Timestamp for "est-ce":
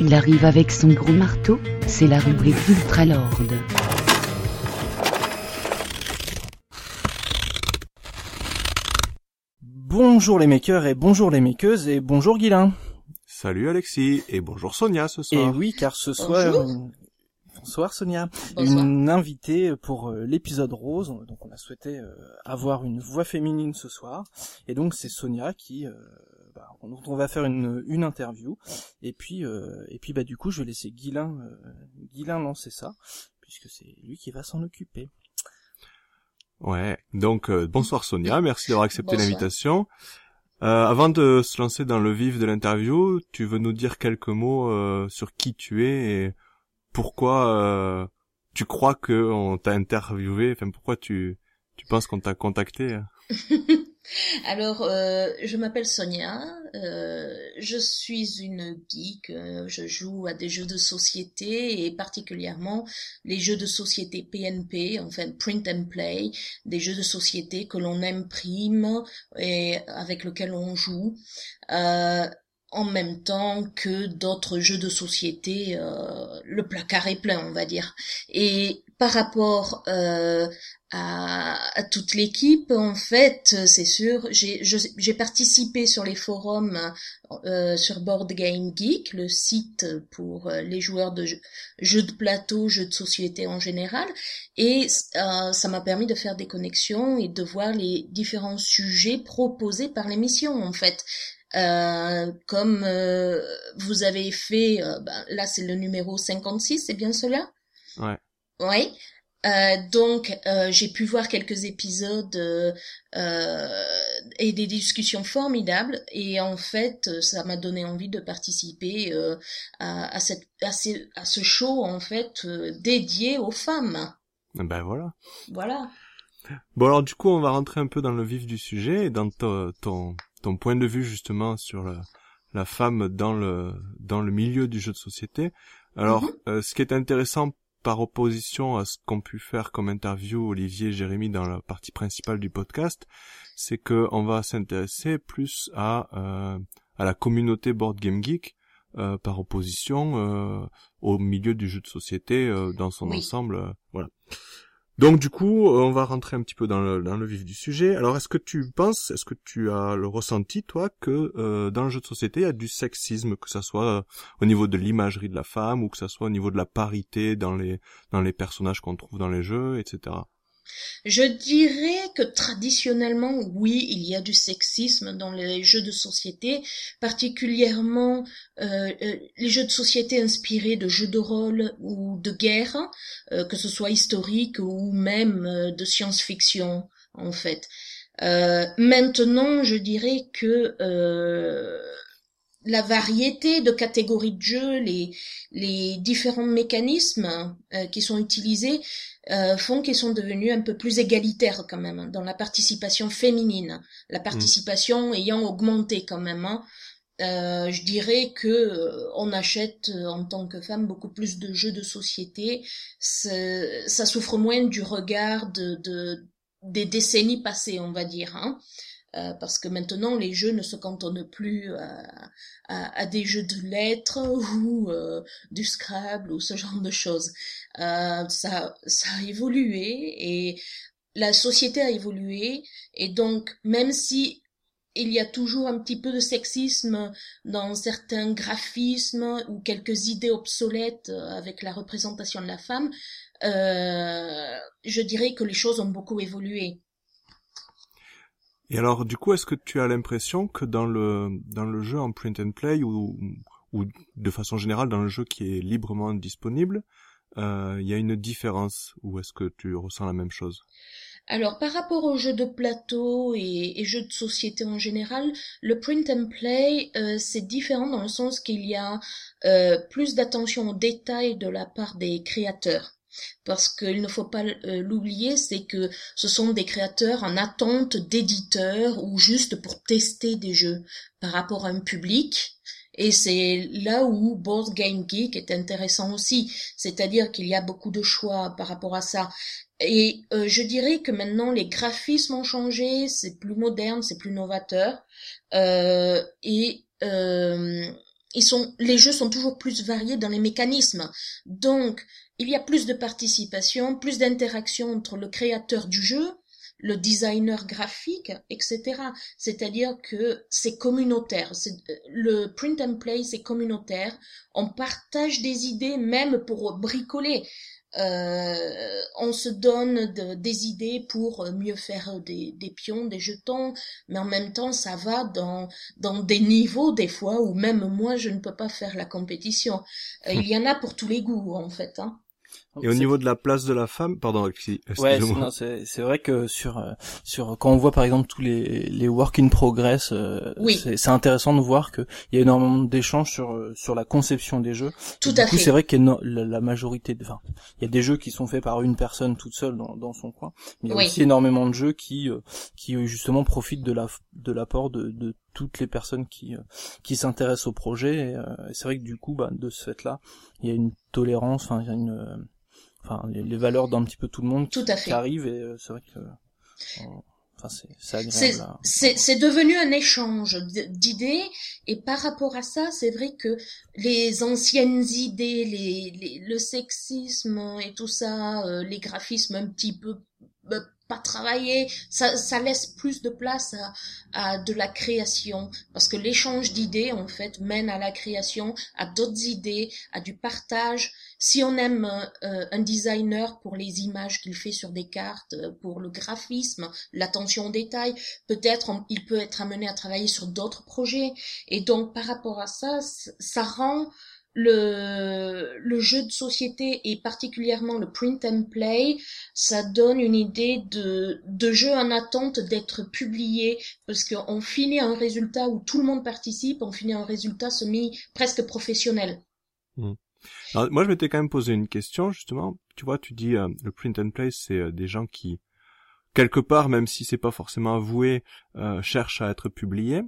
158.16-158.28, 159.10-159.24, 249.32-249.46, 259.20-259.32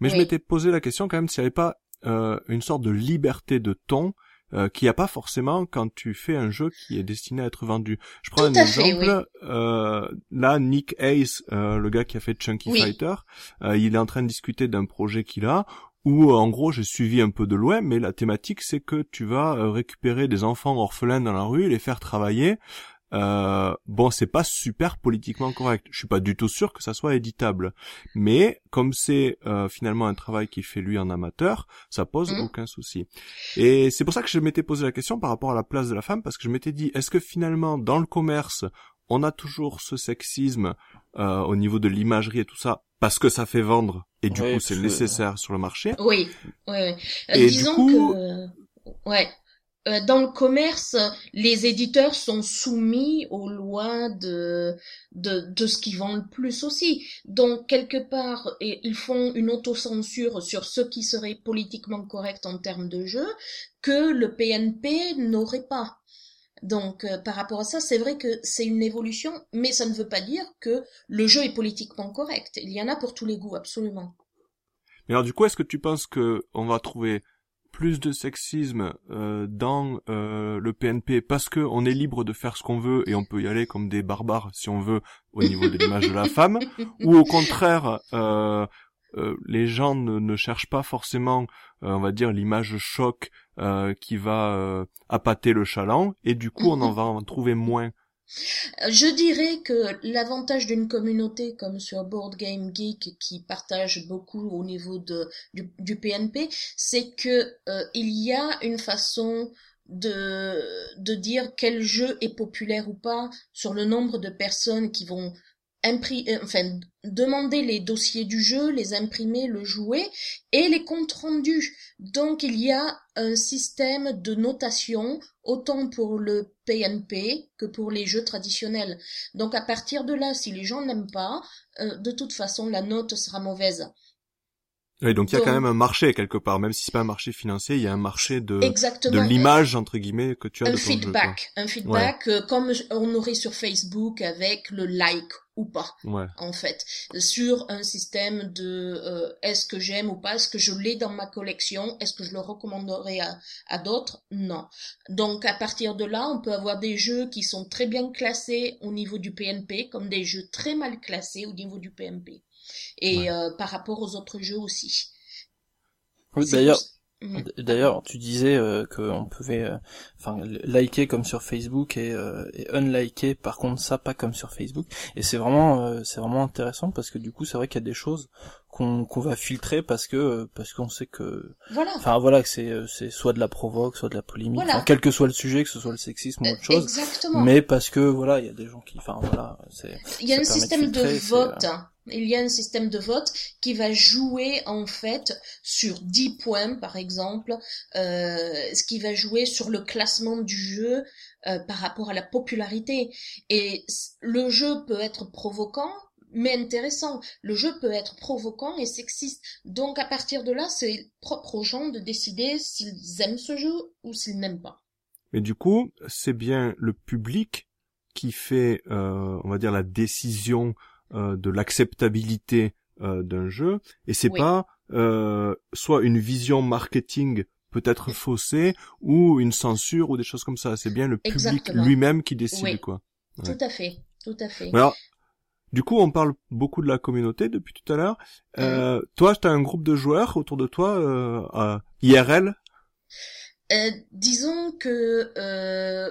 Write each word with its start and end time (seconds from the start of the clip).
Mais 0.00 0.08
je 0.08 0.16
m'étais 0.16 0.38
posé 0.38 0.70
la 0.70 0.80
question 0.80 1.08
quand 1.08 1.16
même 1.16 1.28
s'il 1.28 1.42
n'y 1.42 1.46
avait 1.46 1.50
pas 1.50 1.80
euh, 2.06 2.38
une 2.48 2.62
sorte 2.62 2.82
de 2.82 2.90
liberté 2.90 3.60
de 3.60 3.78
ton 3.86 4.14
euh, 4.54 4.68
qu'il 4.68 4.86
n'y 4.86 4.90
a 4.90 4.94
pas 4.94 5.06
forcément 5.06 5.66
quand 5.66 5.94
tu 5.94 6.14
fais 6.14 6.36
un 6.36 6.50
jeu 6.50 6.70
qui 6.70 6.98
est 6.98 7.02
destiné 7.02 7.42
à 7.42 7.46
être 7.46 7.66
vendu. 7.66 7.98
Je 8.22 8.30
prends 8.30 8.44
un 8.44 8.54
exemple. 8.54 9.26
Euh, 9.42 10.08
là, 10.30 10.58
Nick 10.58 10.94
Hayes, 10.98 11.42
euh, 11.52 11.76
le 11.76 11.90
gars 11.90 12.04
qui 12.04 12.16
a 12.16 12.20
fait 12.20 12.40
Chunky 12.40 12.70
Fighter, 12.78 13.14
euh, 13.62 13.76
il 13.76 13.94
est 13.94 13.98
en 13.98 14.06
train 14.06 14.22
de 14.22 14.28
discuter 14.28 14.68
d'un 14.68 14.86
projet 14.86 15.24
qu'il 15.24 15.44
a 15.44 15.66
où 16.04 16.32
en 16.32 16.48
gros 16.48 16.72
j'ai 16.72 16.84
suivi 16.84 17.20
un 17.20 17.28
peu 17.28 17.46
de 17.46 17.56
loin, 17.56 17.82
mais 17.82 17.98
la 17.98 18.14
thématique 18.14 18.62
c'est 18.62 18.80
que 18.80 19.02
tu 19.02 19.26
vas 19.26 19.70
récupérer 19.70 20.28
des 20.28 20.44
enfants 20.44 20.76
orphelins 20.76 21.20
dans 21.20 21.32
la 21.32 21.42
rue 21.42 21.64
et 21.64 21.68
les 21.68 21.80
faire 21.80 22.00
travailler 22.00 22.56
euh, 23.12 23.74
bon, 23.86 24.10
c'est 24.10 24.26
pas 24.26 24.44
super 24.44 24.98
politiquement 24.98 25.52
correct. 25.52 25.86
Je 25.90 25.98
suis 25.98 26.08
pas 26.08 26.20
du 26.20 26.36
tout 26.36 26.48
sûr 26.48 26.72
que 26.72 26.82
ça 26.82 26.94
soit 26.94 27.14
éditable. 27.14 27.72
Mais 28.14 28.60
comme 28.70 28.92
c'est 28.92 29.38
euh, 29.46 29.68
finalement 29.68 30.06
un 30.06 30.14
travail 30.14 30.48
qui 30.48 30.62
fait 30.62 30.80
lui 30.80 30.98
en 30.98 31.10
amateur, 31.10 31.66
ça 31.90 32.04
pose 32.04 32.32
mmh. 32.32 32.40
aucun 32.40 32.66
souci. 32.66 33.06
Et 33.56 33.90
c'est 33.90 34.04
pour 34.04 34.14
ça 34.14 34.22
que 34.22 34.28
je 34.28 34.38
m'étais 34.40 34.62
posé 34.62 34.84
la 34.84 34.92
question 34.92 35.18
par 35.18 35.30
rapport 35.30 35.50
à 35.50 35.54
la 35.54 35.62
place 35.62 35.88
de 35.88 35.94
la 35.94 36.02
femme, 36.02 36.22
parce 36.22 36.36
que 36.36 36.44
je 36.44 36.50
m'étais 36.50 36.72
dit, 36.72 36.90
est-ce 36.94 37.10
que 37.10 37.20
finalement 37.20 37.78
dans 37.78 37.98
le 37.98 38.06
commerce, 38.06 38.64
on 39.08 39.22
a 39.22 39.32
toujours 39.32 39.80
ce 39.80 39.96
sexisme 39.96 40.74
euh, 41.18 41.40
au 41.40 41.56
niveau 41.56 41.78
de 41.78 41.88
l'imagerie 41.88 42.40
et 42.40 42.44
tout 42.44 42.56
ça, 42.58 42.82
parce 43.00 43.18
que 43.18 43.28
ça 43.30 43.46
fait 43.46 43.62
vendre 43.62 44.06
et 44.22 44.28
du 44.28 44.42
coup 44.42 44.60
c'est 44.60 44.76
nécessaire 44.76 45.38
sur 45.38 45.54
le 45.54 45.58
marché? 45.58 45.94
Oui, 45.98 46.28
oui. 46.66 46.94
Et 47.30 47.46
disons 47.46 47.86
du 47.86 47.92
coup, 47.94 48.12
que 48.12 49.08
ouais. 49.08 49.28
Euh, 49.88 50.00
dans 50.04 50.20
le 50.20 50.28
commerce, 50.28 50.96
les 51.32 51.66
éditeurs 51.66 52.14
sont 52.14 52.42
soumis 52.42 53.26
aux 53.30 53.48
lois 53.48 54.10
de, 54.10 54.76
de, 55.12 55.66
ce 55.66 55.78
qui 55.78 55.94
vend 55.94 56.16
le 56.16 56.28
plus 56.28 56.62
aussi. 56.62 57.06
Donc, 57.24 57.66
quelque 57.66 57.96
part, 57.96 58.56
ils 58.60 58.94
font 58.94 59.32
une 59.34 59.50
autocensure 59.50 60.42
sur 60.42 60.64
ce 60.64 60.82
qui 60.82 61.02
serait 61.02 61.36
politiquement 61.36 62.04
correct 62.04 62.44
en 62.44 62.58
termes 62.58 62.88
de 62.88 63.06
jeu 63.06 63.26
que 63.80 64.10
le 64.10 64.34
PNP 64.34 65.14
n'aurait 65.16 65.66
pas. 65.66 65.98
Donc, 66.62 67.04
euh, 67.04 67.18
par 67.18 67.36
rapport 67.36 67.60
à 67.60 67.64
ça, 67.64 67.80
c'est 67.80 67.98
vrai 67.98 68.18
que 68.18 68.40
c'est 68.42 68.66
une 68.66 68.82
évolution, 68.82 69.32
mais 69.52 69.72
ça 69.72 69.86
ne 69.86 69.94
veut 69.94 70.08
pas 70.08 70.20
dire 70.20 70.44
que 70.60 70.82
le 71.06 71.26
jeu 71.26 71.44
est 71.44 71.54
politiquement 71.54 72.10
correct. 72.10 72.58
Il 72.60 72.72
y 72.72 72.82
en 72.82 72.88
a 72.88 72.96
pour 72.96 73.14
tous 73.14 73.26
les 73.26 73.38
goûts, 73.38 73.56
absolument. 73.56 74.16
Mais 75.08 75.14
alors, 75.14 75.24
du 75.24 75.32
coup, 75.32 75.44
est-ce 75.44 75.56
que 75.56 75.62
tu 75.62 75.78
penses 75.78 76.06
que 76.06 76.42
on 76.52 76.66
va 76.66 76.80
trouver 76.80 77.22
plus 77.78 78.00
de 78.00 78.10
sexisme 78.10 78.92
euh, 79.12 79.46
dans 79.48 80.00
euh, 80.08 80.58
le 80.58 80.72
PNP 80.72 81.20
parce 81.20 81.48
que 81.48 81.60
on 81.60 81.84
est 81.84 81.92
libre 81.92 82.24
de 82.24 82.32
faire 82.32 82.56
ce 82.56 82.64
qu'on 82.64 82.80
veut 82.80 83.08
et 83.08 83.14
on 83.14 83.24
peut 83.24 83.40
y 83.40 83.46
aller 83.46 83.68
comme 83.68 83.88
des 83.88 84.02
barbares 84.02 84.50
si 84.52 84.68
on 84.68 84.80
veut 84.80 85.00
au 85.32 85.44
niveau 85.44 85.68
de 85.68 85.78
l'image 85.78 86.08
de 86.08 86.12
la 86.12 86.24
femme 86.28 86.58
ou 87.04 87.16
au 87.16 87.22
contraire 87.22 88.00
euh, 88.12 88.66
les 89.46 89.68
gens 89.68 89.94
ne, 89.94 90.18
ne, 90.18 90.34
cherchent 90.34 90.68
pas 90.68 90.82
forcément 90.82 91.46
on 91.82 92.00
va 92.00 92.10
dire 92.10 92.32
l'image 92.32 92.74
choc 92.78 93.30
qui 94.00 94.16
va 94.16 94.84
appâter 95.08 95.52
le 95.52 95.62
chaland 95.62 96.14
et 96.24 96.34
du 96.34 96.50
coup 96.50 96.70
on 96.70 96.80
en 96.80 96.90
va 96.90 97.04
en 97.04 97.22
trouver 97.22 97.54
moins 97.54 97.92
je 98.88 99.14
dirais 99.14 99.60
que 99.62 99.98
l'avantage 100.02 100.66
d'une 100.66 100.88
communauté 100.88 101.56
comme 101.56 101.80
sur 101.80 102.04
Board 102.04 102.36
Game 102.36 102.70
Geek 102.74 103.16
qui 103.18 103.40
partage 103.40 104.06
beaucoup 104.06 104.48
au 104.48 104.64
niveau 104.64 104.98
du, 104.98 105.96
PNP, 105.96 106.48
c'est 106.76 107.10
que 107.10 107.54
euh, 107.68 107.84
il 107.94 108.08
y 108.08 108.32
a 108.32 108.58
une 108.62 108.78
façon 108.78 109.50
de, 109.88 111.14
dire 111.14 111.52
quel 111.56 111.82
jeu 111.82 112.18
est 112.20 112.36
populaire 112.36 112.88
ou 112.88 112.94
pas 112.94 113.30
sur 113.52 113.74
le 113.74 113.84
nombre 113.84 114.18
de 114.18 114.28
personnes 114.28 114.92
qui 114.92 115.06
vont 115.06 115.32
enfin, 115.84 116.80
demander 117.04 117.62
les 117.62 117.80
dossiers 117.80 118.24
du 118.24 118.42
jeu, 118.42 118.70
les 118.70 118.94
imprimer, 118.94 119.46
le 119.46 119.64
jouer 119.64 120.08
et 120.52 120.68
les 120.68 120.84
comptes 120.84 121.12
rendus. 121.12 121.76
Donc 121.98 122.42
il 122.42 122.56
y 122.56 122.72
a 122.72 123.00
un 123.16 123.36
système 123.36 124.20
de 124.20 124.34
notation 124.34 125.20
autant 125.42 125.88
pour 125.88 126.18
le 126.18 126.54
PNP 126.66 127.50
que 127.56 127.66
pour 127.66 127.90
les 127.90 128.06
jeux 128.06 128.24
traditionnels. 128.24 128.98
Donc 129.34 129.54
à 129.54 129.62
partir 129.62 130.04
de 130.04 130.14
là, 130.14 130.34
si 130.34 130.52
les 130.52 130.64
gens 130.64 130.84
n'aiment 130.84 131.10
pas, 131.10 131.42
euh, 131.80 131.96
de 131.96 132.10
toute 132.10 132.32
façon 132.32 132.68
la 132.68 132.82
note 132.82 133.14
sera 133.14 133.40
mauvaise. 133.40 133.88
Oui, 135.00 135.14
donc 135.14 135.30
il 135.30 135.38
y 135.38 135.38
a 135.38 135.44
quand 135.44 135.52
même 135.52 135.64
un 135.64 135.74
marché 135.74 136.12
quelque 136.12 136.38
part, 136.38 136.58
même 136.58 136.72
si 136.72 136.84
c'est 136.84 136.92
pas 136.92 137.00
un 137.00 137.04
marché 137.04 137.30
financier, 137.30 137.76
il 137.76 137.82
y 137.82 137.86
a 137.86 137.92
un 137.92 137.96
marché 137.96 138.40
de 138.40 138.58
de 138.58 139.20
l'image 139.20 139.76
entre 139.76 139.96
guillemets 139.96 140.34
que 140.34 140.48
tu 140.48 140.64
as 140.64 140.68
un 140.68 140.72
de 140.72 140.76
ton 140.76 140.82
jeu, 140.82 140.90
feedback, 140.90 141.52
un 141.56 141.66
feedback 141.68 142.26
euh, 142.26 142.42
comme 142.42 142.72
on 142.90 143.14
aurait 143.14 143.34
sur 143.34 143.54
Facebook 143.54 144.22
avec 144.22 144.70
le 144.70 144.86
like 144.86 145.32
ou 145.54 145.66
pas. 145.66 145.96
Ouais. 146.04 146.26
en 146.38 146.52
fait. 146.52 146.84
Sur 147.18 147.66
un 147.68 147.82
système 147.82 148.52
de 148.52 149.00
euh, 149.04 149.32
est-ce 149.42 149.66
que 149.66 149.78
j'aime 149.78 150.08
ou 150.08 150.16
pas 150.16 150.36
est-ce 150.36 150.48
que 150.48 150.58
je 150.58 150.72
l'ai 150.72 150.96
dans 150.96 151.10
ma 151.10 151.26
collection 151.26 151.96
est-ce 152.00 152.14
que 152.14 152.24
je 152.24 152.32
le 152.32 152.40
recommanderais 152.40 153.20
à, 153.20 153.38
à 153.68 153.78
d'autres? 153.78 154.22
Non. 154.30 154.66
Donc 155.08 155.44
à 155.44 155.54
partir 155.54 155.94
de 155.94 156.04
là 156.04 156.28
on 156.28 156.40
peut 156.40 156.52
avoir 156.52 156.78
des 156.78 156.96
jeux 156.96 157.28
qui 157.28 157.42
sont 157.42 157.68
très 157.68 157.86
bien 157.86 158.10
classés 158.10 158.78
au 158.80 158.92
niveau 158.92 159.18
du 159.18 159.32
PNP 159.32 159.88
comme 159.90 160.08
des 160.08 160.24
jeux 160.24 160.48
très 160.50 160.74
mal 160.74 161.00
classés 161.00 161.46
au 161.46 161.52
niveau 161.52 161.78
du 161.78 161.90
PNP 161.90 162.42
et 162.98 163.18
Ouais. 163.18 163.30
euh, 163.30 163.50
par 163.56 163.68
rapport 163.70 164.00
aux 164.00 164.16
autres 164.16 164.38
jeux 164.40 164.58
aussi 164.58 165.10
Oui, 166.36 166.48
D'ailleurs, 166.50 166.78
Mhm. 167.20 167.44
D'ailleurs, 167.58 168.02
tu 168.04 168.16
disais 168.16 168.54
euh, 168.54 168.86
qu'on 168.86 169.24
pouvait, 169.24 169.64
euh, 169.64 169.76
enfin, 170.20 170.38
liker 170.62 171.08
comme 171.08 171.24
sur 171.24 171.42
Facebook 171.42 171.96
et, 171.96 172.12
euh, 172.12 172.48
et 172.54 172.70
unliker. 172.70 173.34
Par 173.34 173.56
contre, 173.56 173.82
ça 173.82 173.98
pas 173.98 174.14
comme 174.14 174.34
sur 174.34 174.52
Facebook. 174.52 174.86
Et 175.16 175.22
c'est 175.22 175.36
vraiment, 175.36 175.84
euh, 175.84 176.04
c'est 176.04 176.20
vraiment 176.20 176.44
intéressant 176.44 176.92
parce 176.92 177.10
que 177.10 177.18
du 177.18 177.32
coup, 177.32 177.44
c'est 177.44 177.56
vrai 177.56 177.66
qu'il 177.66 177.80
y 177.80 177.82
a 177.82 177.86
des 177.86 177.92
choses 177.94 178.28
qu'on 178.68 179.04
qu'on 179.04 179.20
va 179.20 179.34
filtrer 179.34 179.82
parce 179.82 180.06
que 180.06 180.16
euh, 180.16 180.50
parce 180.54 180.72
qu'on 180.72 180.88
sait 180.88 181.06
que, 181.06 181.56
voilà 181.72 181.90
enfin 181.96 182.18
voilà, 182.18 182.40
que 182.42 182.48
c'est 182.48 182.70
euh, 182.70 182.86
c'est 182.86 183.10
soit 183.10 183.32
de 183.32 183.40
la 183.40 183.48
provoque, 183.48 183.96
soit 183.96 184.10
de 184.10 184.14
la 184.14 184.22
polémique, 184.22 184.60
Voilà. 184.60 184.76
enfin, 184.76 184.84
quel 184.86 185.00
que 185.00 185.10
soit 185.10 185.26
le 185.26 185.32
sujet, 185.32 185.64
que 185.64 185.70
ce 185.70 185.80
soit 185.80 185.90
le 185.90 185.96
sexisme 185.96 186.44
ou 186.44 186.50
autre 186.52 186.62
chose. 186.62 186.84
exactement 186.84 187.42
Mais 187.42 187.62
parce 187.62 187.90
que 187.90 187.98
voilà, 187.98 188.38
il 188.38 188.46
y 188.46 188.50
a 188.50 188.52
des 188.52 188.66
gens 188.68 188.80
qui, 188.80 188.96
enfin 188.98 189.18
voilà, 189.20 189.58
c'est 189.70 189.98
Il 190.20 190.28
y 190.28 190.34
a 190.34 190.38
un 190.38 190.44
système 190.44 190.92
de, 190.92 191.00
filtrer, 191.00 191.18
vote. 191.18 191.66
Il 192.12 192.24
y 192.24 192.36
a 192.36 192.40
un 192.40 192.48
système 192.48 192.88
de 192.88 192.98
vote 192.98 193.32
qui 193.60 193.74
va 193.74 193.92
jouer 193.92 194.62
en 194.66 194.86
fait 194.86 195.38
sur 195.62 196.00
10 196.00 196.38
points 196.38 196.74
par 196.76 196.96
exemple, 196.96 197.56
euh, 197.94 198.74
ce 198.74 198.82
qui 198.84 198.98
va 198.98 199.14
jouer 199.14 199.46
sur 199.46 199.70
le 199.70 199.80
classement 199.80 200.38
du 200.38 200.56
jeu 200.56 201.04
euh, 201.46 201.58
par 201.60 201.76
rapport 201.76 202.10
à 202.10 202.14
la 202.14 202.22
popularité. 202.22 203.14
Et 203.48 203.84
le 204.20 204.50
jeu 204.50 204.84
peut 204.86 205.00
être 205.00 205.24
provoquant 205.24 205.92
mais 206.32 206.54
intéressant. 206.54 207.20
Le 207.42 207.54
jeu 207.54 207.72
peut 207.80 207.92
être 207.92 208.16
provoquant 208.16 208.76
et 208.76 208.86
sexiste. 208.86 209.42
Donc 209.64 209.98
à 209.98 210.04
partir 210.04 210.44
de 210.44 210.52
là, 210.52 210.68
c'est 210.68 211.10
propre 211.20 211.54
aux 211.54 211.62
gens 211.62 211.88
de 211.88 211.98
décider 211.98 212.58
s'ils 212.58 213.22
aiment 213.22 213.38
ce 213.38 213.56
jeu 213.56 213.72
ou 214.02 214.12
s'ils 214.12 214.38
n'aiment 214.38 214.60
pas. 214.60 214.82
Mais 215.32 215.40
du 215.40 215.54
coup, 215.54 215.90
c'est 216.06 216.32
bien 216.32 216.74
le 216.78 216.92
public 216.92 217.68
qui 218.14 218.32
fait, 218.32 218.82
euh, 218.90 219.40
on 219.44 219.48
va 219.48 219.58
dire, 219.58 219.72
la 219.72 219.82
décision 219.82 220.74
de 221.12 221.50
l'acceptabilité 221.50 222.74
euh, 223.00 223.22
d'un 223.22 223.48
jeu, 223.48 223.80
et 224.06 224.14
c'est 224.14 224.30
Oui. 224.30 224.38
pas 224.38 224.66
euh, 224.92 225.54
soit 225.72 226.02
une 226.02 226.18
vision 226.18 226.62
marketing 226.62 227.44
peut-être 227.70 228.12
faussée 228.12 228.74
ou 229.00 229.38
une 229.40 229.52
censure 229.52 230.10
ou 230.10 230.16
des 230.16 230.24
choses 230.24 230.42
comme 230.44 230.56
ça. 230.56 230.76
C'est 230.76 230.92
bien 230.92 231.06
le 231.06 231.18
public 231.18 231.68
lui-même 231.74 232.22
qui 232.22 232.34
décide, 232.36 232.64
Oui. 232.64 232.80
quoi. 232.80 233.00
Ouais. 233.38 233.54
Tout 233.56 233.64
à 233.64 233.68
fait, 233.68 233.98
tout 234.24 234.36
à 234.40 234.48
fait. 234.48 234.70
Alors, 234.74 234.96
du 235.72 235.82
coup, 235.82 235.98
on 235.98 236.10
parle 236.10 236.32
beaucoup 236.50 236.80
de 236.82 236.88
la 236.88 236.96
communauté 236.98 237.48
depuis 237.50 237.74
tout 237.74 237.92
à 237.92 237.96
l'heure. 237.96 238.16
Euh, 238.58 239.02
Toi, 239.16 239.36
tu 239.36 239.46
as 239.46 239.50
un 239.50 239.60
groupe 239.60 239.82
de 239.84 239.94
joueurs 239.94 240.36
autour 240.38 240.56
de 240.56 240.66
toi, 240.66 240.98
euh, 240.98 241.42
à 241.52 241.82
IRL. 242.00 242.54
Euh, 243.70 243.90
disons 244.12 244.72
que 244.72 245.30
euh, 245.36 246.10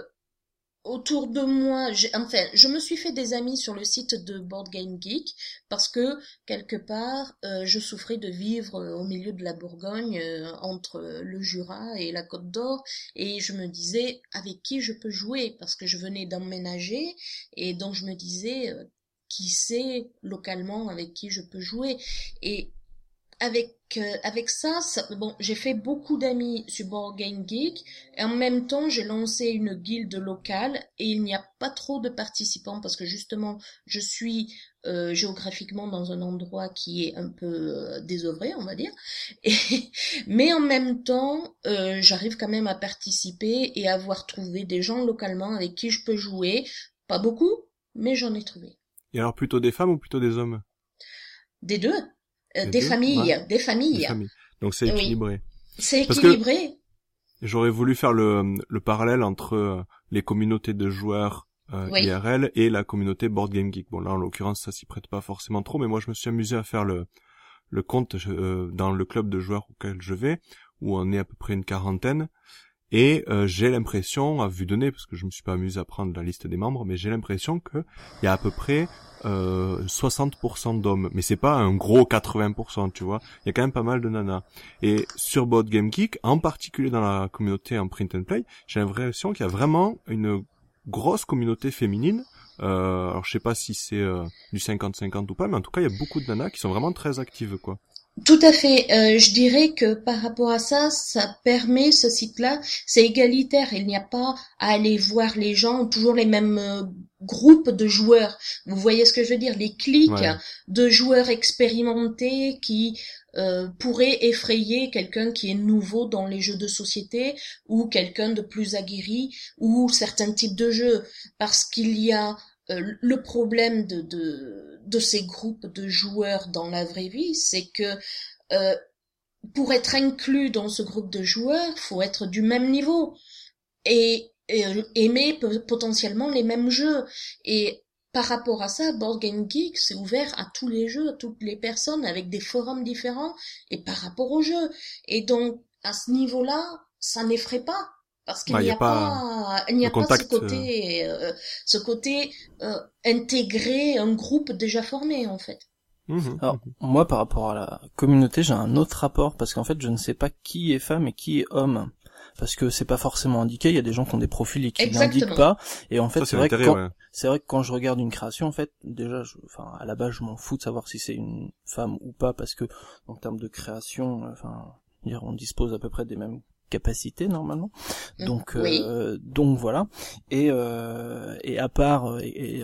autour 0.87 1.27
de 1.27 1.41
moi, 1.41 1.89
enfin, 2.15 2.45
je 2.53 2.67
me 2.67 2.79
suis 2.79 2.97
fait 2.97 3.11
des 3.11 3.33
amis 3.33 3.57
sur 3.57 3.73
le 3.73 3.83
site 3.83 4.15
de 4.15 4.39
Board 4.39 4.69
Game 4.69 4.97
Geek 5.01 5.35
parce 5.69 5.87
que 5.87 6.17
quelque 6.45 6.75
part, 6.75 7.33
euh, 7.45 7.65
je 7.65 7.79
souffrais 7.79 8.17
de 8.17 8.29
vivre 8.29 8.75
euh, 8.75 8.95
au 8.95 9.03
milieu 9.03 9.33
de 9.33 9.43
la 9.43 9.53
Bourgogne, 9.53 10.19
euh, 10.19 10.51
entre 10.61 10.99
le 11.23 11.41
Jura 11.41 11.99
et 11.99 12.11
la 12.11 12.23
Côte 12.23 12.49
d'Or, 12.49 12.83
et 13.15 13.39
je 13.39 13.53
me 13.53 13.67
disais 13.67 14.21
avec 14.33 14.61
qui 14.63 14.81
je 14.81 14.93
peux 14.93 15.09
jouer 15.09 15.55
parce 15.59 15.75
que 15.75 15.85
je 15.85 15.97
venais 15.97 16.25
d'emménager 16.25 17.15
et 17.55 17.73
donc 17.73 17.93
je 17.93 18.05
me 18.05 18.13
disais 18.13 18.71
euh, 18.71 18.83
qui 19.29 19.49
sait 19.49 20.09
localement 20.21 20.89
avec 20.89 21.13
qui 21.13 21.29
je 21.29 21.41
peux 21.41 21.59
jouer 21.59 21.97
et 22.41 22.71
avec 23.39 23.75
euh, 23.97 24.17
avec 24.23 24.49
ça, 24.49 24.81
ça 24.81 25.07
bon 25.15 25.35
j'ai 25.39 25.55
fait 25.55 25.73
beaucoup 25.73 26.17
d'amis 26.17 26.65
sur 26.67 26.87
Board 26.87 27.17
Game 27.17 27.47
Geek 27.47 27.85
et 28.17 28.23
en 28.23 28.35
même 28.35 28.67
temps 28.67 28.89
j'ai 28.89 29.03
lancé 29.03 29.45
une 29.47 29.75
guilde 29.75 30.15
locale 30.15 30.83
et 30.97 31.05
il 31.05 31.23
n'y 31.23 31.33
a 31.33 31.45
pas 31.59 31.69
trop 31.69 31.99
de 31.99 32.09
participants 32.09 32.81
parce 32.81 32.95
que 32.95 33.05
justement 33.05 33.59
je 33.85 33.99
suis 33.99 34.53
euh, 34.85 35.13
géographiquement 35.13 35.87
dans 35.87 36.11
un 36.11 36.21
endroit 36.21 36.69
qui 36.69 37.05
est 37.05 37.15
un 37.15 37.29
peu 37.29 37.45
euh, 37.45 38.01
désœuvré 38.01 38.53
on 38.55 38.65
va 38.65 38.75
dire. 38.75 38.91
Et, 39.43 39.53
mais 40.27 40.51
en 40.53 40.59
même 40.59 41.03
temps 41.03 41.55
euh, 41.65 41.99
j'arrive 42.01 42.37
quand 42.37 42.49
même 42.49 42.67
à 42.67 42.75
participer 42.75 43.71
et 43.75 43.87
à 43.87 43.93
avoir 43.93 44.25
trouvé 44.25 44.65
des 44.65 44.81
gens 44.81 45.05
localement 45.05 45.55
avec 45.55 45.75
qui 45.75 45.91
je 45.91 46.03
peux 46.03 46.17
jouer. 46.17 46.65
Pas 47.07 47.19
beaucoup 47.19 47.67
mais 47.97 48.15
j'en 48.15 48.33
ai 48.33 48.43
trouvé. 48.43 48.77
Et 49.13 49.19
alors, 49.19 49.33
plutôt 49.33 49.59
des 49.59 49.71
femmes 49.71 49.89
ou 49.89 49.97
plutôt 49.97 50.19
des 50.19 50.37
hommes? 50.37 50.61
Des 51.63 51.79
deux 51.79 51.95
Des 52.65 52.71
des, 52.71 52.79
deux, 52.81 52.87
familles 52.87 53.17
ouais. 53.19 53.45
des 53.47 53.59
familles 53.59 53.97
Des 53.97 54.05
familles. 54.07 54.29
Donc 54.61 54.73
c'est 54.73 54.85
Oui. 54.85 54.99
équilibré. 54.99 55.41
c'est 55.77 56.03
équilibré 56.03 56.73
J'aurais 57.41 57.69
voulu 57.69 57.93
faire 57.95 58.13
le, 58.13 58.55
le 58.67 58.79
parallèle 58.79 59.21
entre 59.21 59.53
euh, 59.55 59.83
les 60.09 60.23
communautés 60.23 60.73
de 60.73 60.89
joueurs 60.89 61.47
euh, 61.73 61.87
Oui. 61.91 62.03
IRL 62.05 62.51
et 62.55 62.69
la 62.69 62.83
communauté 62.83 63.29
Board 63.29 63.51
Game 63.51 63.71
Geek. 63.71 63.89
Bon 63.91 63.99
là 63.99 64.11
en 64.11 64.17
l'occurrence 64.17 64.61
ça 64.61 64.71
s'y 64.71 64.85
prête 64.85 65.07
pas 65.07 65.21
forcément 65.21 65.61
trop, 65.61 65.77
mais 65.77 65.87
moi 65.87 65.99
je 65.99 66.09
me 66.09 66.13
suis 66.15 66.29
amusé 66.29 66.55
à 66.55 66.63
faire 66.63 66.83
le 66.85 67.05
le 67.69 67.83
compte 67.83 68.15
euh, 68.27 68.69
dans 68.73 68.91
le 68.91 69.05
club 69.05 69.29
de 69.29 69.39
joueurs 69.39 69.67
auquel 69.69 69.97
je 70.01 70.13
vais, 70.13 70.39
où 70.81 70.97
on 70.97 71.11
est 71.11 71.17
à 71.17 71.25
peu 71.25 71.35
près 71.37 71.53
une 71.53 71.65
quarantaine. 71.65 72.29
Et 72.91 73.25
euh, 73.27 73.47
j'ai 73.47 73.69
l'impression, 73.69 74.41
à 74.41 74.47
vue 74.47 74.65
de 74.65 74.77
parce 74.89 75.05
que 75.05 75.15
je 75.15 75.25
me 75.25 75.31
suis 75.31 75.43
pas 75.43 75.53
amusé 75.53 75.79
à 75.79 75.85
prendre 75.85 76.15
la 76.15 76.23
liste 76.23 76.47
des 76.47 76.57
membres, 76.57 76.85
mais 76.85 76.95
j'ai 76.95 77.09
l'impression 77.09 77.59
que 77.59 77.83
il 78.21 78.25
y 78.25 78.27
a 78.27 78.33
à 78.33 78.37
peu 78.37 78.51
près 78.51 78.87
euh, 79.25 79.83
60% 79.83 80.79
d'hommes. 80.79 81.09
Mais 81.13 81.21
c'est 81.21 81.35
pas 81.35 81.55
un 81.55 81.73
gros 81.73 82.03
80%, 82.03 82.91
tu 82.93 83.03
vois. 83.03 83.19
Il 83.45 83.47
y 83.47 83.49
a 83.49 83.53
quand 83.53 83.63
même 83.63 83.71
pas 83.71 83.83
mal 83.83 83.99
de 84.01 84.09
nanas. 84.09 84.43
Et 84.81 85.05
sur 85.15 85.47
Board 85.47 85.69
Game 85.69 85.89
en 86.23 86.39
particulier 86.39 86.89
dans 86.89 87.01
la 87.01 87.27
communauté 87.29 87.77
en 87.77 87.87
print 87.87 88.15
and 88.15 88.23
play, 88.23 88.43
j'ai 88.67 88.79
l'impression 88.79 89.33
qu'il 89.33 89.45
y 89.45 89.49
a 89.49 89.51
vraiment 89.51 89.97
une 90.07 90.43
grosse 90.87 91.25
communauté 91.25 91.71
féminine. 91.71 92.23
Euh, 92.61 93.09
alors 93.11 93.23
je 93.25 93.31
sais 93.31 93.39
pas 93.39 93.55
si 93.55 93.73
c'est 93.73 93.95
euh, 93.95 94.23
du 94.53 94.59
50-50 94.59 95.29
ou 95.31 95.35
pas, 95.35 95.47
mais 95.47 95.57
en 95.57 95.61
tout 95.61 95.71
cas 95.71 95.81
il 95.81 95.89
y 95.91 95.93
a 95.93 95.97
beaucoup 95.97 96.19
de 96.19 96.25
nanas 96.27 96.49
qui 96.49 96.59
sont 96.59 96.69
vraiment 96.69 96.91
très 96.93 97.19
actives, 97.19 97.57
quoi. 97.57 97.77
Tout 98.25 98.39
à 98.41 98.51
fait. 98.51 98.91
Euh, 98.91 99.19
je 99.19 99.31
dirais 99.31 99.73
que 99.75 99.93
par 99.93 100.19
rapport 100.19 100.49
à 100.49 100.57
ça, 100.57 100.89
ça 100.89 101.37
permet 101.43 101.91
ce 101.91 102.09
site-là, 102.09 102.59
c'est 102.87 103.05
égalitaire. 103.05 103.67
Il 103.73 103.85
n'y 103.85 103.95
a 103.95 104.01
pas 104.01 104.33
à 104.57 104.71
aller 104.73 104.97
voir 104.97 105.37
les 105.37 105.53
gens 105.53 105.85
toujours 105.85 106.15
les 106.15 106.25
mêmes 106.25 106.57
euh, 106.57 106.81
groupes 107.21 107.69
de 107.69 107.87
joueurs. 107.87 108.39
Vous 108.65 108.75
voyez 108.75 109.05
ce 109.05 109.13
que 109.13 109.23
je 109.23 109.29
veux 109.29 109.37
dire? 109.37 109.55
Les 109.55 109.75
clics 109.75 110.09
Ouais. 110.09 110.33
de 110.67 110.89
joueurs 110.89 111.29
expérimentés 111.29 112.57
qui 112.59 112.99
euh, 113.37 113.67
pourraient 113.79 114.25
effrayer 114.25 114.89
quelqu'un 114.89 115.31
qui 115.31 115.51
est 115.51 115.55
nouveau 115.55 116.05
dans 116.07 116.25
les 116.25 116.41
jeux 116.41 116.57
de 116.57 116.67
société 116.67 117.35
ou 117.67 117.87
quelqu'un 117.87 118.29
de 118.29 118.41
plus 118.41 118.75
aguerri 118.75 119.35
ou 119.59 119.89
certains 119.89 120.33
types 120.33 120.55
de 120.55 120.71
jeux, 120.71 121.03
parce 121.37 121.63
qu'il 121.63 121.97
y 121.99 122.11
a 122.11 122.35
euh, 122.71 122.93
le 122.99 123.21
problème 123.21 123.85
de, 123.85 124.01
de, 124.85 124.99
ces 124.99 125.23
groupes 125.23 125.67
de 125.67 125.87
joueurs 125.87 126.47
dans 126.47 126.69
la 126.69 126.83
vraie 126.83 127.09
vie, 127.09 127.35
c'est 127.35 127.67
que 127.67 127.97
euh, 128.53 128.75
pour 129.53 129.71
être 129.71 129.95
inclus 129.95 130.49
dans 130.49 130.67
ce 130.67 130.81
groupe 130.81 131.11
de 131.11 131.23
joueurs, 131.23 131.77
faut 131.77 132.01
être 132.01 132.25
du 132.25 132.41
même 132.41 132.71
niveau 132.71 133.15
et, 133.85 134.31
et 134.49 134.65
aimer 134.95 135.39
potentiellement 135.67 136.29
les 136.29 136.43
mêmes 136.43 136.69
jeux. 136.69 137.05
Et 137.45 137.83
par 138.17 138.25
rapport 138.25 138.63
à 138.63 138.67
ça, 138.67 138.93
Board 138.93 139.19
Game 139.21 139.45
Geek, 139.47 139.77
c'est 139.77 139.93
ouvert 139.93 140.33
à 140.39 140.47
tous 140.55 140.67
les 140.67 140.87
jeux, 140.87 141.09
à 141.09 141.13
toutes 141.13 141.39
les 141.39 141.55
personnes, 141.55 142.03
avec 142.03 142.31
des 142.31 142.39
forums 142.39 142.83
différents, 142.83 143.35
et 143.69 143.83
par 143.83 143.95
rapport 143.97 144.31
aux 144.31 144.41
jeux. 144.41 144.71
Et 145.07 145.21
donc, 145.21 145.61
à 145.83 145.93
ce 145.93 146.09
niveau-là, 146.09 146.65
ça 146.99 147.23
n'effraie 147.23 147.63
pas. 147.63 147.89
Parce 148.25 148.43
qu'il 148.43 148.55
Bah, 148.55 148.63
n'y 148.63 148.71
a, 148.71 148.73
a 148.73 148.77
pas, 148.77 149.65
il 149.69 149.77
n'y 149.77 149.85
a 149.85 149.91
pas 149.91 150.09
ce 150.09 150.23
côté, 150.23 151.05
euh, 151.05 151.31
ce 151.67 151.77
côté 151.77 152.33
euh, 152.63 152.79
intégrer 153.05 153.99
un 153.99 154.13
groupe 154.13 154.51
déjà 154.51 154.81
formé, 154.81 155.27
en 155.27 155.37
fait. 155.37 155.59
Mhm. 156.09 156.37
Alors, 156.41 156.59
moi, 156.81 157.07
par 157.07 157.17
rapport 157.19 157.51
à 157.51 157.53
la 157.55 157.81
communauté, 157.95 158.43
j'ai 158.43 158.53
un 158.53 158.75
autre 158.77 158.97
rapport, 158.97 159.35
parce 159.37 159.53
qu'en 159.53 159.63
fait, 159.63 159.81
je 159.81 159.89
ne 159.89 159.97
sais 159.97 160.13
pas 160.13 160.29
qui 160.43 160.73
est 160.73 160.79
femme 160.79 161.07
et 161.07 161.13
qui 161.13 161.39
est 161.41 161.45
homme. 161.49 161.91
Parce 162.37 162.55
que 162.55 162.69
c'est 162.69 162.85
pas 162.85 162.97
forcément 162.97 163.41
indiqué, 163.41 163.69
il 163.69 163.75
y 163.75 163.79
a 163.79 163.83
des 163.83 163.93
gens 163.93 164.05
qui 164.05 164.13
ont 164.13 164.19
des 164.19 164.27
profils 164.27 164.63
et 164.65 164.71
qui 164.71 164.83
Exactement. 164.83 165.21
l'indiquent 165.21 165.37
pas. 165.37 165.57
Et 165.89 165.99
en 165.99 166.09
fait, 166.09 166.23
c'est 166.25 166.37
vrai 166.37 166.49
que 166.49 166.63
quand, 166.63 166.75
ouais. 166.75 166.89
c'est 167.11 167.27
vrai 167.27 167.39
que 167.39 167.45
quand 167.47 167.63
je 167.63 167.71
regarde 167.71 167.99
une 167.99 168.11
création, 168.11 168.47
en 168.47 168.51
fait, 168.51 168.71
déjà, 168.83 169.23
je, 169.23 169.37
enfin, 169.45 169.71
à 169.79 169.85
la 169.85 169.95
base, 169.95 170.11
je 170.11 170.23
m'en 170.23 170.37
fous 170.37 170.57
de 170.57 170.61
savoir 170.61 170.87
si 170.87 170.99
c'est 170.99 171.15
une 171.15 171.51
femme 171.65 171.97
ou 172.01 172.11
pas, 172.11 172.33
parce 172.33 172.53
que, 172.53 172.65
en 173.07 173.15
termes 173.15 173.39
de 173.39 173.47
création, 173.47 174.25
euh, 174.25 174.31
enfin, 174.31 174.75
dire, 175.03 175.23
on 175.23 175.33
dispose 175.33 175.73
à 175.73 175.79
peu 175.79 175.89
près 175.89 176.05
des 176.05 176.15
mêmes 176.15 176.41
capacité 176.69 177.27
normalement. 177.27 177.71
Mm, 178.19 178.25
Donc 178.25 178.51
oui. 178.55 178.81
euh, 178.83 179.17
donc 179.21 179.57
voilà. 179.57 179.87
Et 180.31 180.47
euh, 180.51 181.35
et 181.43 181.59
à 181.59 181.69
part 181.69 182.19
et, 182.21 182.59
et 182.59 182.63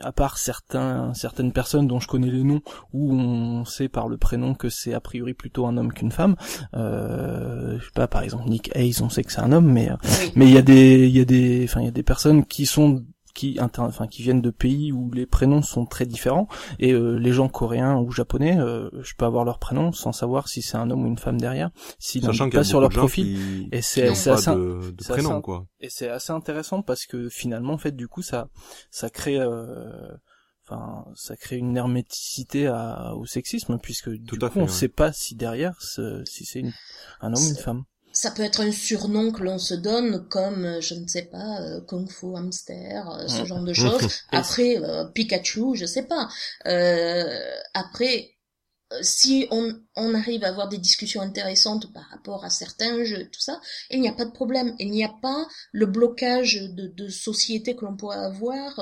à 0.00 0.12
part 0.12 0.38
certains 0.38 1.12
certaines 1.14 1.52
personnes 1.52 1.86
dont 1.86 2.00
je 2.00 2.08
connais 2.08 2.30
les 2.30 2.42
noms 2.44 2.60
où 2.92 3.12
on 3.14 3.64
sait 3.64 3.88
par 3.88 4.08
le 4.08 4.16
prénom 4.16 4.54
que 4.54 4.68
c'est 4.68 4.94
a 4.94 5.00
priori 5.00 5.34
plutôt 5.34 5.66
un 5.66 5.76
homme 5.76 5.92
qu'une 5.92 6.12
femme. 6.12 6.36
Euh, 6.74 7.78
je 7.78 7.84
sais 7.84 7.90
pas 7.94 8.08
par 8.08 8.22
exemple 8.22 8.48
Nick 8.48 8.70
Hayes, 8.74 9.00
on 9.02 9.08
sait 9.08 9.24
que 9.24 9.32
c'est 9.32 9.40
un 9.40 9.52
homme, 9.52 9.70
mais 9.72 9.90
euh, 9.90 9.96
Oui. 10.20 10.32
mais 10.36 10.46
il 10.46 10.52
y 10.54 10.58
a 10.58 10.62
des 10.62 11.06
il 11.06 11.16
y 11.16 11.20
a 11.20 11.24
des 11.24 11.64
enfin 11.64 11.80
il 11.80 11.84
y 11.86 11.88
a 11.88 11.92
des 11.92 12.02
personnes 12.02 12.44
qui 12.44 12.66
sont 12.66 13.04
qui 13.34 13.58
inter- 13.58 13.82
enfin 13.82 14.06
qui 14.06 14.22
viennent 14.22 14.40
de 14.40 14.50
pays 14.50 14.92
où 14.92 15.10
les 15.10 15.26
prénoms 15.26 15.60
sont 15.60 15.86
très 15.86 16.06
différents 16.06 16.46
et 16.78 16.92
euh, 16.92 17.16
les 17.18 17.32
gens 17.32 17.48
coréens 17.48 17.98
ou 17.98 18.10
japonais 18.12 18.56
euh, 18.58 18.88
je 19.02 19.14
peux 19.16 19.24
avoir 19.24 19.44
leur 19.44 19.58
prénom 19.58 19.92
sans 19.92 20.12
savoir 20.12 20.48
si 20.48 20.62
c'est 20.62 20.76
un 20.76 20.88
homme 20.90 21.04
ou 21.04 21.08
une 21.08 21.18
femme 21.18 21.40
derrière 21.40 21.70
s'ils 21.98 22.24
a 22.24 22.48
pas 22.48 22.64
sur 22.64 22.80
leur 22.80 22.90
profil 22.90 23.36
qui, 23.36 23.68
et 23.72 23.82
c'est 23.82 24.06
n'ont 24.06 24.12
assez 24.12 24.50
de, 24.54 24.90
de 24.92 25.02
c'est 25.02 25.12
prénom, 25.12 25.32
assez- 25.32 25.42
quoi. 25.42 25.66
et 25.80 25.88
c'est 25.90 26.08
assez 26.08 26.32
intéressant 26.32 26.82
parce 26.82 27.06
que 27.06 27.28
finalement 27.28 27.74
en 27.74 27.78
fait 27.78 27.94
du 27.96 28.06
coup 28.08 28.22
ça 28.22 28.48
ça 28.90 29.10
crée 29.10 29.38
euh, 29.40 30.08
enfin 30.66 31.04
ça 31.14 31.36
crée 31.36 31.56
une 31.56 31.76
herméticité 31.76 32.68
à, 32.68 33.14
au 33.16 33.26
sexisme 33.26 33.78
puisque 33.82 34.10
Tout 34.24 34.36
du 34.38 34.44
à 34.44 34.48
coup 34.48 34.54
fait, 34.54 34.60
on 34.60 34.64
ouais. 34.64 34.68
sait 34.70 34.88
pas 34.88 35.12
si 35.12 35.34
derrière 35.34 35.74
si 35.80 36.44
c'est 36.44 36.60
une- 36.60 36.72
un 37.20 37.34
homme 37.34 37.42
ou 37.44 37.48
une 37.48 37.56
femme 37.56 37.82
Ça 38.14 38.30
peut 38.30 38.42
être 38.42 38.60
un 38.62 38.72
surnom 38.72 39.30
que 39.32 39.42
l'on 39.42 39.58
se 39.58 39.74
donne 39.74 40.26
comme, 40.28 40.64
euh, 40.64 40.80
je 40.80 40.94
ne 40.94 41.06
sais 41.06 41.24
pas, 41.24 41.60
euh, 41.60 41.80
Kung 41.82 42.08
Fu 42.10 42.34
Hamster, 42.36 43.10
euh, 43.10 43.28
ce 43.28 43.42
Mm. 43.42 43.46
genre 43.46 43.62
de 43.64 43.72
choses. 43.74 44.00
Après, 44.30 44.78
euh, 44.78 45.04
Pikachu, 45.06 45.74
je 45.74 45.84
sais 45.84 46.04
pas. 46.04 46.28
Euh, 46.66 47.50
après, 47.74 48.30
si 49.02 49.46
on, 49.50 49.74
on 49.96 50.14
arrive 50.14 50.44
à 50.44 50.48
avoir 50.48 50.68
des 50.68 50.78
discussions 50.78 51.20
intéressantes 51.22 51.92
par 51.92 52.04
rapport 52.10 52.44
à 52.44 52.50
certains 52.50 53.04
jeux, 53.04 53.28
tout 53.30 53.40
ça, 53.40 53.60
il 53.90 54.00
n'y 54.00 54.08
a 54.08 54.12
pas 54.12 54.24
de 54.24 54.30
problème. 54.32 54.74
Il 54.78 54.90
n'y 54.90 55.04
a 55.04 55.12
pas 55.22 55.46
le 55.72 55.86
blocage 55.86 56.54
de, 56.62 56.86
de 56.88 57.08
société 57.08 57.76
que 57.76 57.84
l'on 57.84 57.96
pourrait 57.96 58.18
avoir 58.18 58.80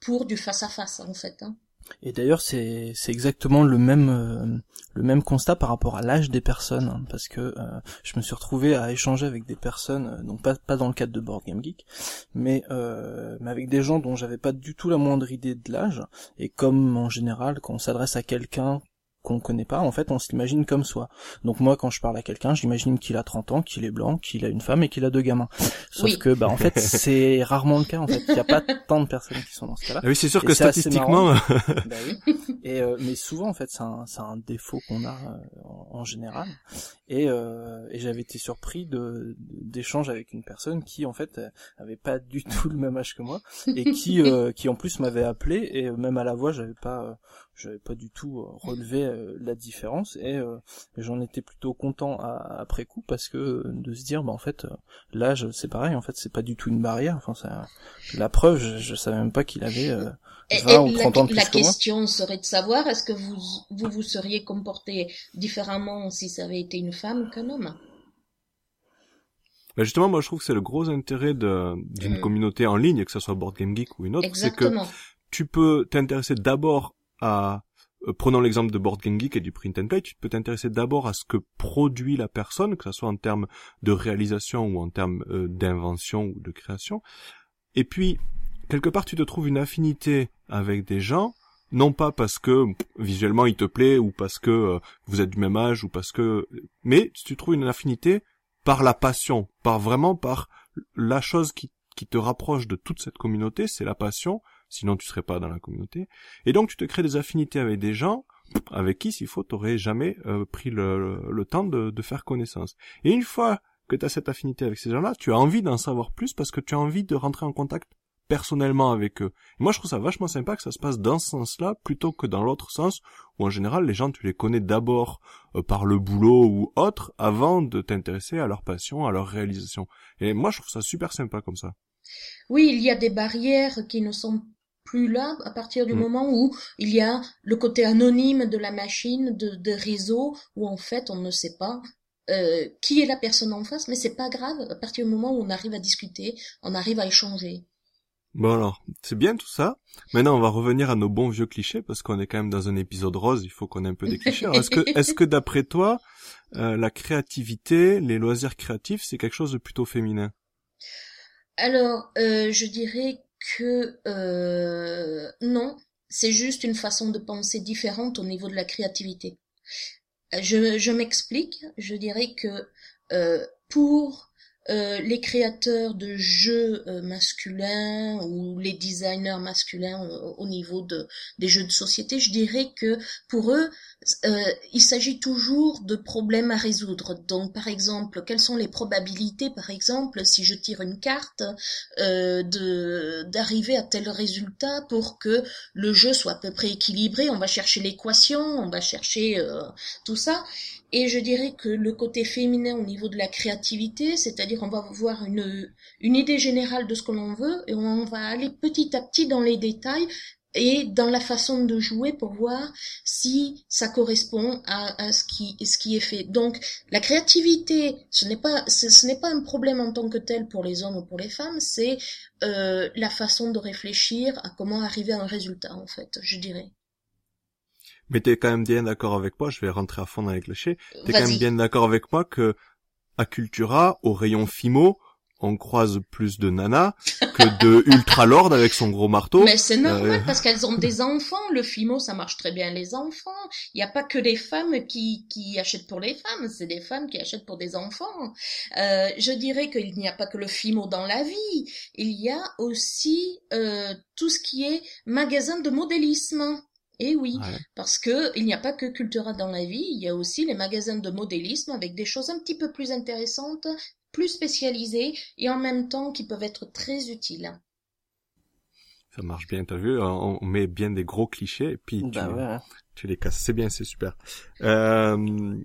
pour 0.00 0.24
du 0.26 0.36
face-à-face, 0.38 1.00
en 1.00 1.14
fait. 1.14 1.42
Hein. 1.42 1.56
Et 2.02 2.12
d'ailleurs, 2.12 2.40
c'est 2.40 2.94
exactement 3.08 3.62
le 3.62 3.78
même 3.78 4.08
euh, 4.08 4.58
le 4.94 5.02
même 5.02 5.22
constat 5.22 5.56
par 5.56 5.68
rapport 5.68 5.96
à 5.96 6.02
l'âge 6.02 6.30
des 6.30 6.40
personnes, 6.40 6.88
hein, 6.88 7.02
parce 7.08 7.28
que 7.28 7.54
euh, 7.56 7.80
je 8.02 8.14
me 8.16 8.22
suis 8.22 8.34
retrouvé 8.34 8.74
à 8.74 8.90
échanger 8.90 9.26
avec 9.26 9.46
des 9.46 9.56
personnes, 9.56 10.18
euh, 10.18 10.22
donc 10.22 10.42
pas 10.42 10.54
pas 10.54 10.76
dans 10.76 10.88
le 10.88 10.94
cadre 10.94 11.12
de 11.12 11.20
Board 11.20 11.44
Game 11.46 11.62
Geek, 11.62 11.86
mais 12.34 12.64
mais 13.40 13.50
avec 13.50 13.68
des 13.68 13.82
gens 13.82 13.98
dont 13.98 14.16
j'avais 14.16 14.38
pas 14.38 14.52
du 14.52 14.74
tout 14.74 14.90
la 14.90 14.96
moindre 14.96 15.30
idée 15.30 15.54
de 15.54 15.72
l'âge. 15.72 16.02
Et 16.38 16.48
comme 16.48 16.96
en 16.96 17.08
général, 17.08 17.60
quand 17.60 17.74
on 17.74 17.78
s'adresse 17.78 18.16
à 18.16 18.22
quelqu'un 18.22 18.80
qu'on 19.22 19.40
connaît 19.40 19.64
pas, 19.64 19.80
en 19.80 19.92
fait, 19.92 20.10
on 20.10 20.18
s'imagine 20.18 20.64
comme 20.64 20.84
soi. 20.84 21.08
Donc 21.44 21.60
moi, 21.60 21.76
quand 21.76 21.90
je 21.90 22.00
parle 22.00 22.16
à 22.16 22.22
quelqu'un, 22.22 22.54
j'imagine 22.54 22.98
qu'il 22.98 23.16
a 23.16 23.22
30 23.22 23.52
ans, 23.52 23.62
qu'il 23.62 23.84
est 23.84 23.90
blanc, 23.90 24.16
qu'il 24.18 24.44
a 24.44 24.48
une 24.48 24.60
femme 24.60 24.82
et 24.82 24.88
qu'il 24.88 25.04
a 25.04 25.10
deux 25.10 25.20
gamins. 25.20 25.48
Sauf 25.90 26.04
Oui. 26.10 26.18
que, 26.18 26.34
bah, 26.34 26.48
en 26.48 26.56
fait, 26.56 26.78
c'est 26.78 27.42
rarement 27.42 27.78
le 27.78 27.84
cas. 27.84 27.98
En 27.98 28.06
fait, 28.06 28.22
il 28.28 28.34
n'y 28.34 28.40
a 28.40 28.44
pas 28.44 28.62
tant 28.88 29.00
de 29.00 29.06
personnes 29.06 29.38
qui 29.46 29.54
sont 29.54 29.66
dans 29.66 29.76
ce 29.76 29.86
cas-là. 29.88 30.00
Ah 30.02 30.06
oui, 30.08 30.16
c'est 30.16 30.28
sûr 30.28 30.42
Et 30.42 30.46
que 30.46 30.54
statistiquement, 30.54 31.34
Bah 31.86 31.96
oui. 32.06 32.36
Et 32.62 32.80
euh, 32.82 32.96
mais 33.00 33.14
souvent 33.14 33.48
en 33.48 33.54
fait 33.54 33.70
c'est 33.70 33.82
un, 33.82 34.04
c'est 34.06 34.20
un 34.20 34.36
défaut 34.36 34.80
qu'on 34.86 35.04
a 35.04 35.12
euh, 35.14 35.62
en, 35.64 35.88
en 36.00 36.04
général. 36.04 36.46
Et, 37.08 37.28
euh, 37.28 37.86
et 37.90 37.98
j'avais 37.98 38.20
été 38.20 38.38
surpris 38.38 38.86
de 38.86 39.34
d'échanges 39.38 40.10
avec 40.10 40.32
une 40.32 40.42
personne 40.44 40.84
qui 40.84 41.06
en 41.06 41.12
fait 41.12 41.38
euh, 41.38 41.48
avait 41.78 41.96
pas 41.96 42.18
du 42.18 42.44
tout 42.44 42.68
le 42.68 42.76
même 42.76 42.96
âge 42.98 43.14
que 43.14 43.22
moi 43.22 43.40
et 43.74 43.84
qui 43.92 44.20
euh, 44.22 44.52
qui 44.52 44.68
en 44.68 44.74
plus 44.74 45.00
m'avait 45.00 45.24
appelé 45.24 45.68
et 45.72 45.86
euh, 45.88 45.96
même 45.96 46.18
à 46.18 46.24
la 46.24 46.34
voix 46.34 46.52
j'avais 46.52 46.74
pas 46.82 47.02
euh, 47.02 47.14
j'avais 47.60 47.78
pas 47.78 47.94
du 47.94 48.10
tout 48.10 48.40
euh, 48.40 48.46
relevé 48.46 49.04
euh, 49.04 49.36
la 49.40 49.54
différence 49.54 50.16
et, 50.20 50.36
euh, 50.36 50.56
et 50.96 51.02
j'en 51.02 51.20
étais 51.20 51.42
plutôt 51.42 51.74
content 51.74 52.16
à- 52.18 52.56
après 52.60 52.84
coup 52.86 53.02
parce 53.06 53.28
que 53.28 53.62
de 53.66 53.94
se 53.94 54.04
dire 54.04 54.22
bah 54.24 54.32
en 54.32 54.38
fait 54.38 54.66
l'âge 55.12 55.50
c'est 55.52 55.68
pareil 55.68 55.94
en 55.94 56.02
fait 56.02 56.16
c'est 56.16 56.32
pas 56.32 56.42
du 56.42 56.56
tout 56.56 56.70
une 56.70 56.82
barrière 56.82 57.16
enfin 57.16 57.34
ça 57.34 57.70
la 58.14 58.28
preuve 58.28 58.58
je, 58.58 58.78
je 58.78 58.94
savais 58.94 59.16
même 59.18 59.32
pas 59.32 59.44
qu'il 59.44 59.64
avait 59.64 59.90
euh, 59.90 60.10
Et, 60.50 60.56
20 60.56 60.80
ou 60.80 60.90
et 60.90 60.92
30 60.92 61.16
ans 61.18 61.24
de 61.24 61.30
plus 61.30 61.36
la 61.36 61.46
que 61.50 61.58
moi. 61.58 61.72
question 61.72 62.06
serait 62.06 62.36
de 62.38 62.44
savoir 62.44 62.86
est-ce 62.86 63.04
que 63.04 63.12
vous, 63.12 63.36
vous 63.70 63.88
vous 63.90 64.02
seriez 64.02 64.44
comporté 64.44 65.12
différemment 65.34 66.10
si 66.10 66.28
ça 66.28 66.44
avait 66.44 66.60
été 66.60 66.76
une 66.78 66.92
femme 66.92 67.30
qu'un 67.30 67.48
homme? 67.50 67.74
Bah, 69.76 69.84
justement, 69.84 70.08
moi 70.08 70.20
je 70.20 70.26
trouve 70.26 70.40
que 70.40 70.44
c'est 70.44 70.54
le 70.54 70.60
gros 70.60 70.88
intérêt 70.90 71.34
d'une 71.34 72.18
Mm. 72.18 72.18
communauté 72.18 72.66
en 72.66 72.76
ligne, 72.76 73.04
que 73.04 73.12
ce 73.12 73.20
soit 73.20 73.34
Board 73.34 73.56
Game 73.56 73.76
Geek 73.76 73.98
ou 73.98 74.06
une 74.06 74.16
autre, 74.16 74.30
c'est 74.36 74.50
que 74.50 74.72
tu 75.30 75.46
peux 75.46 75.86
t'intéresser 75.90 76.34
d'abord 76.34 76.94
à 77.20 77.64
euh, 78.08 78.12
prenons 78.12 78.40
l'exemple 78.40 78.72
de 78.72 78.78
Board 78.78 79.00
Game 79.00 79.20
Geek 79.20 79.36
et 79.36 79.40
du 79.40 79.52
print 79.52 79.78
and 79.78 79.86
play, 79.86 80.00
tu 80.00 80.14
peux 80.14 80.28
t'intéresser 80.28 80.70
d'abord 80.70 81.06
à 81.06 81.12
ce 81.12 81.24
que 81.24 81.36
produit 81.58 82.16
la 82.16 82.28
personne, 82.28 82.76
que 82.76 82.84
ce 82.84 82.92
soit 82.92 83.08
en 83.08 83.16
termes 83.16 83.46
de 83.82 83.92
réalisation 83.92 84.66
ou 84.66 84.80
en 84.80 84.90
termes 84.90 85.24
euh, 85.28 85.48
d'invention 85.48 86.24
ou 86.24 86.40
de 86.40 86.50
création. 86.50 87.02
Et 87.74 87.84
puis, 87.84 88.18
quelque 88.68 88.88
part, 88.88 89.04
tu 89.04 89.16
te 89.16 89.22
trouves 89.22 89.48
une 89.48 89.58
affinité 89.58 90.30
avec 90.48 90.84
des 90.84 91.00
gens, 91.00 91.34
non 91.72 91.92
pas 91.92 92.10
parce 92.10 92.38
que 92.38 92.64
visuellement 92.98 93.46
il 93.46 93.54
te 93.54 93.64
plaît 93.64 93.98
ou 93.98 94.10
parce 94.10 94.38
que 94.38 94.50
euh, 94.50 94.78
vous 95.06 95.20
êtes 95.20 95.30
du 95.30 95.38
même 95.38 95.56
âge 95.56 95.84
ou 95.84 95.88
parce 95.88 96.10
que, 96.10 96.48
mais 96.82 97.12
tu 97.14 97.36
trouves 97.36 97.54
une 97.54 97.64
affinité 97.64 98.22
par 98.64 98.82
la 98.82 98.94
passion, 98.94 99.48
par 99.62 99.78
vraiment 99.78 100.16
par 100.16 100.48
la 100.96 101.20
chose 101.20 101.52
qui 101.52 101.70
te 102.08 102.18
rapproche 102.18 102.66
de 102.66 102.76
toute 102.76 103.00
cette 103.00 103.18
communauté, 103.18 103.66
c'est 103.66 103.84
la 103.84 103.94
passion, 103.94 104.40
sinon 104.70 104.96
tu 104.96 105.06
serais 105.06 105.22
pas 105.22 105.38
dans 105.38 105.48
la 105.48 105.58
communauté. 105.58 106.08
Et 106.46 106.54
donc 106.54 106.70
tu 106.70 106.76
te 106.76 106.84
crées 106.84 107.02
des 107.02 107.16
affinités 107.16 107.60
avec 107.60 107.78
des 107.78 107.92
gens 107.92 108.24
avec 108.72 108.98
qui, 108.98 109.12
s'il 109.12 109.26
faut, 109.26 109.42
t'aurais 109.42 109.78
jamais 109.78 110.16
euh, 110.26 110.44
pris 110.44 110.70
le, 110.70 111.22
le 111.30 111.44
temps 111.44 111.64
de, 111.64 111.90
de 111.90 112.02
faire 112.02 112.24
connaissance. 112.24 112.76
Et 113.04 113.12
une 113.12 113.22
fois 113.22 113.60
que 113.88 113.96
tu 113.96 114.04
as 114.04 114.08
cette 114.08 114.28
affinité 114.28 114.64
avec 114.64 114.78
ces 114.78 114.90
gens-là, 114.90 115.14
tu 115.18 115.32
as 115.32 115.38
envie 115.38 115.62
d'en 115.62 115.76
savoir 115.76 116.12
plus 116.12 116.32
parce 116.32 116.50
que 116.50 116.60
tu 116.60 116.74
as 116.74 116.78
envie 116.78 117.04
de 117.04 117.14
rentrer 117.14 117.46
en 117.46 117.52
contact 117.52 117.92
personnellement 118.28 118.92
avec 118.92 119.20
eux. 119.22 119.32
Et 119.58 119.64
moi, 119.64 119.72
je 119.72 119.78
trouve 119.78 119.90
ça 119.90 119.98
vachement 119.98 120.28
sympa 120.28 120.54
que 120.54 120.62
ça 120.62 120.70
se 120.70 120.78
passe 120.78 121.00
dans 121.00 121.18
ce 121.18 121.30
sens-là 121.30 121.74
plutôt 121.82 122.12
que 122.12 122.28
dans 122.28 122.44
l'autre 122.44 122.70
sens 122.70 123.00
où 123.38 123.46
en 123.46 123.50
général 123.50 123.84
les 123.84 123.94
gens 123.94 124.12
tu 124.12 124.24
les 124.24 124.34
connais 124.34 124.60
d'abord 124.60 125.20
euh, 125.56 125.62
par 125.62 125.84
le 125.84 125.98
boulot 125.98 126.46
ou 126.46 126.72
autre 126.76 127.12
avant 127.18 127.60
de 127.60 127.82
t'intéresser 127.82 128.38
à 128.38 128.46
leur 128.46 128.62
passion, 128.62 129.04
à 129.06 129.10
leur 129.10 129.26
réalisation. 129.26 129.88
Et 130.20 130.32
moi, 130.32 130.52
je 130.52 130.60
trouve 130.60 130.70
ça 130.70 130.80
super 130.80 131.12
sympa 131.12 131.40
comme 131.42 131.56
ça. 131.56 131.72
Oui, 132.48 132.70
il 132.72 132.80
y 132.80 132.90
a 132.90 132.94
des 132.94 133.10
barrières 133.10 133.86
qui 133.88 134.00
ne 134.00 134.12
sont 134.12 134.42
plus 134.90 135.08
là 135.08 135.36
à 135.44 135.50
partir 135.52 135.86
du 135.86 135.94
Mm. 135.94 136.00
moment 136.04 136.26
où 136.32 136.52
il 136.78 136.90
y 136.90 137.00
a 137.00 137.20
le 137.42 137.56
côté 137.56 137.84
anonyme 137.84 138.46
de 138.46 138.58
la 138.58 138.72
machine, 138.72 139.36
de, 139.36 139.50
de 139.54 139.70
réseau, 139.70 140.36
où 140.56 140.66
en 140.68 140.76
fait 140.76 141.10
on 141.10 141.16
ne 141.16 141.30
sait 141.30 141.56
pas 141.58 141.80
euh, 142.28 142.68
qui 142.82 143.00
est 143.00 143.06
la 143.06 143.16
personne 143.16 143.52
en 143.52 143.64
face, 143.64 143.88
mais 143.88 143.94
c'est 143.94 144.16
pas 144.16 144.28
grave 144.28 144.58
à 144.68 144.74
partir 144.74 145.04
du 145.04 145.10
moment 145.10 145.32
où 145.36 145.42
on 145.42 145.50
arrive 145.50 145.74
à 145.74 145.78
discuter, 145.78 146.34
on 146.62 146.74
arrive 146.74 146.98
à 147.00 147.06
échanger. 147.06 147.64
Bon 148.34 148.52
alors, 148.54 148.84
c'est 149.02 149.18
bien 149.18 149.34
tout 149.36 149.48
ça. 149.48 149.78
Maintenant, 150.12 150.36
on 150.36 150.40
va 150.40 150.48
revenir 150.48 150.90
à 150.90 150.94
nos 150.94 151.08
bons 151.08 151.30
vieux 151.30 151.46
clichés 151.46 151.82
parce 151.82 152.02
qu'on 152.02 152.20
est 152.20 152.28
quand 152.28 152.38
même 152.38 152.50
dans 152.50 152.68
un 152.68 152.76
épisode 152.76 153.16
rose. 153.16 153.42
Il 153.44 153.50
faut 153.50 153.66
qu'on 153.66 153.84
ait 153.84 153.88
un 153.88 153.94
peu 153.94 154.06
des 154.08 154.18
clichés. 154.18 154.46
Est-ce 154.52 154.70
que, 154.70 154.82
est-ce 154.98 155.14
que 155.14 155.24
d'après 155.24 155.64
toi, 155.64 155.98
euh, 156.54 156.76
la 156.76 156.90
créativité, 156.90 158.00
les 158.00 158.18
loisirs 158.18 158.54
créatifs, 158.54 159.02
c'est 159.04 159.18
quelque 159.18 159.34
chose 159.34 159.52
de 159.52 159.58
plutôt 159.58 159.84
féminin? 159.84 160.30
Alors, 161.56 162.12
euh, 162.18 162.52
je 162.52 162.66
dirais 162.66 163.18
que 163.40 164.00
euh, 164.06 165.30
non, 165.40 165.76
c'est 166.08 166.32
juste 166.32 166.64
une 166.64 166.74
façon 166.74 167.10
de 167.10 167.18
penser 167.18 167.60
différente 167.60 168.18
au 168.18 168.24
niveau 168.24 168.48
de 168.48 168.54
la 168.54 168.64
créativité. 168.64 169.38
Euh, 170.34 170.40
Je, 170.42 170.78
je 170.78 170.92
m'explique, 170.92 171.64
je 171.78 171.94
dirais 171.94 172.34
que 172.34 172.68
euh, 173.12 173.46
pour 173.68 174.29
euh, 174.70 175.00
les 175.00 175.20
créateurs 175.20 175.94
de 175.94 176.16
jeux 176.16 176.82
euh, 176.86 177.02
masculins 177.02 178.20
ou 178.22 178.58
les 178.58 178.72
designers 178.72 179.38
masculins 179.40 180.00
au, 180.00 180.44
au 180.44 180.48
niveau 180.48 180.82
de, 180.82 181.08
des 181.38 181.48
jeux 181.48 181.64
de 181.64 181.72
société, 181.72 182.20
je 182.20 182.30
dirais 182.30 182.72
que 182.76 182.98
pour 183.28 183.52
eux, 183.52 183.68
euh, 184.24 184.44
il 184.72 184.80
s'agit 184.80 185.20
toujours 185.20 185.80
de 185.82 185.96
problèmes 185.96 186.50
à 186.50 186.56
résoudre. 186.56 187.14
Donc, 187.28 187.52
par 187.52 187.68
exemple, 187.68 188.22
quelles 188.24 188.40
sont 188.40 188.56
les 188.56 188.68
probabilités, 188.68 189.50
par 189.50 189.68
exemple, 189.68 190.24
si 190.24 190.44
je 190.44 190.54
tire 190.54 190.80
une 190.80 190.98
carte, 191.00 191.42
euh, 191.98 192.42
de 192.42 193.24
d'arriver 193.28 193.76
à 193.76 193.82
tel 193.82 194.08
résultat 194.08 194.82
pour 194.88 195.18
que 195.18 195.42
le 195.74 195.92
jeu 195.92 196.12
soit 196.12 196.32
à 196.32 196.36
peu 196.36 196.52
près 196.52 196.70
équilibré? 196.70 197.28
On 197.28 197.38
va 197.38 197.46
chercher 197.46 197.80
l'équation, 197.80 198.40
on 198.40 198.70
va 198.70 198.80
chercher 198.80 199.38
euh, 199.38 199.62
tout 200.04 200.16
ça. 200.16 200.44
Et 200.92 201.08
je 201.08 201.18
dirais 201.18 201.54
que 201.56 201.68
le 201.68 201.92
côté 201.92 202.24
féminin 202.24 202.76
au 202.76 202.82
niveau 202.82 203.08
de 203.08 203.16
la 203.16 203.28
créativité, 203.28 204.16
c'est-à-dire 204.16 204.62
on 204.62 204.68
va 204.68 204.88
voir 204.90 205.24
une, 205.24 205.72
une 206.00 206.16
idée 206.16 206.38
générale 206.38 206.86
de 206.86 206.94
ce 206.94 207.02
que 207.02 207.12
l'on 207.12 207.34
veut 207.34 207.62
et 207.68 207.74
on 207.74 208.04
va 208.04 208.26
aller 208.26 208.50
petit 208.50 208.94
à 208.96 209.02
petit 209.02 209.26
dans 209.26 209.40
les 209.40 209.56
détails 209.56 210.08
et 210.54 210.84
dans 210.84 211.08
la 211.08 211.20
façon 211.20 211.64
de 211.64 211.78
jouer 211.78 212.12
pour 212.12 212.32
voir 212.32 212.72
si 213.04 213.64
ça 213.68 213.88
correspond 213.88 214.60
à, 214.66 215.00
à 215.02 215.12
ce 215.12 215.24
qui 215.24 215.56
ce 215.64 215.78
qui 215.78 215.96
est 215.96 216.00
fait. 216.00 216.24
Donc 216.24 216.58
la 216.90 217.00
créativité, 217.00 217.96
ce 218.10 218.26
n'est 218.26 218.36
pas 218.36 218.64
ce, 218.66 219.06
n'est 219.06 219.20
pas 219.20 219.30
un 219.30 219.42
problème 219.42 219.80
en 219.80 219.92
tant 219.92 220.08
que 220.08 220.18
tel 220.18 220.48
pour 220.48 220.64
les 220.64 220.82
hommes 220.82 220.96
ou 220.96 221.04
pour 221.04 221.18
les 221.18 221.30
femmes, 221.30 221.60
c'est 221.60 221.98
euh, 222.42 222.90
la 222.96 223.10
façon 223.10 223.50
de 223.52 223.58
réfléchir 223.58 224.38
à 224.44 224.50
comment 224.50 224.82
arriver 224.82 225.12
à 225.12 225.20
un 225.20 225.26
résultat 225.26 225.74
en 225.74 225.86
fait, 225.86 226.18
je 226.22 226.38
dirais. 226.38 226.72
Mais 228.10 228.20
t'es 228.20 228.36
quand 228.36 228.50
même 228.50 228.64
bien 228.64 228.82
d'accord 228.82 229.14
avec 229.14 229.38
moi, 229.40 229.50
je 229.50 229.60
vais 229.60 229.70
rentrer 229.70 230.02
à 230.02 230.06
fond 230.06 230.22
dans 230.22 230.32
les 230.32 230.40
clichés, 230.40 230.76
t'es 231.06 231.12
quand 231.12 231.26
même 231.28 231.38
bien 231.38 231.52
d'accord 231.52 231.84
avec 231.84 232.12
moi 232.12 232.24
que 232.24 232.54
à 233.16 233.24
Cultura, 233.26 233.98
au 234.02 234.12
rayon 234.14 234.46
Fimo, 234.46 234.98
on 235.42 235.56
croise 235.56 236.00
plus 236.10 236.38
de 236.38 236.50
nanas 236.50 236.92
que 237.34 237.64
de 237.64 237.82
Ultra 237.86 238.26
Lord 238.26 238.52
avec 238.52 238.74
son 238.74 238.90
gros 238.90 239.08
marteau. 239.08 239.42
Mais 239.42 239.56
c'est 239.56 239.78
normal 239.78 240.10
Euh. 240.10 240.18
parce 240.26 240.42
qu'elles 240.42 240.66
ont 240.66 240.76
des 240.76 241.00
enfants. 241.14 241.36
Le 241.52 241.62
Fimo, 241.62 241.98
ça 241.98 242.12
marche 242.12 242.36
très 242.36 242.52
bien 242.52 242.70
les 242.70 242.94
enfants. 242.94 243.30
Il 243.72 243.78
n'y 243.78 243.82
a 243.82 243.88
pas 243.88 244.02
que 244.02 244.18
des 244.18 244.36
femmes 244.36 244.86
qui, 244.86 245.26
qui 245.30 245.58
achètent 245.58 245.86
pour 245.86 245.98
les 245.98 246.14
femmes, 246.14 246.48
c'est 246.50 246.66
des 246.66 246.82
femmes 246.82 247.08
qui 247.08 247.18
achètent 247.18 247.46
pour 247.46 247.56
des 247.56 247.74
enfants. 247.74 248.34
Euh, 248.76 249.08
je 249.16 249.32
dirais 249.32 249.70
qu'il 249.70 249.94
n'y 249.94 250.08
a 250.08 250.12
pas 250.12 250.26
que 250.26 250.36
le 250.36 250.46
Fimo 250.46 250.86
dans 250.88 251.06
la 251.06 251.22
vie. 251.22 251.72
Il 251.94 252.10
y 252.10 252.28
a 252.30 252.42
aussi 252.58 253.38
euh, 253.54 253.94
tout 254.16 254.28
ce 254.28 254.38
qui 254.40 254.64
est 254.64 254.82
magasin 255.06 255.58
de 255.60 255.70
modélisme. 255.70 256.60
Et 257.00 257.16
oui, 257.16 257.38
Ouais. 257.40 257.58
parce 257.74 257.98
que 257.98 258.36
il 258.38 258.44
n'y 258.44 258.52
a 258.54 258.58
pas 258.58 258.72
que 258.72 258.86
Cultura 258.86 259.32
dans 259.32 259.50
la 259.50 259.64
vie, 259.64 259.86
il 259.90 259.98
y 260.02 260.08
a 260.08 260.14
aussi 260.14 260.44
les 260.46 260.54
magasins 260.54 260.98
de 260.98 261.10
modélisme 261.10 261.72
avec 261.72 261.94
des 261.94 262.04
choses 262.04 262.30
un 262.30 262.38
petit 262.38 262.56
peu 262.56 262.70
plus 262.72 262.92
intéressantes, 262.92 263.66
plus 264.12 264.28
spécialisées 264.28 265.14
et 265.38 265.48
en 265.50 265.58
même 265.58 265.88
temps 265.88 266.12
qui 266.12 266.26
peuvent 266.26 266.42
être 266.42 266.66
très 266.66 267.10
utiles. 267.10 267.52
Ça 269.16 269.22
marche 269.22 269.46
bien, 269.48 269.64
t'as 269.64 269.76
vu, 269.76 269.98
on 270.00 270.38
on 270.42 270.46
met 270.46 270.66
bien 270.68 270.90
des 270.90 271.04
gros 271.04 271.26
clichés 271.26 271.72
et 271.72 271.76
puis 271.76 271.98
tu, 272.02 272.10
Bah 272.10 272.28
ouais. 272.30 272.42
hein. 272.42 272.62
tu 272.94 273.06
les 273.08 273.16
casses. 273.16 273.38
C'est 273.38 273.52
bien, 273.52 273.68
c'est 273.68 273.84
super. 273.84 274.16
Euh, 274.60 275.56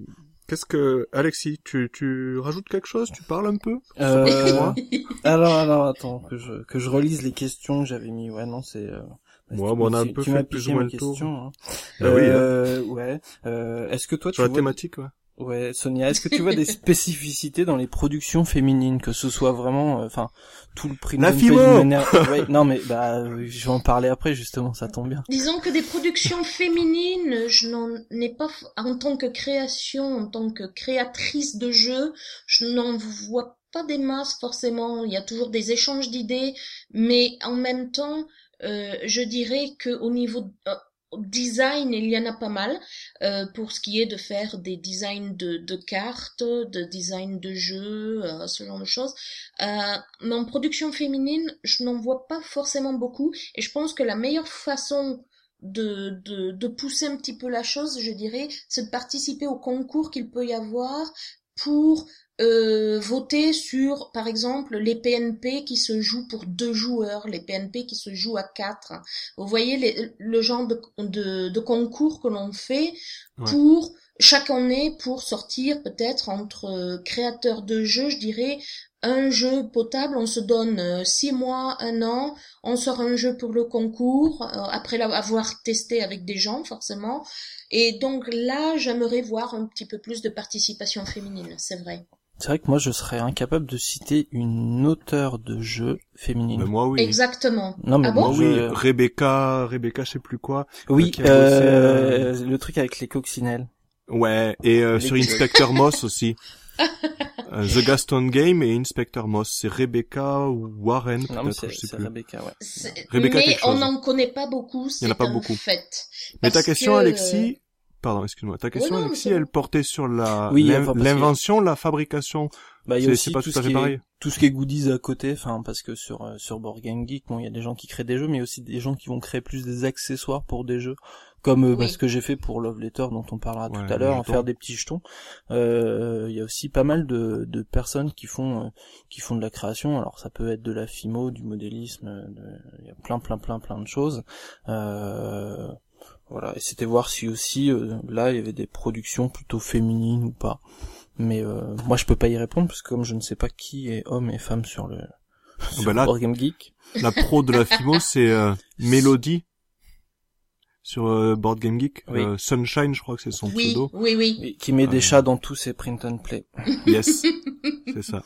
Qu'est-ce 0.48 0.66
que 0.66 1.08
Alexis, 1.12 1.60
tu, 1.64 1.90
tu 1.92 2.38
rajoutes 2.38 2.70
quelque 2.70 2.88
chose? 2.88 3.12
Tu 3.12 3.24
parles 3.24 3.48
un 3.48 3.58
peu? 3.58 3.80
Euh, 4.00 4.72
alors, 5.24 5.56
alors, 5.56 5.88
attends, 5.88 6.20
que 6.20 6.38
je, 6.38 6.64
que 6.64 6.78
je 6.78 6.88
relise 6.90 7.24
les 7.24 7.32
questions 7.32 7.80
que 7.82 7.88
j'avais 7.88 8.12
mis. 8.12 8.30
Ouais, 8.30 8.46
non, 8.46 8.62
c'est... 8.62 8.86
Euh... 8.86 9.02
bah, 9.52 9.58
Ouais, 9.58 9.70
tu- 9.72 9.76
bon, 9.78 9.90
on 9.90 9.94
a 9.94 10.00
un 10.00 10.06
tu- 10.08 10.14
peu 10.14 10.24
tu 10.24 10.32
fait 10.32 10.44
plus 10.44 10.68
ou 10.68 10.72
moins 10.74 10.84
le 10.84 10.90
tour. 10.92 11.12
question, 11.14 11.36
hein. 11.48 11.52
Bah 12.00 12.12
oui, 12.14 12.22
hein. 12.24 12.26
euh, 12.36 12.82
ouais. 12.82 13.22
Euh, 13.46 13.90
est-ce 13.90 14.08
que 14.08 14.16
toi, 14.16 14.32
tu 14.32 14.36
sur 14.36 14.44
la 14.44 14.50
vois... 14.50 14.56
thématique, 14.56 14.98
ouais. 14.98 15.06
Ouais, 15.38 15.72
Sonia, 15.74 16.10
est-ce 16.10 16.22
que 16.22 16.30
tu 16.30 16.42
vois 16.42 16.56
des 16.56 16.64
spécificités 16.66 17.66
dans 17.66 17.76
les 17.76 17.88
productions 17.88 18.46
féminines, 18.46 19.02
que 19.02 19.12
ce 19.12 19.30
soit 19.30 19.52
vraiment, 19.52 20.02
euh, 20.02 20.06
enfin, 20.06 20.30
tout 20.78 20.88
le 20.88 20.96
prix 20.96 21.18
La 21.18 21.34
de 21.34 21.38
ouais, 22.32 22.46
Non, 22.48 22.64
mais 22.64 22.80
bah, 22.88 23.18
euh, 23.20 23.44
je 23.46 23.66
vais 23.66 23.70
en 23.72 23.82
parler 23.82 24.08
après 24.08 24.34
justement, 24.34 24.74
ça 24.74 24.88
tombe 24.88 25.10
bien. 25.10 25.24
Disons 25.28 25.60
que 25.60 25.70
des 25.70 25.82
productions 25.82 26.42
féminines, 26.46 27.48
je 27.50 27.68
n'en 27.68 27.90
ai 28.12 28.30
pas, 28.30 28.48
en 28.78 28.98
tant 28.98 29.18
que 29.18 29.26
création, 29.26 30.06
en 30.20 30.28
tant 30.28 30.50
que 30.52 30.64
créatrice 30.64 31.58
de 31.58 31.70
jeux, 31.70 32.14
je 32.48 32.66
n'en 32.66 32.98
vois 32.98 33.58
pas 33.74 33.84
des 33.84 33.98
masses 33.98 34.38
forcément. 34.40 35.04
Il 35.04 35.12
y 35.12 35.18
a 35.18 35.22
toujours 35.22 35.50
des 35.50 35.72
échanges 35.74 36.10
d'idées, 36.10 36.54
mais 36.94 37.38
en 37.44 37.56
même 37.56 37.92
temps, 37.92 38.26
euh, 38.64 38.96
je 39.04 39.22
dirais 39.22 39.72
que 39.80 39.90
au 39.90 40.12
niveau 40.12 40.52
euh, 40.68 40.76
design, 41.18 41.94
il 41.94 42.10
y 42.10 42.18
en 42.18 42.26
a 42.26 42.34
pas 42.34 42.50
mal 42.50 42.80
euh, 43.24 43.46
pour 43.54 43.72
ce 43.72 43.80
qui 43.80 44.02
est 44.02 44.06
de 44.06 44.18
faire 44.18 44.58
des 44.58 44.78
designs 44.78 45.36
de, 45.36 45.58
de 45.58 45.76
cartes, 45.76 46.44
de 46.44 46.84
design 46.84 47.40
de 47.40 47.54
jeux, 47.54 48.24
euh, 48.24 48.48
ce 48.48 48.64
genre 48.66 48.80
de 48.80 48.86
choses. 48.86 49.14
Euh, 49.62 49.96
mais 50.22 50.36
en 50.36 50.46
production 50.46 50.92
féminine, 50.92 51.56
je 51.64 51.84
n'en 51.84 52.00
vois 52.00 52.28
pas 52.28 52.42
forcément 52.42 52.94
beaucoup, 52.94 53.34
et 53.56 53.62
je 53.62 53.72
pense 53.72 53.94
que 53.94 54.04
la 54.04 54.16
meilleure 54.16 54.48
façon 54.48 55.24
de, 55.62 56.22
de, 56.26 56.52
de 56.52 56.68
pousser 56.68 57.08
un 57.08 57.18
petit 57.18 57.38
peu 57.38 57.50
la 57.50 57.64
chose, 57.64 58.00
je 58.00 58.12
dirais, 58.12 58.48
c'est 58.68 58.86
de 58.86 58.90
participer 58.90 59.48
au 59.48 59.58
concours 59.58 60.12
qu'il 60.12 60.30
peut 60.30 60.46
y 60.46 60.54
avoir 60.54 61.12
pour 61.56 62.08
euh, 62.42 63.00
voter 63.00 63.54
sur, 63.54 64.12
par 64.12 64.28
exemple, 64.28 64.78
les 64.78 64.96
PNP 64.96 65.64
qui 65.64 65.78
se 65.78 66.02
jouent 66.02 66.28
pour 66.28 66.46
deux 66.46 66.74
joueurs, 66.74 67.28
les 67.28 67.40
PNP 67.40 67.86
qui 67.86 67.96
se 67.96 68.14
jouent 68.14 68.38
à 68.38 68.44
quatre. 68.44 68.94
Vous 69.38 69.48
voyez 69.48 69.78
les- 69.78 70.14
le 70.18 70.42
genre 70.42 70.68
de, 70.68 70.82
de, 70.98 71.50
de 71.50 71.60
concours 71.60 72.22
que 72.22 72.28
l'on 72.28 72.52
fait 72.52 72.94
Ouais. 73.38 73.52
pour 73.52 73.94
chaque 74.20 74.50
année 74.50 74.96
pour 75.00 75.22
sortir 75.22 75.82
peut-être 75.84 76.30
entre 76.30 77.02
créateurs 77.06 77.62
de 77.64 77.84
jeux, 77.84 78.10
je 78.10 78.18
dirais, 78.18 78.60
un 79.02 79.30
jeu 79.30 79.70
potable, 79.72 80.18
on 80.18 80.26
se 80.26 80.40
donne 80.40 80.80
euh, 80.80 81.04
six 81.04 81.32
mois, 81.32 81.78
un 81.82 82.02
an, 82.02 82.36
on 82.64 82.76
sort 82.76 83.02
un 83.02 83.16
jeu 83.16 83.38
pour 83.38 83.54
le 83.54 83.66
concours, 83.66 84.42
euh, 84.44 84.62
après 84.72 84.98
l'avoir 84.98 85.62
testé 85.64 86.02
avec 86.02 86.26
des 86.26 86.38
gens 86.38 86.64
forcément. 86.64 87.26
Et 87.72 87.94
donc 88.00 88.26
là, 88.32 88.78
j'aimerais 88.78 89.22
voir 89.22 89.54
un 89.54 89.66
petit 89.68 89.86
peu 89.86 90.00
plus 90.00 90.22
de 90.22 90.30
participation 90.30 91.06
féminine, 91.06 91.56
c'est 91.58 91.78
vrai. 91.78 92.06
C'est 92.38 92.48
vrai 92.50 92.60
que 92.60 92.68
moi, 92.68 92.80
je 92.80 92.92
serais 92.92 93.20
incapable 93.20 93.66
de 93.66 93.78
citer 93.78 94.28
une 94.32 94.86
auteure 94.86 95.40
de 95.40 95.62
jeu 95.62 95.98
féminine. 96.16 96.60
Mais 96.60 96.66
moi, 96.68 96.86
oui. 96.88 97.02
Exactement. 97.02 97.76
Non, 97.84 97.98
mais 97.98 98.10
Ah 98.10 98.12
moi, 98.12 98.30
bon 98.30 98.38
oui. 98.38 98.56
je- 98.56 98.70
Rebecca, 98.74 99.66
Rebecca, 99.68 100.04
je 100.04 100.12
sais 100.12 100.20
plus 100.20 100.38
quoi. 100.38 100.68
Oui, 100.90 101.12
bossé, 101.18 101.24
euh, 101.26 102.46
le 102.46 102.58
truc 102.58 102.78
avec 102.78 103.00
les 103.00 103.08
coccinelles. 103.08 103.68
Ouais, 104.10 104.56
et 104.64 104.84
euh, 104.84 105.00
sur. 105.00 105.16
Inspector 105.16 105.72
Moss 105.74 106.04
aussi. 106.04 106.36
Euh, 107.54 107.66
The 107.68 107.86
Gaston 107.86 108.24
Game 108.28 108.62
et 108.64 108.76
Inspector 108.76 109.28
Moss. 109.28 109.58
C'est 109.60 109.70
Rebecca 109.70 110.48
Warren, 110.50 111.22
Non, 111.30 111.44
mais 111.44 111.52
peut-être, 111.52 111.60
c'est 111.62 111.70
je 111.70 111.76
sais 111.78 111.88
c'est 111.88 111.96
plus. 111.96 112.06
Rebecca, 112.06 112.44
ouais. 112.44 112.52
C'est- 112.60 113.08
Rebecca 113.12 113.38
mais 113.40 113.58
on 113.64 113.76
n'en 113.76 113.98
connaît 114.02 114.28
pas 114.32 114.48
beaucoup, 114.48 114.90
c'est 114.90 115.08
en 115.08 115.12
a 115.12 115.16
pas 115.16 115.28
beaucoup. 115.28 115.56
fait. 115.56 115.88
Mais 116.44 116.52
ta 116.52 116.64
question, 116.64 116.94
que, 116.94 116.98
Alexis, 117.00 117.62
pardon, 118.06 118.24
excuse-moi, 118.24 118.58
ta 118.58 118.70
question, 118.70 118.96
non, 118.96 119.06
Alexis, 119.06 119.30
elle 119.30 119.48
portait 119.48 119.84
sur 119.84 120.08
la 120.08 120.52
Oui, 120.54 120.64
l'in- 120.64 120.76
enfin, 120.82 120.86
parce 120.94 120.98
que- 121.00 121.04
l'invention, 121.04 121.60
la 121.60 121.76
fabrication. 121.76 122.50
Bah, 122.88 123.00
il 123.00 123.02
y 123.02 123.04
a 123.04 123.08
C'est- 123.08 123.12
aussi 123.14 123.24
c'est 123.26 123.32
pas 123.32 123.40
tout 123.42 123.50
tout 123.50 123.52
ce 123.54 123.60
fait 123.62 123.66
qui 123.66 123.72
est, 123.72 123.74
pareil. 123.74 124.00
tout 124.20 124.30
ce 124.30 124.38
qui 124.40 124.46
est 124.46 124.52
goodies 124.52 124.92
à 124.92 124.98
côté, 125.00 125.32
enfin, 125.34 125.62
parce 125.66 125.82
que 125.82 125.96
sur, 125.96 126.22
euh, 126.22 126.38
sur 126.38 126.60
Board 126.60 126.80
Game 126.82 127.08
Geek, 127.08 127.26
bon, 127.28 127.40
il 127.40 127.44
y 127.46 127.48
a 127.48 127.52
des 127.52 127.62
gens 127.62 127.74
qui 127.76 127.88
créent 127.88 128.04
des 128.04 128.18
jeux, 128.20 128.28
mais 128.28 128.34
il 128.36 128.38
y 128.38 128.42
a 128.42 128.44
aussi 128.44 128.62
des 128.62 128.80
gens 128.80 128.94
qui 128.94 129.10
vont 129.10 129.20
créer 129.20 129.42
plus 129.42 129.64
des 129.66 129.86
accessoires 129.86 130.44
pour 130.44 130.66
des 130.66 130.80
jeux. 130.80 130.96
Comme, 131.42 131.64
euh, 131.64 131.76
bah, 131.76 131.88
ce 131.88 132.00
que 132.00 132.08
j'ai 132.08 132.22
fait 132.22 132.36
pour 132.36 132.60
Love 132.60 132.80
Letter, 132.80 133.06
dont 133.12 133.24
on 133.32 133.38
parlera 133.38 133.70
Ouais, 133.70 133.86
tout 133.86 133.94
à 133.94 133.98
l'heure, 133.98 134.16
en 134.16 134.24
faire 134.24 134.44
des 134.44 134.56
petits 134.56 134.74
jetons. 134.74 135.02
Euh, 135.52 136.26
il 136.28 136.36
y 136.36 136.42
a 136.42 136.44
aussi 136.44 136.70
pas 136.70 136.84
mal 136.84 137.06
de, 137.06 137.46
de 137.48 137.62
personnes 137.62 138.12
qui 138.14 138.26
font, 138.26 138.66
euh, 138.66 138.70
qui 139.12 139.22
font 139.22 139.36
de 139.36 139.42
la 139.42 139.52
création. 139.52 140.00
Alors, 140.00 140.18
ça 140.18 140.32
peut 140.32 140.50
être 140.52 140.64
de 140.64 140.72
la 140.72 140.88
fimo, 140.88 141.30
du 141.30 141.44
modélisme, 141.44 142.08
de- 142.30 142.60
il 142.80 142.88
y 142.88 142.90
a 142.90 142.96
plein, 142.96 143.20
plein, 143.20 143.38
plein, 143.38 143.60
plein 143.60 143.78
de 143.80 143.86
choses. 143.88 144.24
Euh, 144.70 145.68
voilà. 146.30 146.56
Et 146.56 146.60
c'était 146.60 146.86
voir 146.86 147.10
si 147.10 147.28
aussi, 147.28 147.72
euh, 147.72 147.96
là, 148.08 148.32
il 148.32 148.36
y 148.38 148.40
avait 148.40 148.54
des 148.54 148.68
productions 148.68 149.30
plutôt 149.30 149.60
féminines 149.60 150.24
ou 150.24 150.32
pas. 150.32 150.60
Mais 151.18 151.42
euh, 151.42 151.76
moi 151.86 151.96
je 151.96 152.04
peux 152.06 152.16
pas 152.18 152.28
y 152.28 152.38
répondre 152.38 152.68
parce 152.68 152.82
que 152.82 152.90
comme 152.90 153.06
je 153.06 153.16
ne 153.16 153.22
sais 153.22 153.36
pas 153.38 153.48
qui 153.48 153.88
est 153.90 154.04
homme 154.06 154.30
et 154.30 154.38
femme 154.38 154.66
sur 154.66 154.88
le 154.88 154.98
sur 155.72 155.86
bah 155.86 155.94
là- 155.94 156.06
Board 156.06 156.20
Game 156.20 156.36
Geek. 156.36 156.74
La 156.96 157.12
pro 157.14 157.42
de 157.42 157.54
la 157.54 157.64
FIMO, 157.64 158.00
c'est 158.02 158.30
euh, 158.30 158.54
Mélodie 158.80 159.46
sur 160.84 161.08
euh, 161.08 161.36
Board 161.36 161.60
Game 161.60 161.80
Geek. 161.80 162.04
Oui. 162.10 162.20
Euh, 162.20 162.38
Sunshine, 162.38 162.94
je 162.94 163.02
crois 163.02 163.16
que 163.16 163.22
c'est 163.22 163.32
son 163.32 163.50
Oui, 163.56 163.68
pseudo. 163.70 163.90
oui, 163.94 164.16
oui. 164.18 164.40
et 164.44 164.56
qui 164.56 164.74
met 164.74 164.84
Ah. 164.88 164.92
des 164.92 165.00
chats 165.02 165.22
dans 165.22 165.38
tous 165.38 165.56
ses 165.56 165.72
print 165.74 166.04
and 166.04 166.18
play. 166.18 166.46
Yes, 166.86 167.24
c'est 167.94 168.02
ça. 168.04 168.22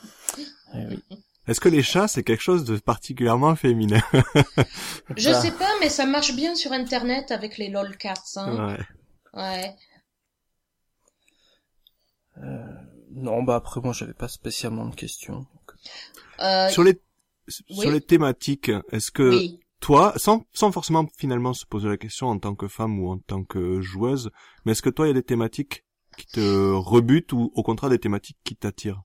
Eh 0.74 0.86
oui. 0.90 1.02
Est-ce 1.46 1.60
que 1.60 1.68
les 1.68 1.82
chats, 1.82 2.06
c'est 2.08 2.22
quelque 2.22 2.42
chose 2.42 2.64
de 2.64 2.76
particulièrement 2.78 3.56
féminin? 3.56 4.00
Je 5.16 5.30
Bah, 5.30 5.40
sais 5.40 5.50
pas, 5.52 5.70
mais 5.80 5.88
ça 5.88 6.06
marche 6.06 6.34
bien 6.34 6.54
sur 6.54 6.72
Internet 6.72 7.30
avec 7.30 7.58
les 7.58 7.68
lolcats. 7.70 8.14
Hein. 8.36 8.76
Ouais. 8.76 8.84
Ouais. 9.32 9.76
euh, 12.38 12.66
non 13.12 13.42
bah 13.42 13.56
après 13.56 13.80
moi 13.80 13.92
j'avais 13.92 14.14
pas 14.14 14.28
spécialement 14.28 14.86
de 14.86 14.94
questions. 14.94 15.46
Euh, 16.40 16.68
Sur 16.68 16.84
les 16.84 17.00
oui. 17.70 17.76
sur 17.80 17.90
les 17.90 18.00
thématiques, 18.00 18.70
est-ce 18.92 19.10
que 19.10 19.28
oui. 19.30 19.60
toi, 19.80 20.12
sans 20.16 20.46
sans 20.52 20.70
forcément 20.72 21.06
finalement 21.16 21.52
se 21.52 21.66
poser 21.66 21.88
la 21.88 21.96
question 21.96 22.28
en 22.28 22.38
tant 22.38 22.54
que 22.54 22.68
femme 22.68 23.00
ou 23.00 23.10
en 23.10 23.18
tant 23.18 23.44
que 23.44 23.80
joueuse, 23.80 24.30
mais 24.64 24.72
est-ce 24.72 24.82
que 24.82 24.90
toi 24.90 25.06
il 25.06 25.08
y 25.08 25.10
a 25.10 25.14
des 25.14 25.22
thématiques 25.24 25.84
qui 26.16 26.26
te 26.26 26.72
rebutent 26.72 27.32
ou 27.32 27.50
au 27.54 27.62
contraire 27.62 27.90
des 27.90 27.98
thématiques 27.98 28.38
qui 28.44 28.56
t'attirent? 28.56 29.02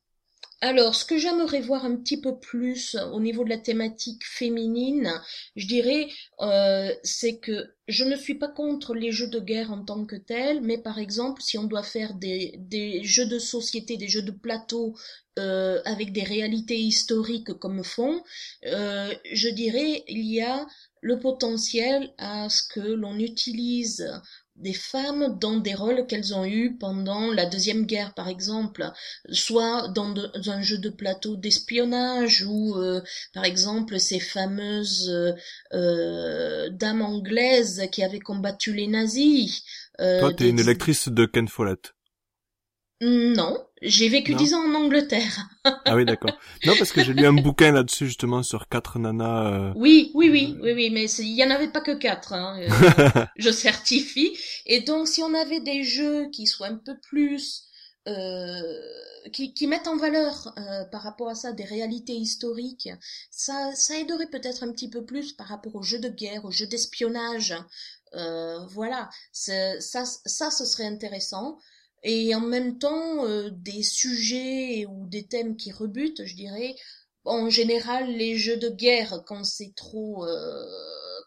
Alors, 0.62 0.96
ce 0.96 1.04
que 1.04 1.18
j'aimerais 1.18 1.60
voir 1.60 1.86
un 1.86 1.98
petit 1.98 2.20
peu 2.20 2.40
plus 2.40 2.96
au 3.12 3.20
niveau 3.20 3.44
de 3.44 3.50
la 3.50 3.58
thématique 3.58 4.24
féminine, 4.24 5.12
je 5.56 5.68
dirais, 5.68 6.08
euh, 6.40 6.94
c'est 7.04 7.40
que 7.40 7.74
je 7.88 8.04
ne 8.06 8.16
suis 8.16 8.36
pas 8.36 8.48
contre 8.48 8.96
les 8.96 9.12
jeux 9.12 9.28
de 9.28 9.40
guerre 9.40 9.72
en 9.72 9.84
tant 9.84 10.06
que 10.06 10.16
tels, 10.16 10.62
mais 10.62 10.78
par 10.78 10.98
exemple, 10.98 11.42
si 11.42 11.58
on 11.58 11.66
doit 11.66 11.84
faire 11.84 12.14
des, 12.16 13.02
jeux 13.04 13.28
de 13.28 13.38
société, 13.38 13.98
des 13.98 14.08
jeux 14.08 14.22
de 14.22 14.32
plateau 14.32 14.96
euh, 15.38 15.82
avec 15.84 16.14
des 16.14 16.24
réalités 16.24 16.80
historiques 16.80 17.54
comme 17.60 17.84
fond, 17.84 18.24
euh, 18.66 19.14
je 19.32 19.50
dirais, 19.50 20.04
il 20.08 20.26
y 20.26 20.42
a 20.42 20.66
le 21.02 21.20
potentiel 21.20 22.14
à 22.18 22.50
ce 22.50 22.64
que 22.68 22.80
l'on 22.80 23.20
utilise 23.20 24.10
des 24.56 24.74
femmes 24.74 25.38
dans 25.40 25.58
des 25.58 25.74
rôles 25.74 26.06
qu'elles 26.08 26.34
ont 26.34 26.46
eus 26.46 26.78
pendant 26.80 27.32
la 27.32 27.46
Deuxième 27.46 27.86
Guerre, 27.86 28.14
par 28.14 28.28
exemple, 28.30 28.90
soit 29.32 29.88
dans, 29.90 30.12
de- 30.12 30.28
dans 30.36 30.52
un 30.52 30.62
jeu 30.62 30.78
de 30.78 30.90
plateau 30.90 31.36
d'espionnage 31.36 32.44
ou, 32.48 32.76
euh, 32.76 33.02
par 33.34 33.44
exemple, 33.46 34.00
ces 34.00 34.20
fameuses 34.20 35.10
euh, 35.10 35.34
euh, 35.74 36.70
dames 36.70 37.02
anglaises 37.02 37.88
qui 37.92 38.04
avaient 38.04 38.20
combattu 38.20 38.74
les 38.74 38.88
nazis. 38.88 39.64
Euh, 40.00 40.20
Toi, 40.22 40.34
t'es 40.34 40.46
des- 40.46 40.50
une 40.52 40.62
lectrice 40.62 41.10
de 41.10 41.26
Ken 41.26 41.48
Follett. 41.48 41.95
Non, 43.02 43.62
j'ai 43.82 44.08
vécu 44.08 44.36
dix 44.36 44.54
ans 44.54 44.64
en 44.66 44.74
Angleterre. 44.74 45.50
Ah 45.66 45.96
oui, 45.96 46.06
d'accord. 46.06 46.38
Non, 46.66 46.76
parce 46.78 46.94
que 46.94 47.04
j'ai 47.04 47.14
lu 47.14 47.26
un 47.26 47.34
bouquin 47.34 47.74
là-dessus 47.74 48.08
justement 48.08 48.42
sur 48.42 48.70
quatre 48.70 49.00
nanas. 49.00 49.52
euh, 49.52 49.74
Oui, 49.76 50.12
oui, 50.14 50.30
oui, 50.30 50.56
oui, 50.62 50.72
oui, 50.72 50.90
mais 50.92 51.06
il 51.20 51.36
y 51.36 51.44
en 51.44 51.50
avait 51.50 51.68
pas 51.68 51.82
que 51.82 51.92
quatre. 51.92 52.32
Hein, 52.32 52.58
euh, 52.62 53.26
je 53.36 53.52
certifie. 53.52 54.38
Et 54.66 54.80
donc, 54.80 55.10
si 55.10 55.22
on 55.22 55.34
avait 55.34 55.60
des 55.60 55.84
jeux 55.84 56.30
qui 56.30 56.48
soient 56.48 56.68
un 56.68 56.78
peu 56.78 56.98
plus 57.00 57.66
qui, 59.34 59.56
qui, 59.56 59.66
mettent 59.66 59.88
en 59.88 59.98
valeur 59.98 60.54
par 60.92 61.02
rapport 61.02 61.28
à 61.28 61.36
ça 61.36 61.52
des 61.52 61.64
réalités 61.64 62.14
historiques, 62.14 62.90
ça, 63.32 63.72
ça 63.74 63.98
aiderait 63.98 64.28
peut-être 64.28 64.64
un 64.64 64.72
petit 64.72 64.92
peu 64.92 65.04
plus 65.04 65.34
par 65.34 65.48
rapport 65.48 65.76
aux 65.76 65.82
jeux 65.82 66.00
de 66.00 66.10
guerre, 66.10 66.46
aux 66.46 66.52
jeux 66.52 66.68
d'espionnage. 66.68 67.56
voilà, 68.70 69.10
ça, 69.34 69.82
ça, 69.82 70.06
ce 70.06 70.66
serait 70.66 70.86
intéressant 70.86 71.58
et 72.06 72.36
en 72.36 72.42
même 72.42 72.78
temps 72.78 73.26
euh, 73.26 73.50
des 73.52 73.82
sujets 73.82 74.86
ou 74.86 75.08
des 75.08 75.26
thèmes 75.26 75.58
qui 75.58 75.72
rebutent, 75.72 76.24
je 76.24 76.36
dirais. 76.36 76.76
En 77.26 77.50
général, 77.50 78.08
les 78.12 78.38
jeux 78.38 78.58
de 78.58 78.70
guerre, 78.70 79.24
quand 79.26 79.44
c'est 79.44 79.74
trop, 79.76 80.24
euh, 80.24 80.64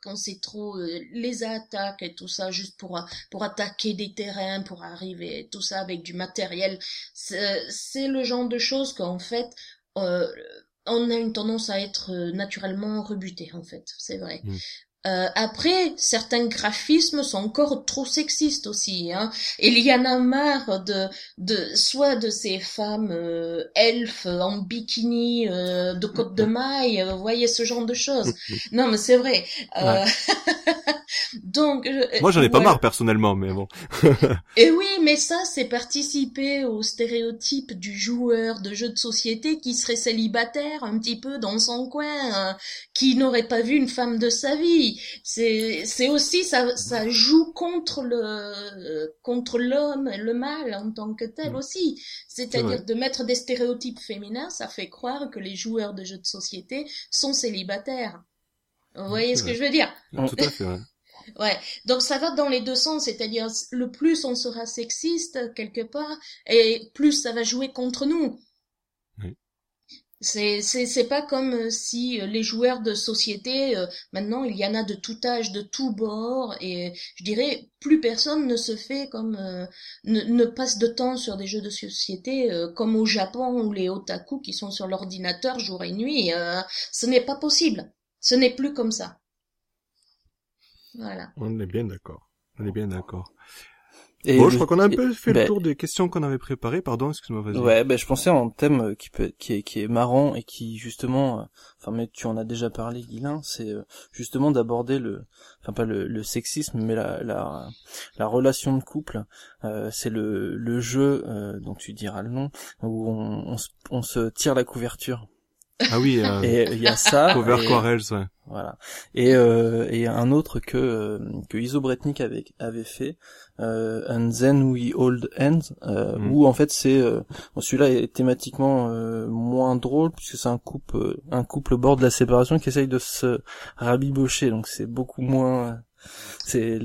quand 0.03 0.15
c'est 0.15 0.41
trop 0.41 0.79
euh, 0.79 1.01
les 1.13 1.43
attaques 1.43 2.03
et 2.03 2.15
tout 2.15 2.29
ça, 2.29 2.53
juste 2.53 2.79
pour 2.79 3.05
pour 3.33 3.43
attaquer 3.43 3.95
des 3.95 4.15
terrains, 4.15 4.63
pour 4.63 4.85
arriver 4.85 5.49
tout 5.51 5.61
ça 5.61 5.81
avec 5.81 6.05
du 6.05 6.15
matériel, 6.15 6.79
c'est 7.13 8.07
le 8.07 8.23
genre 8.23 8.49
de 8.49 8.59
choses 8.59 8.93
qu'en 8.93 9.19
fait 9.19 9.49
on 9.97 11.11
a 11.11 11.15
une 11.17 11.33
tendance 11.33 11.71
à 11.71 11.81
être 11.81 12.15
naturellement 12.31 13.03
rebuté 13.03 13.51
en 13.53 13.65
fait, 13.65 13.85
c'est 13.99 14.19
vrai. 14.19 14.41
Mmh. 14.45 14.57
Euh, 15.09 15.29
après, 15.35 15.95
certains 15.97 16.47
graphismes 16.47 17.23
sont 17.23 17.39
encore 17.39 17.85
trop 17.85 18.05
sexistes 18.05 18.67
aussi. 18.67 19.13
Hein. 19.13 19.31
Il 19.59 19.79
y 19.79 19.93
en 19.93 20.05
a 20.05 20.19
marre 20.19 20.85
de, 20.85 21.07
de 21.39 21.75
soit 21.75 22.17
de 22.17 22.31
ces 22.31 22.59
femmes 22.59 23.11
euh, 23.11 23.65
elfes 23.75 24.27
en 24.27 24.59
bikini 24.59 25.49
euh, 25.49 25.95
de 25.95 26.07
côte 26.07 26.35
de 26.35 26.45
maille, 26.45 27.05
vous 27.11 27.19
voyez 27.19 27.47
ce 27.47 27.65
genre 27.65 27.87
de 27.87 27.95
choses. 27.95 28.35
non, 28.73 28.89
mais 28.89 28.99
c'est 28.99 29.17
vrai. 29.17 29.47
Donc, 31.43 31.89
moi 32.21 32.31
j'en 32.31 32.43
ai 32.43 32.49
pas 32.49 32.61
marre 32.61 32.81
personnellement, 32.81 33.35
mais 33.35 33.53
bon. 33.53 33.69
Et 34.57 34.71
oui, 34.71 34.87
mais 35.03 35.17
ça 35.17 35.37
c'est 35.45 35.65
participer 35.65 36.65
au 36.65 36.83
stéréotype 36.83 37.73
du 37.73 37.97
joueur 37.97 38.61
de 38.61 38.75
jeux 38.75 38.91
de 38.91 38.99
société 38.99 39.59
qui 39.59 39.75
serait 39.75 39.97
célibataire 39.97 40.83
un 40.83 40.99
petit 40.99 41.19
peu 41.19 41.39
dans 41.39 41.59
son 41.59 41.89
coin, 41.89 42.07
hein, 42.33 42.57
qui 42.95 43.17
n'aurait 43.17 43.49
pas 43.49 43.63
vu 43.63 43.75
une 43.75 43.89
femme 43.89 44.19
de 44.19 44.31
sa 44.31 44.57
vie 44.57 44.98
c'est 45.23 45.85
c'est 45.85 46.09
aussi 46.09 46.45
ça 46.45 46.77
ça 46.77 47.09
joue 47.09 47.53
contre 47.53 48.03
le 48.03 49.15
contre 49.23 49.59
l'homme 49.59 50.11
le 50.11 50.35
mal 50.35 50.75
en 50.75 50.91
tant 50.91 51.15
que 51.15 51.25
tel 51.25 51.53
mm. 51.53 51.57
aussi. 51.57 52.03
C'est-à-dire 52.29 52.85
de 52.85 52.95
mettre 52.95 53.25
des 53.25 53.35
stéréotypes 53.35 54.01
féminins 54.01 54.51
ça 54.51 54.69
fait 54.69 54.89
croire 54.89 55.31
que 55.31 55.39
les 55.39 55.57
joueurs 55.57 55.95
de 55.95 56.05
jeux 56.05 56.19
de 56.19 56.27
société 56.27 56.91
sont 57.11 57.33
célibataires. 57.33 58.23
Vous 58.95 59.09
voyez 59.09 59.37
ce 59.37 59.45
que 59.45 59.55
je 59.55 59.63
veux 59.63 59.71
dire? 59.71 59.93
Tout 60.13 60.35
à 60.39 60.51
fait 60.51 60.65
ouais. 61.39 61.57
donc 61.85 62.03
ça 62.03 62.19
va 62.19 62.31
dans 62.31 62.49
les 62.49 62.61
deux 62.61 62.75
sens, 62.75 63.05
c'est-à-dire 63.05 63.49
le 63.71 63.91
plus 63.91 64.25
on 64.25 64.35
sera 64.35 64.67
sexiste 64.67 65.53
quelque 65.55 65.83
part, 65.83 66.19
et 66.47 66.91
plus 66.95 67.13
ça 67.13 67.33
va 67.33 67.43
jouer 67.43 67.73
contre 67.73 68.07
nous. 68.07 68.41
C'est 70.21 70.63
c'est 70.63 71.07
pas 71.07 71.23
comme 71.23 71.55
euh, 71.55 71.71
si 71.71 72.21
euh, 72.21 72.27
les 72.27 72.43
joueurs 72.43 72.81
de 72.81 72.93
société 72.93 73.77
euh, 73.77 73.87
maintenant 74.13 74.43
il 74.43 74.57
y 74.57 74.67
en 74.67 74.75
a 74.75 74.83
de 74.83 74.95
tout 74.95 75.17
âge, 75.25 75.53
de 75.53 75.63
tout 75.63 75.95
bord 75.95 76.57
et 76.61 76.93
je 77.15 77.23
dirais 77.23 77.71
plus 77.79 78.01
personne 78.01 78.49
ne 78.49 78.57
se 78.57 78.75
fait 78.75 79.09
comme 79.11 79.39
ne, 80.05 80.45
passe 80.45 80.79
de 80.79 80.89
temps 80.89 81.17
sur 81.17 81.37
des 81.37 81.47
jeux 81.47 81.61
de 81.61 81.71
société 81.71 82.51
comme 82.75 82.97
au 82.97 83.07
Japon 83.07 83.63
ou 83.63 83.73
les 83.73 83.89
otaku 83.89 84.41
qui 84.41 84.53
sont 84.53 84.73
sur 84.73 84.89
l'ordinateur 84.89 85.61
jour 85.61 85.85
et 85.85 85.93
nuit. 85.93 86.33
ce 86.93 87.07
n'est 87.07 87.21
pas 87.21 87.37
possible. 87.37 87.93
Ce 88.21 88.35
n'est 88.35 88.55
plus 88.55 88.75
comme 88.75 88.91
ça. 88.91 89.21
Voilà. 90.95 91.31
On 91.37 91.61
est 91.61 91.67
bien 91.67 91.85
d'accord. 91.85 92.29
On 92.59 92.67
est 92.67 92.73
bien 92.73 92.89
d'accord. 92.89 93.33
Et 94.29 94.39
bon, 94.39 94.51
je 94.51 94.57
crois 94.57 94.67
qu'on 94.67 94.79
a 94.79 94.85
un 94.85 94.91
peu 94.91 95.13
fait 95.13 95.33
le 95.33 95.41
ben 95.41 95.47
tour 95.47 95.61
des 95.61 95.75
questions 95.75 96.09
qu'on 96.09 96.23
avait 96.23 96.39
préparées. 96.39 96.83
Pardon, 96.83 97.09
excuse-moi, 97.11 97.43
vas-y. 97.43 97.57
Ouais, 97.57 97.83
ben 97.83 97.97
je 97.97 98.05
pensais 98.05 98.29
à 98.29 98.35
un 98.35 98.51
thème 98.51 98.81
euh, 98.81 98.95
qui 98.95 99.09
peut, 99.09 99.33
qui 99.39 99.55
est, 99.55 99.63
qui 99.63 99.81
est 99.81 99.89
marrant 99.89 100.35
et 100.35 100.43
qui 100.43 100.77
justement, 100.77 101.41
euh, 101.41 101.45
enfin, 101.81 101.93
mais 101.93 102.09
tu 102.13 102.27
en 102.27 102.37
as 102.37 102.45
déjà 102.45 102.69
parlé, 102.69 103.01
Guilin, 103.01 103.41
c'est 103.43 103.71
euh, 103.71 103.83
justement 104.13 104.51
d'aborder 104.51 104.99
le, 104.99 105.25
enfin 105.63 105.73
pas 105.73 105.85
le, 105.85 106.07
le, 106.07 106.23
sexisme, 106.23 106.81
mais 106.83 106.95
la, 106.95 107.23
la, 107.23 107.69
la 108.19 108.27
relation 108.27 108.77
de 108.77 108.83
couple. 108.85 109.25
Euh, 109.65 109.89
c'est 109.91 110.11
le, 110.11 110.57
le 110.57 110.81
jeu 110.81 111.25
euh, 111.27 111.59
dont 111.61 111.75
tu 111.75 111.95
diras 111.95 112.23
le 112.23 112.29
nom 112.29 112.51
où 112.83 113.11
on, 113.11 113.55
on, 113.55 113.57
on 113.91 114.03
se 114.03 114.29
tire 114.29 114.55
la 114.55 114.65
couverture. 114.65 115.27
Ah 115.91 116.01
oui. 116.01 116.21
Euh... 116.23 116.43
Et 116.43 116.73
il 116.73 116.83
y 116.83 116.89
a 116.89 116.97
ça. 116.97 117.33
Cover 117.35 117.65
Quarrels, 117.67 118.03
ouais. 118.11 118.25
Voilà. 118.49 118.79
Et 119.15 119.35
euh, 119.35 119.87
et 119.91 120.07
un 120.07 120.33
autre 120.33 120.59
que 120.59 120.79
euh, 120.79 121.19
que 121.51 121.59
Iso 121.59 121.81
Bretnik 121.81 122.21
avait 122.21 122.45
avait 122.59 122.85
fait, 122.85 123.19
euh, 123.61 124.05
And 124.09 124.31
Then 124.31 124.63
We 124.71 124.93
Hold 124.95 125.29
Hands, 125.39 125.61
euh, 125.83 126.19
mm. 126.19 126.33
où 126.33 126.47
en 126.47 126.53
fait 126.55 126.71
c'est 126.71 126.99
euh, 126.99 127.21
bon, 127.55 127.61
celui-là 127.61 127.91
est 127.91 128.13
thématiquement 128.13 128.89
euh, 128.89 129.27
moins 129.27 129.77
drôle 129.77 130.13
puisque 130.13 130.37
c'est 130.37 130.49
un 130.49 130.59
couple 130.59 131.19
un 131.31 131.45
couple 131.45 131.75
au 131.75 131.79
bord 131.79 131.97
de 131.97 132.03
la 132.03 132.11
séparation 132.11 132.59
qui 132.59 132.71
essaye 132.71 132.89
de 132.89 132.99
se 132.99 133.41
rabibocher, 133.77 134.51
donc 134.51 134.67
c'est 134.67 134.87
beaucoup 134.87 135.23
moins 135.23 135.81
c'est 136.45 136.79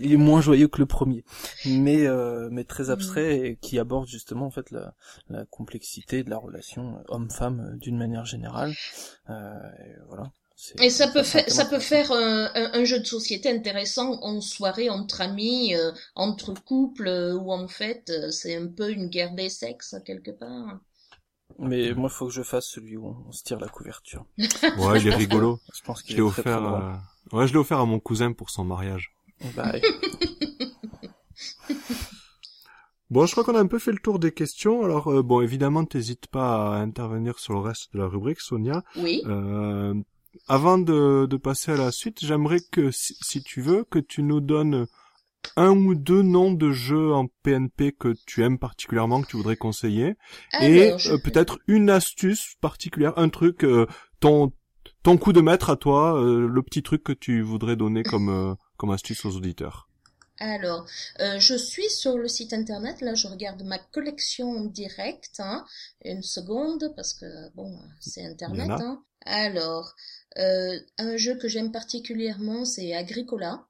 il 0.00 0.12
est 0.12 0.16
moins 0.16 0.40
joyeux 0.40 0.68
que 0.68 0.78
le 0.78 0.86
premier 0.86 1.24
mais 1.66 2.06
euh, 2.06 2.48
mais 2.50 2.64
très 2.64 2.84
mm. 2.84 2.90
abstrait 2.90 3.38
et 3.38 3.56
qui 3.56 3.78
aborde 3.78 4.08
justement 4.08 4.46
en 4.46 4.50
fait 4.50 4.70
la, 4.70 4.94
la 5.28 5.44
complexité 5.46 6.24
de 6.24 6.30
la 6.30 6.38
relation 6.38 7.02
homme-femme 7.08 7.76
d'une 7.78 7.98
manière 7.98 8.24
générale 8.24 8.72
euh, 9.28 9.58
et 9.84 9.96
voilà 10.08 10.32
et 10.80 10.90
ça 10.90 11.08
peut 11.08 11.22
faire, 11.22 11.48
ça 11.48 11.64
peut 11.64 11.78
faire 11.78 12.12
euh, 12.12 12.46
un, 12.54 12.84
jeu 12.84 13.00
de 13.00 13.06
société 13.06 13.50
intéressant 13.50 14.22
en 14.22 14.40
soirée 14.40 14.90
entre 14.90 15.20
amis, 15.20 15.74
euh, 15.74 15.92
entre 16.14 16.52
couples, 16.54 17.08
euh, 17.08 17.34
où 17.34 17.50
en 17.52 17.68
fait 17.68 18.12
c'est 18.30 18.56
un 18.56 18.66
peu 18.66 18.90
une 18.90 19.08
guerre 19.08 19.34
des 19.34 19.48
sexes 19.48 19.96
quelque 20.04 20.30
part. 20.30 20.80
Mais 21.58 21.92
moi, 21.94 22.08
il 22.10 22.14
faut 22.14 22.26
que 22.26 22.32
je 22.32 22.42
fasse 22.42 22.66
celui 22.66 22.96
où 22.96 23.16
on 23.26 23.32
se 23.32 23.42
tire 23.42 23.58
la 23.58 23.68
couverture. 23.68 24.24
Ouais, 24.78 25.00
il 25.00 25.08
est 25.08 25.14
rigolo. 25.14 25.60
Je 25.74 25.82
pense 25.82 26.02
qu'il 26.02 26.16
est 26.16 26.22
offert. 26.22 27.00
Ouais, 27.32 27.46
je 27.46 27.52
l'ai 27.52 27.58
offert 27.58 27.78
à 27.78 27.86
mon 27.86 27.98
cousin 27.98 28.32
pour 28.32 28.50
son 28.50 28.64
mariage. 28.64 29.12
Bah, 29.56 29.72
Bon, 33.10 33.26
je 33.26 33.32
crois 33.32 33.42
qu'on 33.42 33.56
a 33.56 33.60
un 33.60 33.66
peu 33.66 33.80
fait 33.80 33.90
le 33.90 33.98
tour 33.98 34.20
des 34.20 34.30
questions. 34.30 34.84
Alors, 34.84 35.24
bon, 35.24 35.40
évidemment, 35.40 35.84
t'hésites 35.84 36.28
pas 36.28 36.76
à 36.76 36.78
intervenir 36.78 37.40
sur 37.40 37.54
le 37.54 37.58
reste 37.58 37.92
de 37.92 37.98
la 37.98 38.06
rubrique, 38.06 38.40
Sonia. 38.40 38.84
Oui. 38.96 39.22
Euh, 39.26 39.94
avant 40.48 40.78
de, 40.78 41.26
de, 41.26 41.36
passer 41.36 41.72
à 41.72 41.76
la 41.76 41.92
suite, 41.92 42.18
j'aimerais 42.22 42.60
que, 42.70 42.90
si, 42.90 43.42
tu 43.42 43.60
veux, 43.60 43.84
que 43.84 43.98
tu 43.98 44.22
nous 44.22 44.40
donnes 44.40 44.86
un 45.56 45.70
ou 45.70 45.94
deux 45.94 46.22
noms 46.22 46.52
de 46.52 46.70
jeux 46.70 47.12
en 47.12 47.26
PNP 47.42 47.92
que 47.92 48.14
tu 48.26 48.44
aimes 48.44 48.58
particulièrement, 48.58 49.22
que 49.22 49.28
tu 49.28 49.36
voudrais 49.36 49.56
conseiller, 49.56 50.16
et 50.60 50.92
euh, 50.92 51.18
peut-être 51.18 51.58
une 51.66 51.90
astuce 51.90 52.54
particulière, 52.60 53.14
un 53.16 53.28
truc, 53.28 53.64
euh, 53.64 53.86
ton 54.20 54.52
ton 55.02 55.16
coup 55.16 55.32
de 55.32 55.40
maître 55.40 55.70
à 55.70 55.76
toi, 55.76 56.20
euh, 56.20 56.46
le 56.46 56.62
petit 56.62 56.82
truc 56.82 57.02
que 57.02 57.12
tu 57.12 57.40
voudrais 57.40 57.74
donner 57.74 58.02
comme 58.02 58.56
comme 58.76 58.90
astuce 58.90 59.24
aux 59.24 59.34
auditeurs. 59.34 59.88
Alors, 60.38 60.86
je 61.18 61.54
suis 61.54 61.88
sur 61.90 62.16
le 62.16 62.28
site 62.28 62.52
internet, 62.52 63.00
là 63.00 63.14
je 63.14 63.26
regarde 63.26 63.62
ma 63.62 63.78
collection 63.78 64.50
en 64.50 64.64
direct, 64.64 65.38
hein, 65.38 65.64
une 66.04 66.22
seconde, 66.22 66.92
parce 66.96 67.14
que 67.14 67.26
bon, 67.54 67.78
c'est 68.00 68.24
internet. 68.24 68.70
Hein. 68.70 69.02
Alors, 69.26 69.94
un 70.36 71.16
jeu 71.16 71.36
que 71.36 71.48
j'aime 71.48 71.72
particulièrement, 71.72 72.64
c'est 72.64 72.94
Agricola. 72.94 73.66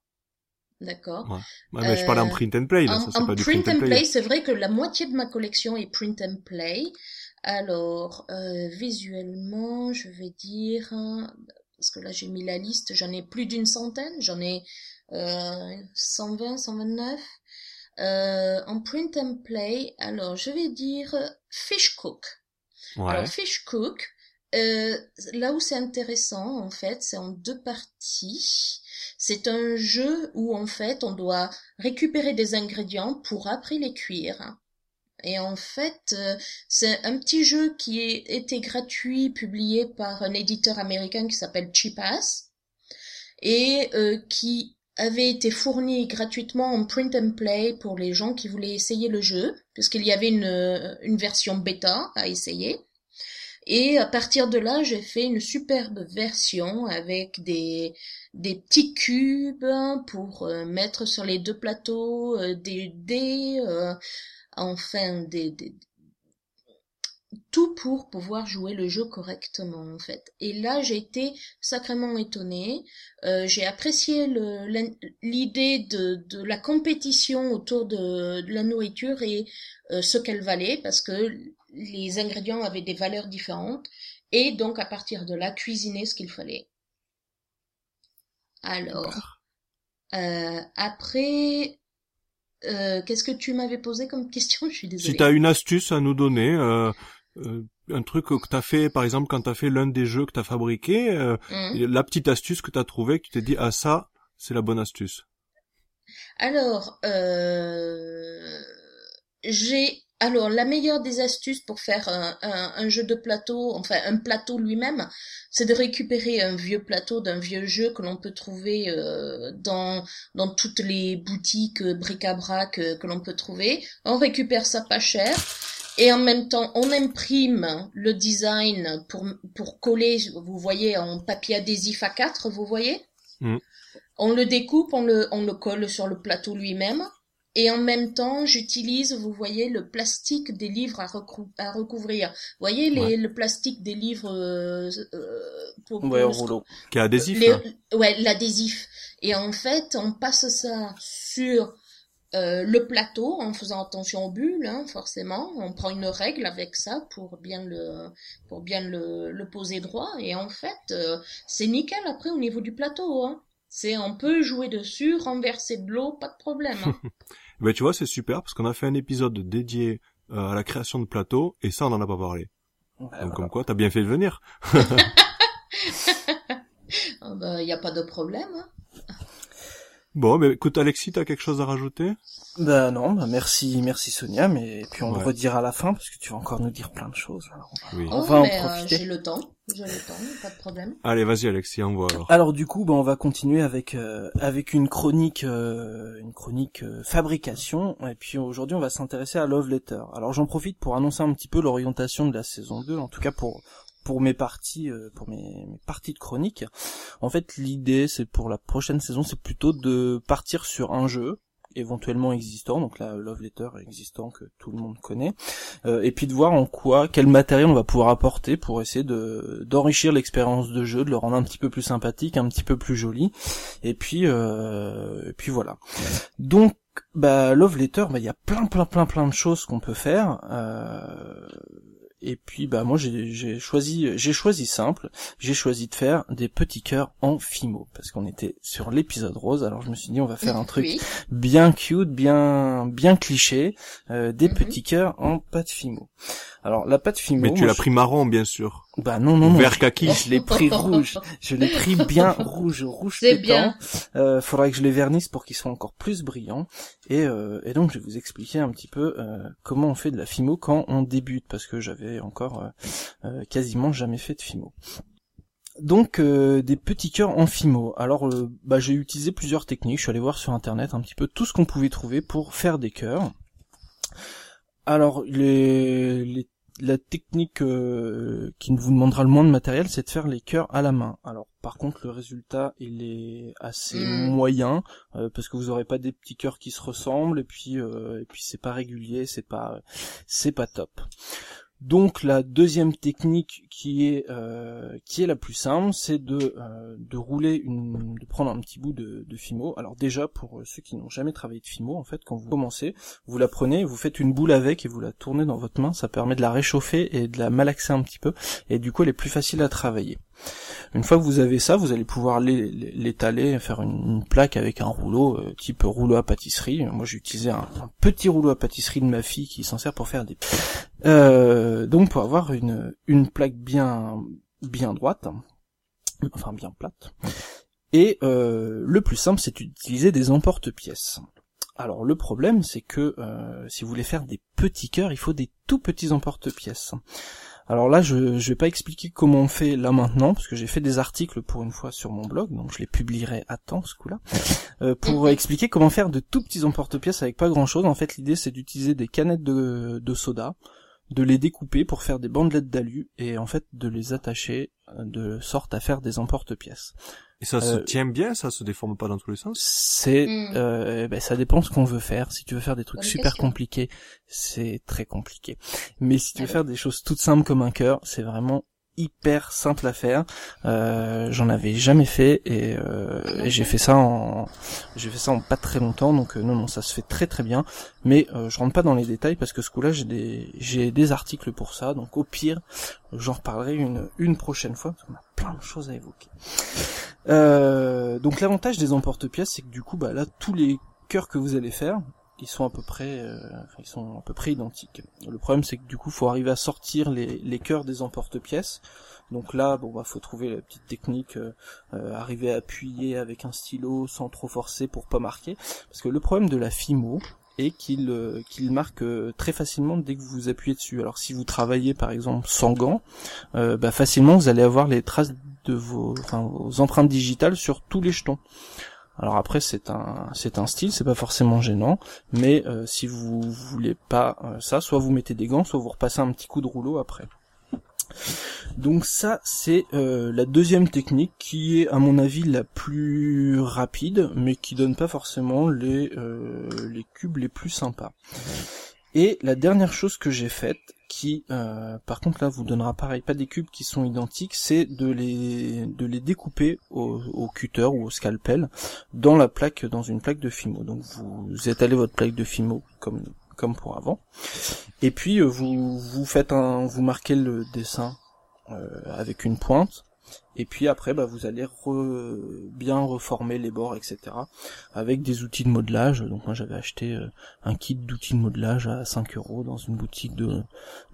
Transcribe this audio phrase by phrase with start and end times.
[0.81, 1.39] D'accord.
[1.73, 1.83] Ouais.
[1.83, 3.81] mais je parle en euh, print and play, là, en, ça, pas du print, and
[3.81, 4.05] play.
[4.05, 6.85] c'est vrai que la moitié de ma collection est print and play.
[7.43, 10.89] Alors, euh, visuellement, je vais dire,
[11.77, 14.63] parce que là j'ai mis la liste, j'en ai plus d'une centaine, j'en ai
[15.13, 17.21] euh, 120, 129.
[17.99, 21.15] Euh, en print and play, alors je vais dire
[21.51, 22.25] Fish Cook.
[22.97, 23.11] Ouais.
[23.11, 24.09] Alors Fish Cook,
[24.55, 24.97] euh,
[25.33, 28.81] là où c'est intéressant, en fait, c'est en deux parties.
[29.19, 34.57] C'est un jeu où, en fait, on doit récupérer des ingrédients pour après les cuire.
[35.23, 36.37] Et en fait, euh,
[36.69, 42.51] c'est un petit jeu qui été gratuit, publié par un éditeur américain qui s'appelle Cheapass,
[43.43, 48.49] et euh, qui avait été fourni gratuitement en print and play pour les gens qui
[48.49, 52.81] voulaient essayer le jeu, puisqu'il y avait une, une version bêta à essayer.
[53.67, 57.95] Et à partir de là, j'ai fait une superbe version avec des,
[58.35, 59.65] des petits cubes
[60.07, 63.61] pour euh, mettre sur les deux plateaux, euh, des dés.
[63.67, 63.95] Euh,
[64.57, 65.75] enfin des, des,
[67.53, 70.33] tout pour pouvoir jouer le jeu correctement en fait.
[70.41, 72.85] Et là j'ai été sacrément étonnée.
[73.25, 74.27] Euh, j'ai apprécié
[75.23, 79.47] l'idée de, de, la compétition autour de, la nourriture et
[80.03, 81.31] ce qu'elle valait parce que
[81.73, 83.89] les ingrédients avaient des valeurs différentes
[84.33, 86.69] et donc à partir de là cuisiner ce qu'il fallait.
[88.63, 89.41] Alors
[90.15, 91.79] euh, après
[92.63, 94.69] qu'est-ce que tu m'avais posé comme question?
[94.71, 95.13] Je suis désolée.
[95.13, 96.51] Si tu as une astuce à nous donner,
[97.37, 100.33] euh, un truc que t'as fait, par exemple, quand t'as fait l'un des jeux que
[100.33, 101.87] t'as fabriqué, euh, mmh.
[101.87, 104.79] la petite astuce que t'as trouvée, que tu t'es dit, ah ça, c'est la bonne
[104.79, 105.25] astuce.
[106.39, 108.61] Alors, euh,
[109.45, 112.37] j'ai alors, la meilleure des astuces pour faire un,
[112.77, 115.09] un, jeu de plateau, enfin un plateau lui-même,
[115.51, 120.05] c'est de récupérer un vieux plateau d'un vieux jeu que l'on peut trouver euh, dans,
[120.35, 123.83] dans toutes les boutiques bric-à-brac que l'on peut trouver.
[124.05, 125.35] On récupère ça pas cher
[125.97, 131.57] et en même temps on imprime le design pour, pour coller, vous voyez, en papier
[131.57, 133.01] adhésif A4, vous voyez?
[133.41, 133.57] Mm.
[134.19, 137.09] On le découpe, on le, on le colle sur le plateau lui-même.
[137.57, 141.07] Et en même temps, j'utilise, vous voyez, le plastique des livres à,
[141.59, 142.29] à recouvrir.
[142.31, 146.65] Vous voyez les, le plastique des livres euh, euh pour, ouais, rouleau.
[146.91, 147.43] Qui est adhésif.
[147.93, 148.89] Ouais, l'adhésif.
[149.23, 151.75] Et en fait, on passe ça sur
[152.37, 155.51] euh, le plateau en faisant attention aux bulles, hein, forcément.
[155.57, 158.11] On prend une règle avec ça pour bien le
[158.49, 160.11] pour bien le, le poser droit.
[160.21, 163.25] Et en fait, euh, c'est nickel après au niveau du plateau.
[163.25, 163.43] Hein.
[163.73, 166.77] C'est on peut jouer dessus, renverser de l'eau, pas de problème.
[166.85, 166.97] Hein.
[167.61, 170.01] ben tu vois, c'est super parce qu'on a fait un épisode dédié
[170.33, 172.49] euh, à la création de plateaux et ça on en a pas parlé.
[172.99, 174.41] Donc comme quoi, t'as bien fait de venir.
[174.75, 174.81] Il
[177.23, 178.49] oh, ben, y a pas de problème.
[178.55, 178.69] Hein.
[180.17, 182.15] Bon, mais écoute Alexis, t'as quelque chose à rajouter?
[182.59, 186.11] Bah non, bah merci, merci Sonia, mais puis on le redira à la fin parce
[186.11, 187.49] que tu vas encore nous dire plein de choses.
[187.53, 188.09] on va, oui.
[188.11, 188.97] on va en euh, profiter.
[188.97, 189.41] j'ai le temps,
[189.73, 190.97] j'ai le temps, pas de problème.
[191.05, 192.27] Allez, vas-y Alexis, envoie alors.
[192.29, 196.85] Alors du coup, bah on va continuer avec euh, avec une chronique, euh, une chronique
[197.05, 200.03] fabrication, et puis aujourd'hui on va s'intéresser à Love Letter.
[200.15, 203.21] Alors j'en profite pour annoncer un petit peu l'orientation de la saison 2, en tout
[203.21, 203.63] cas pour
[204.05, 206.65] pour mes parties euh, pour mes, parties de chronique.
[207.21, 211.41] En fait l'idée c'est pour la prochaine saison c'est plutôt de partir sur un jeu
[211.77, 215.33] éventuellement existant donc la love letter existant que tout le monde connaît
[215.87, 219.05] euh, et puis de voir en quoi quel matériel on va pouvoir apporter pour essayer
[219.05, 222.65] de d'enrichir l'expérience de jeu de le rendre un petit peu plus sympathique un petit
[222.65, 223.33] peu plus joli
[223.83, 225.79] et puis euh, et puis voilà.
[226.39, 226.77] Donc
[227.15, 229.95] bah love letter bah il y a plein plein plein plein de choses qu'on peut
[229.95, 231.47] faire euh,
[232.23, 236.83] et puis bah moi j'ai choisi j'ai choisi simple, j'ai choisi de faire des petits
[236.83, 239.65] cœurs en fimo parce qu'on était sur l'épisode rose.
[239.65, 240.87] Alors je me suis dit on va faire un truc
[241.31, 243.75] bien cute, bien bien cliché,
[244.11, 244.55] euh, des mhm.
[244.55, 246.09] petits cœurs en pâte fimo.
[246.63, 247.43] Alors la pâte fimo.
[247.43, 248.87] Mais tu l'as pris marron bien sûr.
[248.99, 249.59] Bah non non non.
[249.59, 250.13] Vert kaki.
[250.13, 251.19] Je l'ai pris rouge.
[251.41, 253.43] Je l'ai pris bien rouge, rouge pétant.
[253.43, 253.75] Bien.
[254.17, 256.67] Euh, faudrait que je les vernisse pour qu'ils soient encore plus brillants.
[257.09, 260.11] Et, euh, et donc je vais vous expliquer un petit peu euh, comment on fait
[260.11, 262.69] de la fimo quand on débute parce que j'avais encore euh,
[263.25, 264.73] euh, quasiment jamais fait de fimo.
[265.81, 267.95] Donc des petits cœurs en fimo.
[267.97, 268.29] Alors
[268.65, 269.99] bah, j'ai utilisé plusieurs techniques.
[269.99, 272.55] Je suis allé voir sur internet un petit peu tout ce qu'on pouvait trouver pour
[272.55, 273.33] faire des cœurs.
[274.91, 276.49] Alors les,
[276.81, 280.67] la technique euh, qui vous demandera le moins de matériel, c'est de faire les cœurs
[280.75, 281.17] à la main.
[281.23, 284.33] Alors par contre le résultat il est assez hmm.
[284.33, 284.83] moyen
[285.15, 288.21] euh, parce que vous aurez pas des petits cœurs qui se ressemblent et puis euh,
[288.21, 289.81] et puis c'est pas régulier, c'est pas
[290.27, 290.91] c'est pas top.
[291.81, 296.97] Donc la deuxième technique qui est euh, qui est la plus simple, c'est de euh,
[296.99, 299.75] de rouler une de prendre un petit bout de, de Fimo.
[299.79, 302.95] Alors déjà pour ceux qui n'ont jamais travaillé de Fimo, en fait, quand vous commencez,
[303.27, 305.95] vous la prenez, vous faites une boule avec et vous la tournez dans votre main.
[305.95, 308.35] Ça permet de la réchauffer et de la malaxer un petit peu,
[308.69, 310.19] et du coup elle est plus facile à travailler.
[310.93, 314.87] Une fois que vous avez ça, vous allez pouvoir l'étaler, faire une, plaque avec un
[314.87, 316.85] rouleau, euh, type rouleau à pâtisserie.
[316.87, 317.69] Moi j'ai utilisé un,
[318.01, 320.37] petit rouleau à pâtisserie de ma fille qui s'en sert pour faire des...
[321.07, 322.93] Euh, donc pour avoir une,
[323.33, 324.21] plaque bien,
[324.63, 325.29] bien droite,
[326.33, 327.15] enfin bien plate.
[327.93, 331.21] Et euh, le plus simple c'est d'utiliser des emporte-pièces.
[331.77, 333.15] Alors le problème c'est que
[333.69, 336.95] si vous voulez faire des petits cœurs, il faut des tout petits emporte-pièces.
[337.71, 340.67] Alors là, je, je vais pas expliquer comment on fait là maintenant, parce que j'ai
[340.67, 343.85] fait des articles pour une fois sur mon blog, donc je les publierai à temps
[343.85, 344.19] ce coup-là,
[344.83, 347.85] euh, pour expliquer comment faire de tout petits emporte-pièces avec pas grand-chose.
[347.85, 350.57] En fait, l'idée c'est d'utiliser des canettes de, de soda,
[351.13, 355.05] de les découper pour faire des bandelettes d'alu, et en fait de les attacher euh,
[355.05, 356.95] de sorte à faire des emporte-pièces.
[357.43, 359.59] Et ça se Euh, tient bien, ça se déforme pas dans tous les sens?
[359.63, 362.33] C'est, euh, ben, ça dépend ce qu'on veut faire.
[362.33, 363.45] Si tu veux faire des trucs Bonne super question.
[363.49, 363.89] compliqués,
[364.27, 365.57] c'est très compliqué.
[366.01, 368.65] Mais si tu veux Ah faire des choses toutes simples comme un cœur, c'est vraiment
[368.97, 370.25] hyper simple à faire.
[370.65, 374.47] Euh, J'en avais jamais fait et, euh, et j'ai fait ça en,
[374.97, 376.13] j'ai fait ça en pas très longtemps.
[376.13, 377.65] Donc euh, non, non, ça se fait très très bien.
[378.05, 381.13] Mais je rentre pas dans les détails parce que ce coup-là, j'ai des, j'ai des
[381.13, 381.95] articles pour ça.
[381.95, 382.61] Donc au pire,
[383.13, 386.29] j'en reparlerai une une prochaine fois parce qu'on a plein de choses à évoquer.
[388.21, 390.79] Donc l'avantage des emporte-pièces, c'est que du coup, bah là, tous les
[391.09, 391.99] cœurs que vous allez faire,
[392.41, 393.39] ils sont à peu près, euh,
[393.79, 395.03] ils sont à peu près identiques.
[395.29, 398.81] Le problème, c'est que du coup, faut arriver à sortir les, les cœurs des emporte-pièces.
[399.31, 401.55] Donc là, bon, bah, faut trouver la petite technique, euh,
[401.95, 405.57] euh, arriver à appuyer avec un stylo sans trop forcer pour pas marquer.
[405.89, 407.21] Parce que le problème de la Fimo
[407.59, 409.05] est qu'il qu'il marque
[409.37, 411.01] très facilement dès que vous appuyez dessus.
[411.01, 413.03] Alors si vous travaillez par exemple sans gants,
[413.53, 415.35] bah, facilement vous allez avoir les traces
[415.65, 418.39] de vos, vos empreintes digitales sur tous les jetons.
[419.21, 421.99] Alors après c'est un c'est un style, c'est pas forcément gênant,
[422.33, 425.91] mais euh, si vous voulez pas euh, ça, soit vous mettez des gants, soit vous
[425.91, 427.25] repassez un petit coup de rouleau après.
[428.79, 434.31] Donc ça c'est euh, la deuxième technique qui est à mon avis la plus rapide,
[434.35, 436.11] mais qui donne pas forcément les
[436.89, 438.13] les cubes les plus sympas.
[439.15, 443.21] Et la dernière chose que j'ai faite, qui euh, par contre là vous donnera pareil
[443.21, 448.05] pas des cubes qui sont identiques, c'est de les de les découper au, cutter ou
[448.05, 448.71] au scalpel
[449.13, 450.85] dans la plaque dans une plaque de Fimo.
[450.85, 453.25] Donc vous étalez votre plaque de Fimo comme
[453.57, 454.21] comme pour avant.
[455.03, 458.17] Et puis euh, vous vous faites un vous marquez le dessin
[458.71, 460.05] euh, avec une pointe.
[460.61, 464.19] Et puis après, bah, vous allez bien reformer les bords, etc.
[464.93, 466.21] Avec des outils de modelage.
[466.21, 467.31] Donc moi j'avais acheté euh,
[467.63, 470.63] un kit d'outils de modelage à 5 euros dans une boutique de,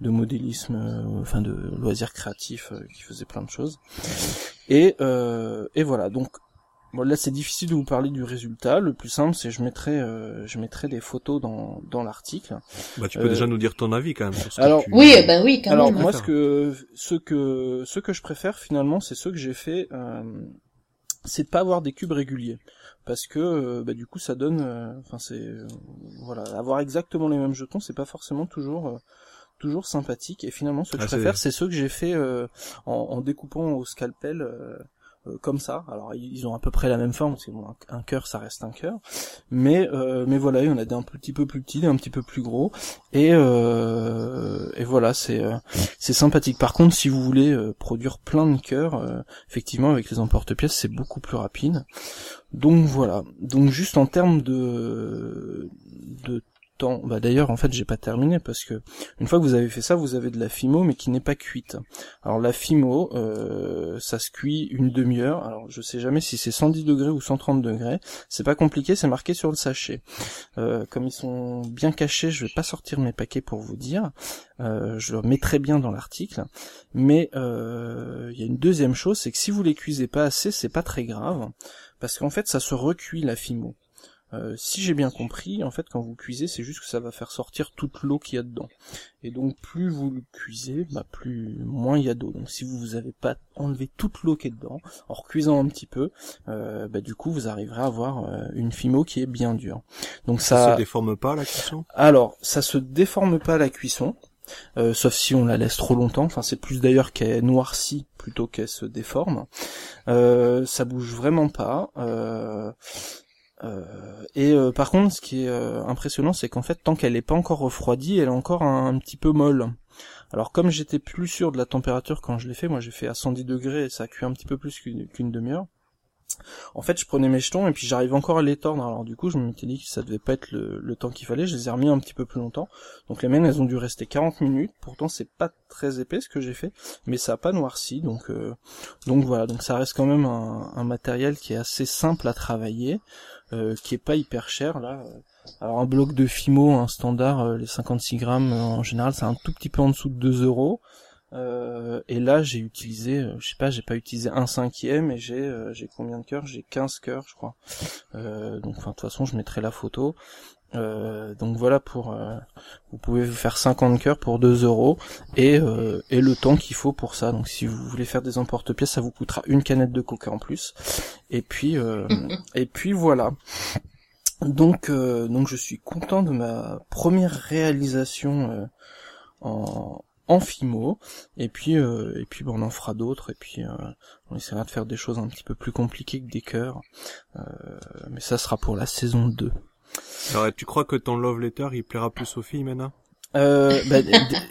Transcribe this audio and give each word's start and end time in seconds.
modélisme, 0.01 0.75
euh, 0.75 1.21
enfin 1.21 1.39
de 1.39 1.53
loisirs 1.79 2.11
créatifs 2.11 2.73
euh, 2.73 2.85
qui 2.93 3.03
faisait 3.03 3.23
plein 3.23 3.41
de 3.41 3.49
choses. 3.49 3.79
Et, 4.67 4.97
et 5.75 5.83
voilà, 5.83 6.09
donc 6.09 6.27
bon, 6.97 7.03
là 7.03 7.15
c'est 7.15 7.31
difficile 7.31 7.69
de 7.69 7.75
vous 7.75 7.85
parler 7.85 8.09
du 8.09 8.23
résultat. 8.23 8.81
Le 8.81 8.93
plus 8.93 9.07
simple 9.09 9.33
c'est 9.35 9.51
je 9.51 9.61
mettrai 9.63 9.97
euh, 9.99 10.45
je 10.47 10.59
mettrai 10.59 10.89
des 10.89 10.99
photos 10.99 11.39
dans, 11.39 11.81
dans 11.89 12.03
l'article. 12.03 12.57
Bah, 12.97 13.07
tu 13.07 13.17
peux 13.19 13.25
Euh, 13.25 13.29
déjà 13.29 13.47
nous 13.47 13.57
dire 13.57 13.73
ton 13.75 13.93
avis 13.93 14.13
quand 14.13 14.25
même. 14.25 14.33
sur 14.33 14.51
ce 14.51 14.57
que 14.57 14.61
alors, 14.65 14.83
tu- 14.83 14.91
Oui, 14.93 15.13
ben 15.25 15.43
oui, 15.45 15.61
quand 15.63 15.71
Alors 15.71 15.91
même. 15.91 16.01
moi 16.01 16.11
D'accord. 16.11 16.25
ce 16.25 16.31
que 16.31 16.75
ce 16.95 17.15
que 17.15 17.83
ce 17.85 17.99
que 18.01 18.11
je 18.11 18.21
préfère 18.21 18.57
finalement 18.59 18.99
c'est 18.99 19.15
ceux 19.15 19.31
que 19.31 19.37
j'ai 19.37 19.53
fait 19.53 19.87
euh, 19.93 20.23
c'est 21.23 21.43
de 21.43 21.49
pas 21.49 21.59
avoir 21.61 21.81
des 21.81 21.93
cubes 21.93 22.11
réguliers 22.13 22.57
parce 23.05 23.27
que 23.27 23.39
euh, 23.39 23.83
bah, 23.85 23.93
du 23.93 24.05
coup 24.05 24.19
ça 24.19 24.35
donne 24.35 24.61
euh, 24.61 24.91
enfin 24.99 25.17
c'est 25.19 25.35
euh, 25.39 25.67
voilà 26.25 26.43
avoir 26.57 26.79
exactement 26.81 27.27
les 27.29 27.37
mêmes 27.37 27.53
jetons 27.53 27.79
c'est 27.79 27.95
pas 27.95 28.05
forcément 28.05 28.45
toujours 28.45 28.87
euh, 28.87 28.97
toujours 29.59 29.87
sympathique 29.87 30.43
et 30.43 30.51
finalement 30.51 30.83
ce 30.83 30.91
que 30.95 31.01
Ah, 31.01 31.05
je 31.05 31.07
préfère 31.15 31.37
c'est 31.37 31.51
ceux 31.51 31.67
que 31.67 31.73
j'ai 31.73 31.89
fait 31.89 32.13
euh, 32.13 32.47
en, 32.85 32.93
en 32.93 33.21
découpant 33.21 33.71
au 33.73 33.85
scalpel 33.85 34.41
euh, 35.27 35.37
comme 35.41 35.59
ça. 35.59 35.83
Alors 35.91 36.13
ils 36.15 36.47
ont 36.47 36.53
à 36.53 36.59
peu 36.59 36.71
près 36.71 36.89
la 36.89 36.97
même 36.97 37.13
forme, 37.13 37.33
parce 37.33 37.45
que 37.45 37.51
bon, 37.51 37.65
un, 37.89 38.01
cœur 38.01 38.27
ça 38.27 38.39
reste 38.39 38.63
un 38.63 38.71
cœur, 38.71 38.99
mais 39.51 39.87
euh, 39.89 40.25
mais 40.27 40.37
voilà, 40.37 40.63
il 40.63 40.67
y 40.67 40.71
en 40.71 40.77
a 40.77 40.85
des 40.85 40.95
un 40.95 41.01
petit 41.01 41.33
peu 41.33 41.45
plus 41.45 41.61
petits, 41.61 41.81
des 41.81 41.87
un 41.87 41.95
petit 41.95 42.09
peu 42.09 42.21
plus 42.21 42.41
gros, 42.41 42.71
et 43.13 43.29
euh, 43.33 44.71
et 44.75 44.83
voilà, 44.83 45.13
c'est 45.13 45.41
c'est 45.99 46.13
sympathique. 46.13 46.57
Par 46.57 46.73
contre, 46.73 46.95
si 46.95 47.09
vous 47.09 47.21
voulez 47.21 47.55
produire 47.79 48.19
plein 48.19 48.45
de 48.47 48.59
cœurs, 48.59 49.23
effectivement 49.49 49.91
avec 49.91 50.09
les 50.09 50.19
emporte-pièces 50.19 50.73
c'est 50.73 50.91
beaucoup 50.91 51.19
plus 51.19 51.37
rapide. 51.37 51.85
Donc 52.53 52.85
voilà. 52.85 53.23
Donc 53.39 53.69
juste 53.69 53.97
en 53.97 54.05
termes 54.05 54.41
de 54.41 55.69
de 56.23 56.43
bah 57.03 57.19
d'ailleurs 57.19 57.49
en 57.49 57.57
fait 57.57 57.71
j'ai 57.73 57.85
pas 57.85 57.97
terminé 57.97 58.39
parce 58.39 58.63
que 58.63 58.81
une 59.19 59.27
fois 59.27 59.39
que 59.39 59.43
vous 59.43 59.53
avez 59.53 59.69
fait 59.69 59.81
ça, 59.81 59.95
vous 59.95 60.15
avez 60.15 60.29
de 60.29 60.39
la 60.39 60.49
fimo 60.49 60.83
mais 60.83 60.95
qui 60.95 61.09
n'est 61.09 61.19
pas 61.19 61.35
cuite. 61.35 61.77
Alors 62.23 62.39
la 62.39 62.53
fimo, 62.53 63.09
euh, 63.13 63.99
ça 63.99 64.19
se 64.19 64.31
cuit 64.31 64.67
une 64.71 64.89
demi-heure. 64.89 65.43
Alors 65.43 65.69
je 65.69 65.81
sais 65.81 65.99
jamais 65.99 66.21
si 66.21 66.37
c'est 66.37 66.51
110 66.51 66.83
degrés 66.85 67.09
ou 67.09 67.21
130 67.21 67.61
degrés. 67.61 67.99
C'est 68.29 68.43
pas 68.43 68.55
compliqué, 68.55 68.95
c'est 68.95 69.07
marqué 69.07 69.33
sur 69.33 69.49
le 69.49 69.55
sachet. 69.55 70.01
Euh, 70.57 70.85
comme 70.89 71.05
ils 71.05 71.11
sont 71.11 71.61
bien 71.61 71.91
cachés, 71.91 72.31
je 72.31 72.45
vais 72.45 72.51
pas 72.55 72.63
sortir 72.63 72.99
mes 72.99 73.13
paquets 73.13 73.41
pour 73.41 73.59
vous 73.59 73.75
dire. 73.75 74.11
Euh, 74.59 74.97
je 74.99 75.15
le 75.15 75.21
mettrai 75.21 75.59
bien 75.59 75.79
dans 75.79 75.91
l'article. 75.91 76.45
Mais 76.93 77.29
il 77.33 78.39
y 78.39 78.43
a 78.43 78.45
une 78.45 78.57
deuxième 78.57 78.93
chose, 78.93 79.19
c'est 79.19 79.31
que 79.31 79.37
si 79.37 79.51
vous 79.51 79.63
les 79.63 79.75
cuisez 79.75 80.07
pas 80.07 80.23
assez, 80.23 80.51
c'est 80.51 80.69
pas 80.69 80.83
très 80.83 81.05
grave 81.05 81.49
parce 81.99 82.17
qu'en 82.17 82.29
fait 82.29 82.47
ça 82.47 82.59
se 82.59 82.75
recuit 82.75 83.21
la 83.21 83.35
fimo. 83.35 83.75
Euh, 84.33 84.55
si 84.57 84.81
j'ai 84.81 84.93
bien 84.93 85.09
compris, 85.09 85.63
en 85.63 85.71
fait, 85.71 85.87
quand 85.89 86.01
vous 86.01 86.15
cuisez, 86.15 86.47
c'est 86.47 86.63
juste 86.63 86.81
que 86.81 86.85
ça 86.85 86.99
va 86.99 87.11
faire 87.11 87.31
sortir 87.31 87.71
toute 87.71 88.01
l'eau 88.03 88.19
qu'il 88.19 88.35
y 88.35 88.39
a 88.39 88.43
dedans. 88.43 88.67
Et 89.23 89.31
donc, 89.31 89.55
plus 89.61 89.89
vous 89.89 90.11
le 90.11 90.23
cuisez, 90.31 90.85
bah, 90.91 91.05
plus 91.09 91.57
moins 91.63 91.97
il 91.97 92.05
y 92.05 92.09
a 92.09 92.13
d'eau. 92.13 92.31
Donc, 92.31 92.49
si 92.49 92.63
vous 92.65 92.95
n'avez 92.95 93.13
pas 93.13 93.37
enlevé 93.55 93.89
toute 93.97 94.23
l'eau 94.23 94.35
qui 94.35 94.47
est 94.47 94.51
dedans, 94.51 94.79
en 95.07 95.13
recuisant 95.13 95.63
un 95.63 95.67
petit 95.67 95.85
peu, 95.87 96.11
euh, 96.49 96.87
bah, 96.87 97.01
du 97.01 97.15
coup, 97.15 97.31
vous 97.31 97.47
arriverez 97.47 97.81
à 97.81 97.85
avoir 97.85 98.25
euh, 98.25 98.47
une 98.53 98.71
fimo 98.71 99.03
qui 99.03 99.21
est 99.21 99.25
bien 99.27 99.53
dure. 99.53 99.81
Donc 100.25 100.41
Ça 100.41 100.57
ça, 100.57 100.71
se 100.73 100.77
déforme 100.77 101.15
pas 101.15 101.35
la 101.35 101.45
cuisson? 101.45 101.85
Alors, 101.93 102.37
ça 102.41 102.61
se 102.61 102.77
déforme 102.77 103.39
pas 103.39 103.57
la 103.57 103.69
cuisson, 103.69 104.15
euh, 104.77 104.93
sauf 104.93 105.13
si 105.13 105.35
on 105.35 105.45
la 105.45 105.57
laisse 105.57 105.77
trop 105.77 105.95
longtemps. 105.95 106.25
Enfin, 106.25 106.41
c'est 106.41 106.59
plus 106.59 106.81
d'ailleurs 106.81 107.13
qu'elle 107.13 107.45
noircit 107.45 108.05
plutôt 108.17 108.47
qu'elle 108.47 108.67
se 108.67 108.85
déforme. 108.85 109.45
Euh, 110.07 110.65
ça 110.65 110.85
bouge 110.85 111.13
vraiment 111.13 111.49
pas. 111.49 111.91
Euh, 111.97 112.71
euh, 113.63 113.83
et 114.35 114.53
euh, 114.53 114.71
par 114.71 114.91
contre, 114.91 115.13
ce 115.13 115.21
qui 115.21 115.43
est 115.43 115.49
euh, 115.49 115.83
impressionnant, 115.85 116.33
c'est 116.33 116.49
qu'en 116.49 116.61
fait, 116.61 116.75
tant 116.75 116.95
qu'elle 116.95 117.13
n'est 117.13 117.21
pas 117.21 117.35
encore 117.35 117.59
refroidie, 117.59 118.19
elle 118.19 118.27
est 118.27 118.31
encore 118.31 118.63
un, 118.63 118.97
petit 118.99 119.17
peu 119.17 119.31
molle. 119.31 119.71
Alors 120.31 120.51
comme 120.51 120.69
j'étais 120.69 120.99
plus 120.99 121.27
sûr 121.27 121.51
de 121.51 121.57
la 121.57 121.65
température 121.65 122.21
quand 122.21 122.37
je 122.37 122.47
l'ai 122.47 122.53
fait, 122.53 122.67
moi 122.67 122.81
j'ai 122.81 122.91
fait 122.91 123.07
à 123.07 123.13
110 123.13 123.45
degrés 123.45 123.85
et 123.85 123.89
ça 123.89 124.03
a 124.03 124.07
cuit 124.07 124.25
un 124.25 124.33
petit 124.33 124.45
peu 124.45 124.57
plus 124.57 124.79
qu'une 124.79 125.31
demi-heure. 125.31 125.65
En 126.75 126.81
fait, 126.81 126.99
je 126.99 127.05
prenais 127.05 127.29
mes 127.29 127.39
jetons 127.39 127.67
et 127.67 127.71
puis 127.71 127.87
j'arrive 127.87 128.13
encore 128.13 128.37
à 128.37 128.41
les 128.41 128.57
tordre. 128.57 128.83
Alors 128.83 129.05
du 129.05 129.15
coup, 129.15 129.29
je 129.29 129.37
m'étais 129.37 129.65
dit 129.65 129.79
que 129.79 129.89
ça 129.89 130.03
devait 130.03 130.19
pas 130.19 130.33
être 130.33 130.51
le, 130.51 130.95
temps 130.95 131.09
qu'il 131.09 131.25
fallait. 131.25 131.47
Je 131.47 131.55
les 131.55 131.67
ai 131.67 131.71
remis 131.71 131.87
un 131.87 131.97
petit 131.99 132.13
peu 132.13 132.25
plus 132.25 132.41
longtemps. 132.41 132.67
Donc 133.07 133.23
les 133.23 133.29
miennes, 133.29 133.45
elles 133.45 133.61
ont 133.61 133.65
dû 133.65 133.77
rester 133.77 134.05
40 134.05 134.41
minutes. 134.41 134.73
Pourtant, 134.81 135.07
c'est 135.07 135.29
pas 135.29 135.49
très 135.69 136.01
épais 136.01 136.19
ce 136.19 136.27
que 136.27 136.41
j'ai 136.41 136.53
fait, 136.53 136.73
mais 137.05 137.17
ça 137.17 137.33
a 137.33 137.37
pas 137.37 137.53
noirci. 137.53 138.01
Donc 138.01 138.29
donc 139.07 139.23
voilà. 139.23 139.47
Donc 139.47 139.63
ça 139.63 139.77
reste 139.77 139.93
quand 139.93 140.05
même 140.05 140.25
un 140.25 140.83
matériel 140.83 141.37
qui 141.37 141.53
est 141.53 141.57
assez 141.57 141.85
simple 141.85 142.27
à 142.27 142.33
travailler, 142.33 142.99
euh, 143.53 143.75
qui 143.83 143.95
est 143.95 143.99
pas 143.99 144.15
hyper 144.15 144.49
cher 144.49 144.79
là. 144.79 145.03
Alors 145.61 145.79
un 145.79 145.85
bloc 145.85 146.13
de 146.13 146.25
Fimo, 146.25 146.73
un 146.73 146.87
standard, 146.87 147.41
euh, 147.41 147.57
les 147.57 147.67
56 147.67 148.17
grammes 148.17 148.51
euh, 148.51 148.61
en 148.61 148.83
général, 148.83 149.13
c'est 149.13 149.25
un 149.25 149.35
tout 149.35 149.53
petit 149.53 149.69
peu 149.69 149.81
en 149.81 149.89
dessous 149.89 150.09
de 150.09 150.15
2 150.15 150.43
euros. 150.43 150.81
Euh, 151.33 152.01
et 152.07 152.19
là, 152.21 152.41
j'ai 152.41 152.59
utilisé, 152.59 153.25
je 153.37 153.49
sais 153.49 153.55
pas, 153.57 153.69
j'ai 153.69 153.81
pas 153.81 153.95
utilisé 153.95 154.29
un 154.29 154.47
cinquième 154.47 155.11
et 155.11 155.17
j'ai 155.17 155.53
j'ai 155.71 155.89
combien 155.95 156.19
de 156.19 156.25
cœurs? 156.25 156.45
J'ai 156.45 156.63
15 156.63 156.99
cœurs, 156.99 157.25
je 157.27 157.35
crois. 157.35 157.55
Donc, 158.13 158.77
enfin, 158.77 158.91
de 158.91 158.95
toute 158.95 159.01
façon, 159.01 159.25
je 159.25 159.35
mettrai 159.35 159.59
la 159.59 159.71
photo. 159.71 160.15
Euh, 160.75 161.33
donc 161.35 161.55
voilà 161.55 161.79
pour, 161.79 162.11
euh, 162.11 162.37
vous 162.91 162.97
pouvez 162.97 163.23
vous 163.23 163.33
faire 163.33 163.57
50 163.57 163.99
cœurs 164.01 164.19
pour 164.19 164.37
2 164.37 164.65
euros 164.65 164.97
et 165.37 165.59
euh, 165.59 166.01
et 166.09 166.19
le 166.19 166.35
temps 166.35 166.57
qu'il 166.57 166.75
faut 166.75 166.93
pour 166.93 167.15
ça. 167.15 167.31
Donc 167.31 167.47
si 167.47 167.65
vous 167.65 167.87
voulez 167.89 168.05
faire 168.05 168.21
des 168.21 168.37
emporte-pièces, 168.37 168.91
ça 168.91 169.01
vous 169.01 169.11
coûtera 169.11 169.41
une 169.47 169.63
canette 169.63 169.91
de 169.91 170.01
coca 170.01 170.31
en 170.31 170.39
plus. 170.39 170.73
Et 171.29 171.41
puis 171.41 171.77
euh, 171.77 172.07
et 172.55 172.65
puis 172.65 172.91
voilà. 172.91 173.31
Donc 174.41 174.89
euh, 174.89 175.27
donc 175.27 175.47
je 175.47 175.55
suis 175.55 175.79
content 175.79 176.21
de 176.21 176.31
ma 176.31 176.79
première 176.89 177.31
réalisation 177.31 178.51
euh, 178.51 178.65
en 179.41 180.03
en 180.29 180.41
Fimo, 180.41 180.99
et 181.37 181.47
puis 181.47 181.75
et 181.75 182.25
puis 182.29 182.43
bon, 182.43 182.59
on 182.59 182.61
en 182.61 182.69
fera 182.69 182.93
d'autres, 182.93 183.31
et 183.31 183.35
puis 183.39 183.61
on 184.29 184.35
essaiera 184.35 184.65
de 184.65 184.69
faire 184.69 184.85
des 184.85 184.97
choses 184.97 185.19
un 185.19 185.27
petit 185.29 185.45
peu 185.45 185.55
plus 185.55 185.71
compliquées 185.71 186.19
que 186.19 186.29
des 186.29 186.41
cœurs, 186.41 186.81
mais 188.09 188.19
ça 188.19 188.37
sera 188.37 188.57
pour 188.57 188.75
la 188.75 188.85
saison 188.85 189.29
2. 189.29 189.53
Alors, 190.33 190.53
tu 190.55 190.65
crois 190.65 190.85
que 190.85 190.95
ton 190.95 191.17
love 191.17 191.39
letter, 191.39 191.69
il 191.73 191.83
plaira 191.83 192.09
plus 192.09 192.37
aux 192.37 192.41
filles 192.41 192.63
maintenant? 192.63 192.91
Euh, 193.35 193.81
bah, 193.87 193.97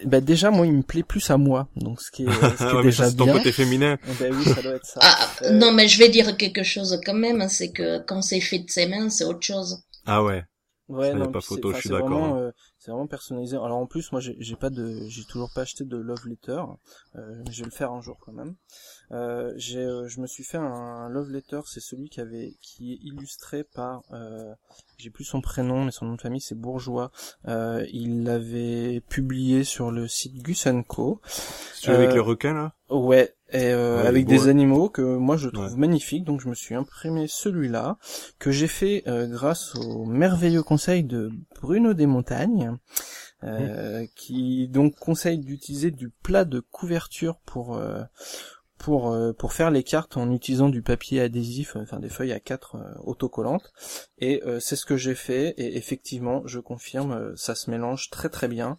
bah, 0.04 0.20
déjà 0.20 0.50
moi 0.50 0.66
il 0.66 0.72
me 0.74 0.82
plaît 0.82 1.02
plus 1.02 1.30
à 1.30 1.38
moi 1.38 1.66
donc 1.76 1.98
ce 2.02 2.10
qui 2.10 2.24
est, 2.24 2.26
ce 2.30 2.70
qui 2.70 2.76
est 2.76 2.82
déjà 2.82 3.10
bien. 3.10 3.24
ton 3.26 3.32
côté 3.32 3.50
féminin. 3.50 3.96
Ben 4.20 4.32
oui 4.34 4.44
ça 4.44 4.60
doit 4.60 4.74
être 4.74 4.84
ça. 4.84 5.00
Ah, 5.02 5.28
euh... 5.44 5.50
non 5.52 5.72
mais 5.72 5.88
je 5.88 5.98
vais 5.98 6.10
dire 6.10 6.36
quelque 6.36 6.62
chose 6.62 7.00
quand 7.04 7.14
même 7.14 7.40
hein, 7.40 7.48
c'est 7.48 7.70
que 7.72 7.98
quand 8.00 8.20
c'est 8.20 8.38
fait 8.40 8.58
de 8.58 8.70
ses 8.70 8.86
mains 8.86 9.08
c'est 9.08 9.24
autre 9.24 9.42
chose. 9.42 9.82
Ah 10.04 10.22
ouais. 10.22 10.44
Ouais, 10.88 11.10
ça 11.10 11.16
non, 11.16 11.32
pas 11.32 11.40
photo, 11.40 11.72
je 11.72 11.80
suis 11.80 11.88
d'accord. 11.88 12.12
hein. 12.22 12.38
Euh, 12.38 12.52
c'est 12.86 12.92
vraiment 12.92 13.08
personnalisé. 13.08 13.56
Alors 13.56 13.78
en 13.78 13.86
plus, 13.86 14.12
moi, 14.12 14.20
j'ai 14.20 14.54
pas 14.54 14.70
de, 14.70 15.08
j'ai 15.08 15.24
toujours 15.24 15.50
pas 15.52 15.62
acheté 15.62 15.84
de 15.84 15.96
love 15.96 16.28
letter. 16.28 16.62
Euh, 17.16 17.42
je 17.50 17.58
vais 17.58 17.64
le 17.64 17.72
faire 17.72 17.90
un 17.90 18.00
jour 18.00 18.16
quand 18.24 18.30
même. 18.30 18.54
Euh, 19.10 19.52
j'ai, 19.56 19.80
euh, 19.80 20.06
je 20.06 20.20
me 20.20 20.28
suis 20.28 20.44
fait 20.44 20.58
un 20.58 21.08
love 21.08 21.28
letter. 21.32 21.62
C'est 21.66 21.80
celui 21.80 22.08
qui 22.08 22.20
avait, 22.20 22.54
qui 22.60 22.92
est 22.92 22.98
illustré 23.02 23.64
par, 23.64 24.04
euh, 24.12 24.54
j'ai 24.98 25.10
plus 25.10 25.24
son 25.24 25.40
prénom, 25.40 25.84
mais 25.84 25.90
son 25.90 26.04
nom 26.04 26.14
de 26.14 26.20
famille 26.20 26.40
c'est 26.40 26.54
Bourgeois. 26.54 27.10
Euh, 27.48 27.84
il 27.92 28.22
l'avait 28.22 29.00
publié 29.08 29.64
sur 29.64 29.90
le 29.90 30.06
site 30.06 30.40
Gus 30.44 30.68
Co. 30.86 31.20
Celui 31.74 31.96
avec 31.96 32.12
les 32.12 32.20
requins 32.20 32.54
là? 32.54 32.72
Ouais, 32.88 33.34
et 33.52 33.72
euh, 33.72 34.02
Ouais, 34.02 34.06
avec 34.08 34.24
beau, 34.24 34.30
des 34.32 34.44
ouais. 34.44 34.50
animaux 34.50 34.88
que 34.88 35.02
moi 35.02 35.36
je 35.36 35.48
trouve 35.48 35.70
Ouais. 35.72 35.76
magnifiques, 35.76 36.24
donc 36.24 36.40
je 36.40 36.48
me 36.48 36.54
suis 36.54 36.74
imprimé 36.74 37.26
celui-là 37.28 37.96
que 38.38 38.50
j'ai 38.50 38.66
fait 38.66 39.04
euh, 39.06 39.26
grâce 39.26 39.74
au 39.76 40.04
merveilleux 40.04 40.62
conseil 40.62 41.04
de 41.04 41.30
Bruno 41.60 41.94
des 41.94 42.06
Montagnes, 42.06 42.76
euh, 43.44 44.04
qui 44.16 44.68
donc 44.68 44.96
conseille 44.96 45.38
d'utiliser 45.38 45.90
du 45.90 46.10
plat 46.10 46.44
de 46.44 46.60
couverture 46.60 47.36
pour 47.46 47.76
euh, 47.76 48.02
pour 48.78 49.10
euh, 49.12 49.32
pour 49.32 49.52
faire 49.52 49.70
les 49.70 49.82
cartes 49.82 50.16
en 50.16 50.30
utilisant 50.30 50.68
du 50.68 50.82
papier 50.82 51.20
adhésif, 51.20 51.76
euh, 51.76 51.80
enfin 51.82 51.98
des 51.98 52.08
feuilles 52.10 52.32
A4 52.32 52.76
euh, 52.76 52.80
autocollantes. 53.04 53.72
Et 54.18 54.42
euh, 54.46 54.60
c'est 54.60 54.76
ce 54.76 54.84
que 54.84 54.96
j'ai 54.96 55.14
fait 55.14 55.54
et 55.58 55.76
effectivement, 55.76 56.42
je 56.46 56.60
confirme, 56.60 57.12
euh, 57.12 57.32
ça 57.36 57.54
se 57.54 57.70
mélange 57.70 58.10
très 58.10 58.28
très 58.28 58.48
bien. 58.48 58.78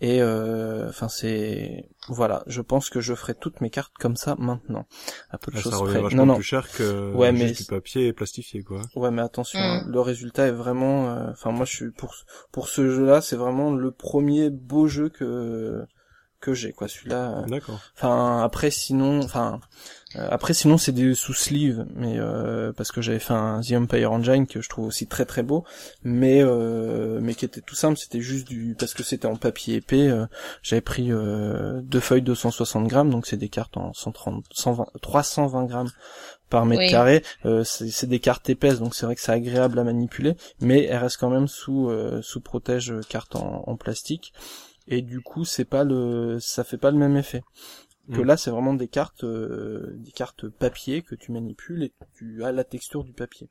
Et 0.00 0.22
euh, 0.22 0.88
enfin 0.88 1.08
c'est 1.08 1.88
voilà, 2.08 2.44
je 2.46 2.60
pense 2.62 2.88
que 2.88 3.00
je 3.00 3.14
ferai 3.14 3.34
toutes 3.34 3.60
mes 3.60 3.70
cartes 3.70 3.92
comme 3.98 4.16
ça 4.16 4.36
maintenant. 4.38 4.86
À 5.30 5.38
peu 5.38 5.50
de 5.50 5.56
Là, 5.56 5.62
choses 5.62 5.72
ça 5.72 5.78
revient 5.78 5.92
près. 5.94 6.02
vachement 6.02 6.18
Non 6.18 6.26
non, 6.26 6.34
plus 6.36 6.44
cher 6.44 6.70
que 6.70 7.12
Ouais, 7.14 7.32
juste 7.34 7.44
mais 7.44 7.52
du 7.52 7.64
papier 7.64 8.12
plastifié 8.12 8.62
quoi. 8.62 8.82
Ouais, 8.96 9.10
mais 9.10 9.22
attention, 9.22 9.58
Mm. 9.58 9.62
hein, 9.62 9.84
le 9.88 10.00
résultat 10.00 10.46
est 10.46 10.52
vraiment. 10.52 11.10
euh, 11.10 11.30
Enfin, 11.30 11.50
moi, 11.52 11.64
je 11.64 11.74
suis 11.74 11.90
pour 11.90 12.14
pour 12.52 12.68
ce 12.68 12.88
jeu-là, 12.88 13.20
c'est 13.20 13.36
vraiment 13.36 13.72
le 13.72 13.90
premier 13.90 14.50
beau 14.50 14.86
jeu 14.86 15.08
que 15.08 15.82
que 16.40 16.54
j'ai, 16.54 16.72
quoi. 16.72 16.88
Celui-là. 16.88 17.38
euh, 17.38 17.46
D'accord. 17.46 17.80
Enfin, 17.96 18.42
après, 18.42 18.70
sinon, 18.70 19.20
enfin, 19.22 19.60
euh, 20.16 20.28
après, 20.30 20.54
sinon, 20.54 20.78
c'est 20.78 20.92
des 20.92 21.14
sous 21.14 21.34
sleeve, 21.34 21.84
mais 21.94 22.14
euh, 22.18 22.72
parce 22.72 22.92
que 22.92 23.02
j'avais 23.02 23.18
fait 23.18 23.34
un 23.34 23.60
The 23.60 23.72
Empire 23.72 24.12
Engine 24.12 24.46
que 24.46 24.60
je 24.62 24.68
trouve 24.68 24.86
aussi 24.86 25.06
très 25.06 25.24
très 25.24 25.42
beau, 25.42 25.64
mais 26.04 26.40
euh, 26.42 27.18
mais 27.20 27.34
qui 27.34 27.44
était 27.44 27.60
tout 27.60 27.74
simple. 27.74 27.98
C'était 27.98 28.20
juste 28.20 28.46
du 28.48 28.74
parce 28.78 28.94
que 28.94 29.02
c'était 29.02 29.26
en 29.26 29.36
papier 29.36 29.76
épais. 29.76 30.08
euh, 30.08 30.26
j'avais 30.62 30.80
pris 30.80 31.10
euh, 31.12 31.80
deux 31.82 32.00
feuilles 32.00 32.22
de 32.22 32.34
160 32.34 32.86
grammes, 32.86 33.10
donc 33.10 33.26
c'est 33.26 33.36
des 33.36 33.48
cartes 33.48 33.76
en 33.76 33.92
130, 33.92 34.44
120, 34.50 34.86
320 35.02 35.64
grammes 35.64 35.90
par 36.48 36.64
mètre 36.64 36.80
Oui. 36.82 36.90
carré. 36.90 37.22
Euh, 37.44 37.62
c'est 37.64 38.06
des 38.06 38.20
cartes 38.20 38.48
épaisses, 38.48 38.78
donc 38.78 38.94
c'est 38.94 39.04
vrai 39.04 39.14
que 39.16 39.20
c'est 39.20 39.32
agréable 39.32 39.78
à 39.78 39.84
manipuler, 39.84 40.34
mais 40.60 40.84
elles 40.84 40.96
restent 40.98 41.18
quand 41.18 41.28
même 41.30 41.48
sous 41.48 41.90
euh, 41.90 42.22
sous 42.22 42.40
protège 42.40 42.94
carte 43.10 43.36
en, 43.36 43.64
en 43.66 43.76
plastique. 43.76 44.32
Et 44.88 45.02
du 45.02 45.20
coup, 45.20 45.44
c'est 45.44 45.64
pas 45.64 45.84
le, 45.84 46.38
ça 46.40 46.64
fait 46.64 46.78
pas 46.78 46.90
le 46.90 46.98
même 46.98 47.16
effet. 47.16 47.42
Que 48.12 48.22
Mm. 48.22 48.24
là, 48.24 48.36
c'est 48.36 48.50
vraiment 48.50 48.74
des 48.74 48.88
cartes, 48.88 49.24
euh, 49.24 49.94
des 49.98 50.12
cartes 50.12 50.48
papier 50.48 51.02
que 51.02 51.14
tu 51.14 51.32
manipules 51.32 51.82
et 51.84 51.92
tu 52.14 52.44
as 52.44 52.52
la 52.52 52.64
texture 52.64 53.04
du 53.04 53.12
papier. 53.12 53.48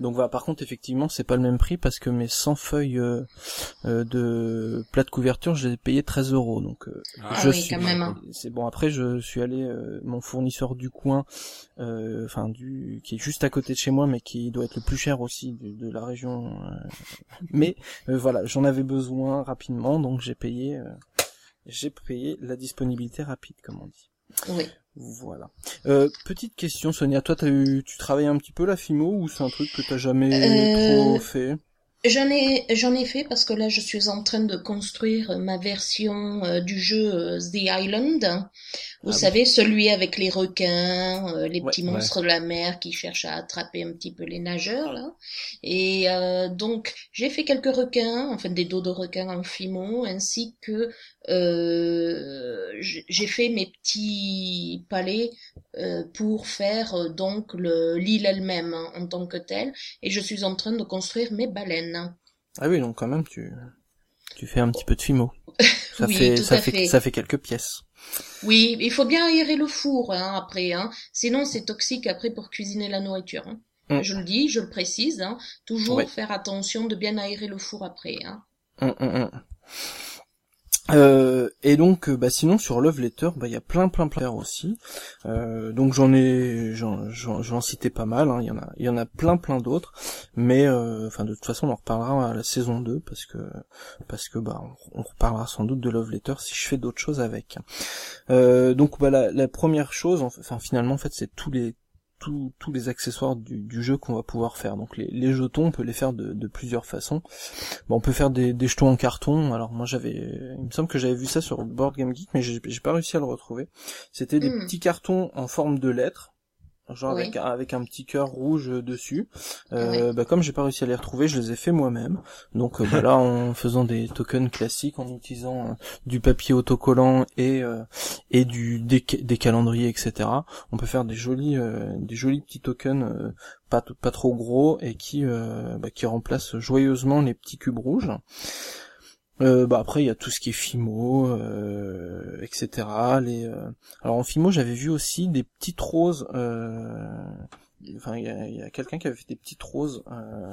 Donc 0.00 0.14
voilà, 0.14 0.28
par 0.28 0.44
contre, 0.44 0.62
effectivement, 0.62 1.08
c'est 1.08 1.24
pas 1.24 1.36
le 1.36 1.42
même 1.42 1.58
prix 1.58 1.76
parce 1.76 1.98
que 1.98 2.10
mes 2.10 2.28
100 2.28 2.54
feuilles 2.54 2.98
euh, 2.98 3.22
euh, 3.84 4.04
de 4.04 4.84
plat 4.92 5.04
de 5.04 5.10
couverture, 5.10 5.54
je 5.54 5.68
les 5.68 5.74
ai 5.74 5.76
payées 5.76 6.02
13 6.02 6.32
euros. 6.32 6.60
Donc 6.60 6.88
euh, 6.88 7.02
Ah 7.22 7.38
je 7.42 7.48
oui, 7.50 7.60
suis, 7.62 7.74
quand 7.74 7.80
même, 7.82 8.02
hein. 8.02 8.16
c'est 8.32 8.50
bon. 8.50 8.66
Après, 8.66 8.90
je 8.90 9.20
suis 9.20 9.42
allé, 9.42 9.62
euh, 9.62 10.00
mon 10.04 10.20
fournisseur 10.20 10.74
du 10.74 10.90
coin, 10.90 11.24
euh, 11.78 12.24
enfin 12.24 12.48
du, 12.48 13.00
qui 13.04 13.16
est 13.16 13.18
juste 13.18 13.44
à 13.44 13.50
côté 13.50 13.72
de 13.72 13.78
chez 13.78 13.90
moi, 13.90 14.06
mais 14.06 14.20
qui 14.20 14.50
doit 14.50 14.64
être 14.64 14.76
le 14.76 14.82
plus 14.82 14.96
cher 14.96 15.20
aussi 15.20 15.52
de, 15.54 15.72
de 15.72 15.90
la 15.90 16.04
région. 16.04 16.52
euh. 16.64 16.88
mais 17.50 17.76
euh, 18.08 18.16
voilà, 18.18 18.44
j'en 18.44 18.64
avais 18.64 18.82
besoin 18.82 19.42
rapidement, 19.42 19.98
donc 20.00 20.20
j'ai 20.20 20.34
payé, 20.34 20.76
euh, 20.76 20.84
j'ai 21.66 21.90
payé 21.90 22.36
la 22.40 22.56
disponibilité 22.56 23.22
rapide, 23.22 23.56
comme 23.62 23.80
on 23.82 23.86
dit. 23.86 24.10
Oui. 24.48 24.66
Voilà. 25.00 25.48
Euh, 25.86 26.08
petite 26.24 26.54
question, 26.56 26.92
Sonia, 26.92 27.22
toi, 27.22 27.36
t'as 27.36 27.48
eu, 27.48 27.82
tu 27.84 27.96
travailles 27.96 28.26
un 28.26 28.36
petit 28.36 28.52
peu 28.52 28.66
la 28.66 28.76
FIMO 28.76 29.12
ou 29.18 29.28
c'est 29.28 29.42
un 29.42 29.48
truc 29.48 29.72
que 29.72 29.82
t'as 29.88 29.96
jamais 29.96 30.30
Euh, 30.32 31.14
trop 31.14 31.18
fait? 31.20 31.56
J'en 32.04 32.30
ai, 32.30 32.64
j'en 32.70 32.94
ai 32.94 33.04
fait 33.04 33.24
parce 33.24 33.44
que 33.44 33.52
là, 33.52 33.68
je 33.68 33.80
suis 33.80 34.08
en 34.08 34.22
train 34.22 34.40
de 34.40 34.56
construire 34.56 35.38
ma 35.38 35.58
version 35.58 36.44
euh, 36.44 36.60
du 36.60 36.78
jeu 36.78 37.38
The 37.38 37.56
Island. 37.56 38.48
Vous 39.02 39.12
Ah 39.12 39.18
oui. 39.18 39.30
savez, 39.30 39.46
celui 39.46 39.88
avec 39.88 40.18
les 40.18 40.28
requins, 40.30 41.34
euh, 41.34 41.48
les 41.48 41.60
Ouais, 41.60 41.72
petits 41.72 41.82
monstres 41.82 42.20
de 42.20 42.26
la 42.26 42.40
mer 42.40 42.78
qui 42.80 42.92
cherchent 42.92 43.24
à 43.24 43.34
attraper 43.34 43.82
un 43.82 43.92
petit 43.92 44.12
peu 44.14 44.24
les 44.24 44.38
nageurs, 44.38 44.92
là. 44.92 45.14
Et 45.62 46.10
euh, 46.10 46.48
donc, 46.48 46.94
j'ai 47.12 47.30
fait 47.30 47.44
quelques 47.44 47.74
requins, 47.74 48.28
enfin 48.30 48.50
des 48.50 48.66
dos 48.66 48.82
de 48.82 48.90
requins 48.90 49.28
en 49.28 49.42
fimo, 49.42 50.04
ainsi 50.04 50.56
que 50.60 50.90
euh, 51.30 52.72
j'ai 52.80 53.26
fait 53.26 53.48
mes 53.48 53.66
petits 53.82 54.84
palais 54.90 55.30
euh, 55.76 56.04
pour 56.14 56.46
faire 56.46 56.94
euh, 56.94 57.08
donc 57.08 57.54
le 57.54 57.96
l'île 57.98 58.26
elle-même 58.26 58.74
hein, 58.74 58.92
en 58.96 59.06
tant 59.06 59.26
que 59.26 59.36
telle 59.38 59.72
et 60.02 60.10
je 60.10 60.20
suis 60.20 60.44
en 60.44 60.54
train 60.56 60.72
de 60.72 60.82
construire 60.84 61.32
mes 61.32 61.46
baleines. 61.46 62.14
Ah 62.60 62.68
oui, 62.68 62.78
donc 62.80 62.96
quand 62.96 63.08
même, 63.08 63.24
tu, 63.26 63.52
tu 64.36 64.46
fais 64.46 64.60
un 64.60 64.70
petit 64.72 64.84
peu 64.84 64.96
de 64.96 65.02
FIMO. 65.02 65.32
Ça 65.92 66.08
Oui, 66.08 66.08
fait, 66.08 66.36
tout 66.36 66.42
ça 66.42 66.56
à 66.56 66.60
fait, 66.60 66.72
fait. 66.72 66.86
ça 66.86 67.00
fait 67.00 67.12
quelques 67.12 67.38
pièces. 67.38 67.82
Oui, 68.42 68.76
il 68.80 68.90
faut 68.90 69.04
bien 69.04 69.26
aérer 69.26 69.56
le 69.56 69.66
four 69.66 70.12
hein, 70.12 70.34
après, 70.34 70.72
hein. 70.72 70.90
sinon 71.12 71.44
c'est 71.44 71.64
toxique 71.64 72.06
après 72.06 72.30
pour 72.30 72.50
cuisiner 72.50 72.88
la 72.88 73.00
nourriture. 73.00 73.46
Hein. 73.46 73.60
Mm. 73.90 74.02
Je 74.02 74.16
le 74.16 74.24
dis, 74.24 74.48
je 74.48 74.60
le 74.60 74.70
précise, 74.70 75.20
hein. 75.20 75.38
toujours 75.66 76.02
faire 76.08 76.30
attention 76.30 76.86
de 76.86 76.94
bien 76.94 77.18
aérer 77.18 77.48
le 77.48 77.58
four 77.58 77.84
après. 77.84 78.18
Hum, 78.80 78.94
hum. 78.98 79.30
Euh, 80.92 81.50
et 81.62 81.76
donc, 81.76 82.08
euh, 82.08 82.16
bah, 82.16 82.30
sinon 82.30 82.58
sur 82.58 82.80
Love 82.80 83.00
Letter, 83.00 83.30
bah, 83.36 83.46
il 83.46 83.52
y 83.52 83.56
a 83.56 83.60
plein, 83.60 83.88
plein, 83.88 84.08
plein 84.08 84.30
aussi. 84.30 84.78
Euh, 85.26 85.72
donc 85.72 85.92
j'en 85.92 86.12
ai, 86.12 86.72
j'en, 86.74 87.60
citais 87.60 87.90
pas 87.90 88.06
mal. 88.06 88.30
hein. 88.30 88.38
Il 88.40 88.46
y 88.46 88.50
en 88.50 88.58
a, 88.58 88.72
il 88.76 88.86
y 88.86 88.88
en 88.88 88.96
a 88.96 89.06
plein, 89.06 89.36
plein 89.36 89.58
d'autres. 89.58 89.92
Mais, 90.34 90.68
enfin, 90.68 91.24
de 91.24 91.34
toute 91.34 91.46
façon, 91.46 91.68
on 91.68 91.70
en 91.70 91.76
reparlera 91.76 92.30
à 92.30 92.34
la 92.34 92.42
saison 92.42 92.80
2 92.80 93.00
parce 93.00 93.26
que, 93.26 93.38
parce 94.08 94.28
que, 94.28 94.38
bah, 94.38 94.60
on, 94.92 95.02
reparlera 95.02 95.46
sans 95.46 95.64
doute 95.64 95.80
de 95.80 95.90
Love 95.90 96.10
Letter 96.10 96.34
si 96.38 96.54
je 96.54 96.66
fais 96.66 96.76
d'autres 96.76 97.00
choses 97.00 97.20
avec. 97.20 97.58
Donc, 98.28 98.98
bah, 99.00 99.10
la, 99.10 99.30
la 99.30 99.48
première 99.48 99.92
chose, 99.92 100.22
enfin, 100.22 100.58
finalement, 100.58 100.94
en 100.94 100.98
fait, 100.98 101.12
c'est 101.12 101.34
tous 101.34 101.50
les 101.50 101.74
tous, 102.20 102.52
tous 102.60 102.70
les 102.72 102.88
accessoires 102.88 103.34
du, 103.34 103.62
du 103.62 103.82
jeu 103.82 103.96
qu'on 103.96 104.14
va 104.14 104.22
pouvoir 104.22 104.56
faire. 104.56 104.76
Donc 104.76 104.96
les, 104.96 105.08
les 105.10 105.32
jetons, 105.32 105.66
on 105.66 105.70
peut 105.72 105.82
les 105.82 105.92
faire 105.92 106.12
de, 106.12 106.32
de 106.32 106.46
plusieurs 106.46 106.86
façons. 106.86 107.22
Bon, 107.88 107.96
on 107.96 108.00
peut 108.00 108.12
faire 108.12 108.30
des, 108.30 108.52
des 108.52 108.68
jetons 108.68 108.88
en 108.88 108.96
carton. 108.96 109.52
Alors 109.52 109.72
moi 109.72 109.86
j'avais, 109.86 110.12
il 110.58 110.66
me 110.66 110.70
semble 110.70 110.88
que 110.88 110.98
j'avais 110.98 111.14
vu 111.16 111.26
ça 111.26 111.40
sur 111.40 111.64
Board 111.64 111.96
Game 111.96 112.14
Geek, 112.14 112.28
mais 112.34 112.42
j'ai 112.42 112.60
j'ai 112.64 112.80
pas 112.80 112.92
réussi 112.92 113.16
à 113.16 113.20
le 113.20 113.26
retrouver. 113.26 113.68
C'était 114.12 114.38
des 114.38 114.50
Hmm. 114.50 114.60
petits 114.60 114.80
cartons 114.80 115.30
en 115.34 115.48
forme 115.48 115.78
de 115.78 115.88
lettres, 115.88 116.32
genre 116.94 117.14
Oui. 117.14 117.22
avec, 117.22 117.36
un- 117.36 117.42
avec 117.44 117.74
un 117.74 117.84
petit 117.84 118.04
cœur 118.04 118.28
rouge 118.28 118.68
dessus. 118.68 119.28
Euh, 119.72 120.12
bah, 120.12 120.24
comme 120.24 120.42
j'ai 120.42 120.52
pas 120.52 120.62
réussi 120.62 120.84
à 120.84 120.86
les 120.86 120.94
retrouver, 120.94 121.28
je 121.28 121.38
les 121.40 121.52
ai 121.52 121.56
fait 121.56 121.72
moi-même. 121.72 122.20
Donc 122.54 122.80
euh, 122.80 122.86
bah, 122.90 123.02
là, 123.02 123.16
en 123.18 123.54
faisant 123.54 123.84
des 123.84 124.08
tokens 124.08 124.50
classiques, 124.50 124.98
en 124.98 125.08
utilisant 125.08 125.66
euh, 125.70 125.72
du 126.06 126.20
papier 126.20 126.54
autocollant 126.54 127.26
et 127.36 127.62
euh, 127.62 127.82
et 128.30 128.44
du 128.44 128.80
des, 128.80 129.00
des 129.22 129.38
calendriers, 129.38 129.88
etc. 129.88 130.28
On 130.72 130.76
peut 130.76 130.86
faire 130.86 131.04
des 131.04 131.14
jolis 131.14 131.56
euh, 131.56 131.92
des 131.98 132.14
jolis 132.16 132.40
petits 132.40 132.60
tokens 132.60 133.04
euh, 133.04 133.32
pas 133.68 133.82
pas 134.00 134.10
trop 134.10 134.34
gros 134.34 134.78
et 134.80 134.94
qui 134.94 135.24
euh, 135.24 135.78
bah, 135.78 135.90
qui 135.90 136.06
remplacent 136.06 136.58
joyeusement 136.58 137.20
les 137.22 137.34
petits 137.34 137.58
cubes 137.58 137.78
rouges. 137.78 138.10
Euh, 139.40 139.66
bah 139.66 139.78
après 139.80 140.02
il 140.02 140.06
y 140.06 140.10
a 140.10 140.14
tout 140.14 140.30
ce 140.30 140.38
qui 140.40 140.50
est 140.50 140.52
Fimo, 140.52 141.26
euh, 141.28 142.40
etc. 142.42 142.86
Les, 143.22 143.44
euh, 143.44 143.70
Alors 144.02 144.16
en 144.16 144.22
Fimo 144.22 144.50
j'avais 144.50 144.74
vu 144.74 144.90
aussi 144.90 145.28
des 145.28 145.42
petites 145.44 145.80
roses. 145.80 146.26
Euh... 146.34 147.08
Enfin 147.96 148.16
il 148.18 148.24
y 148.56 148.62
a, 148.62 148.68
quelqu'un 148.70 148.98
qui 148.98 149.06
avait 149.06 149.16
fait 149.16 149.28
des 149.28 149.36
petites 149.36 149.62
roses, 149.62 150.02
euh... 150.12 150.52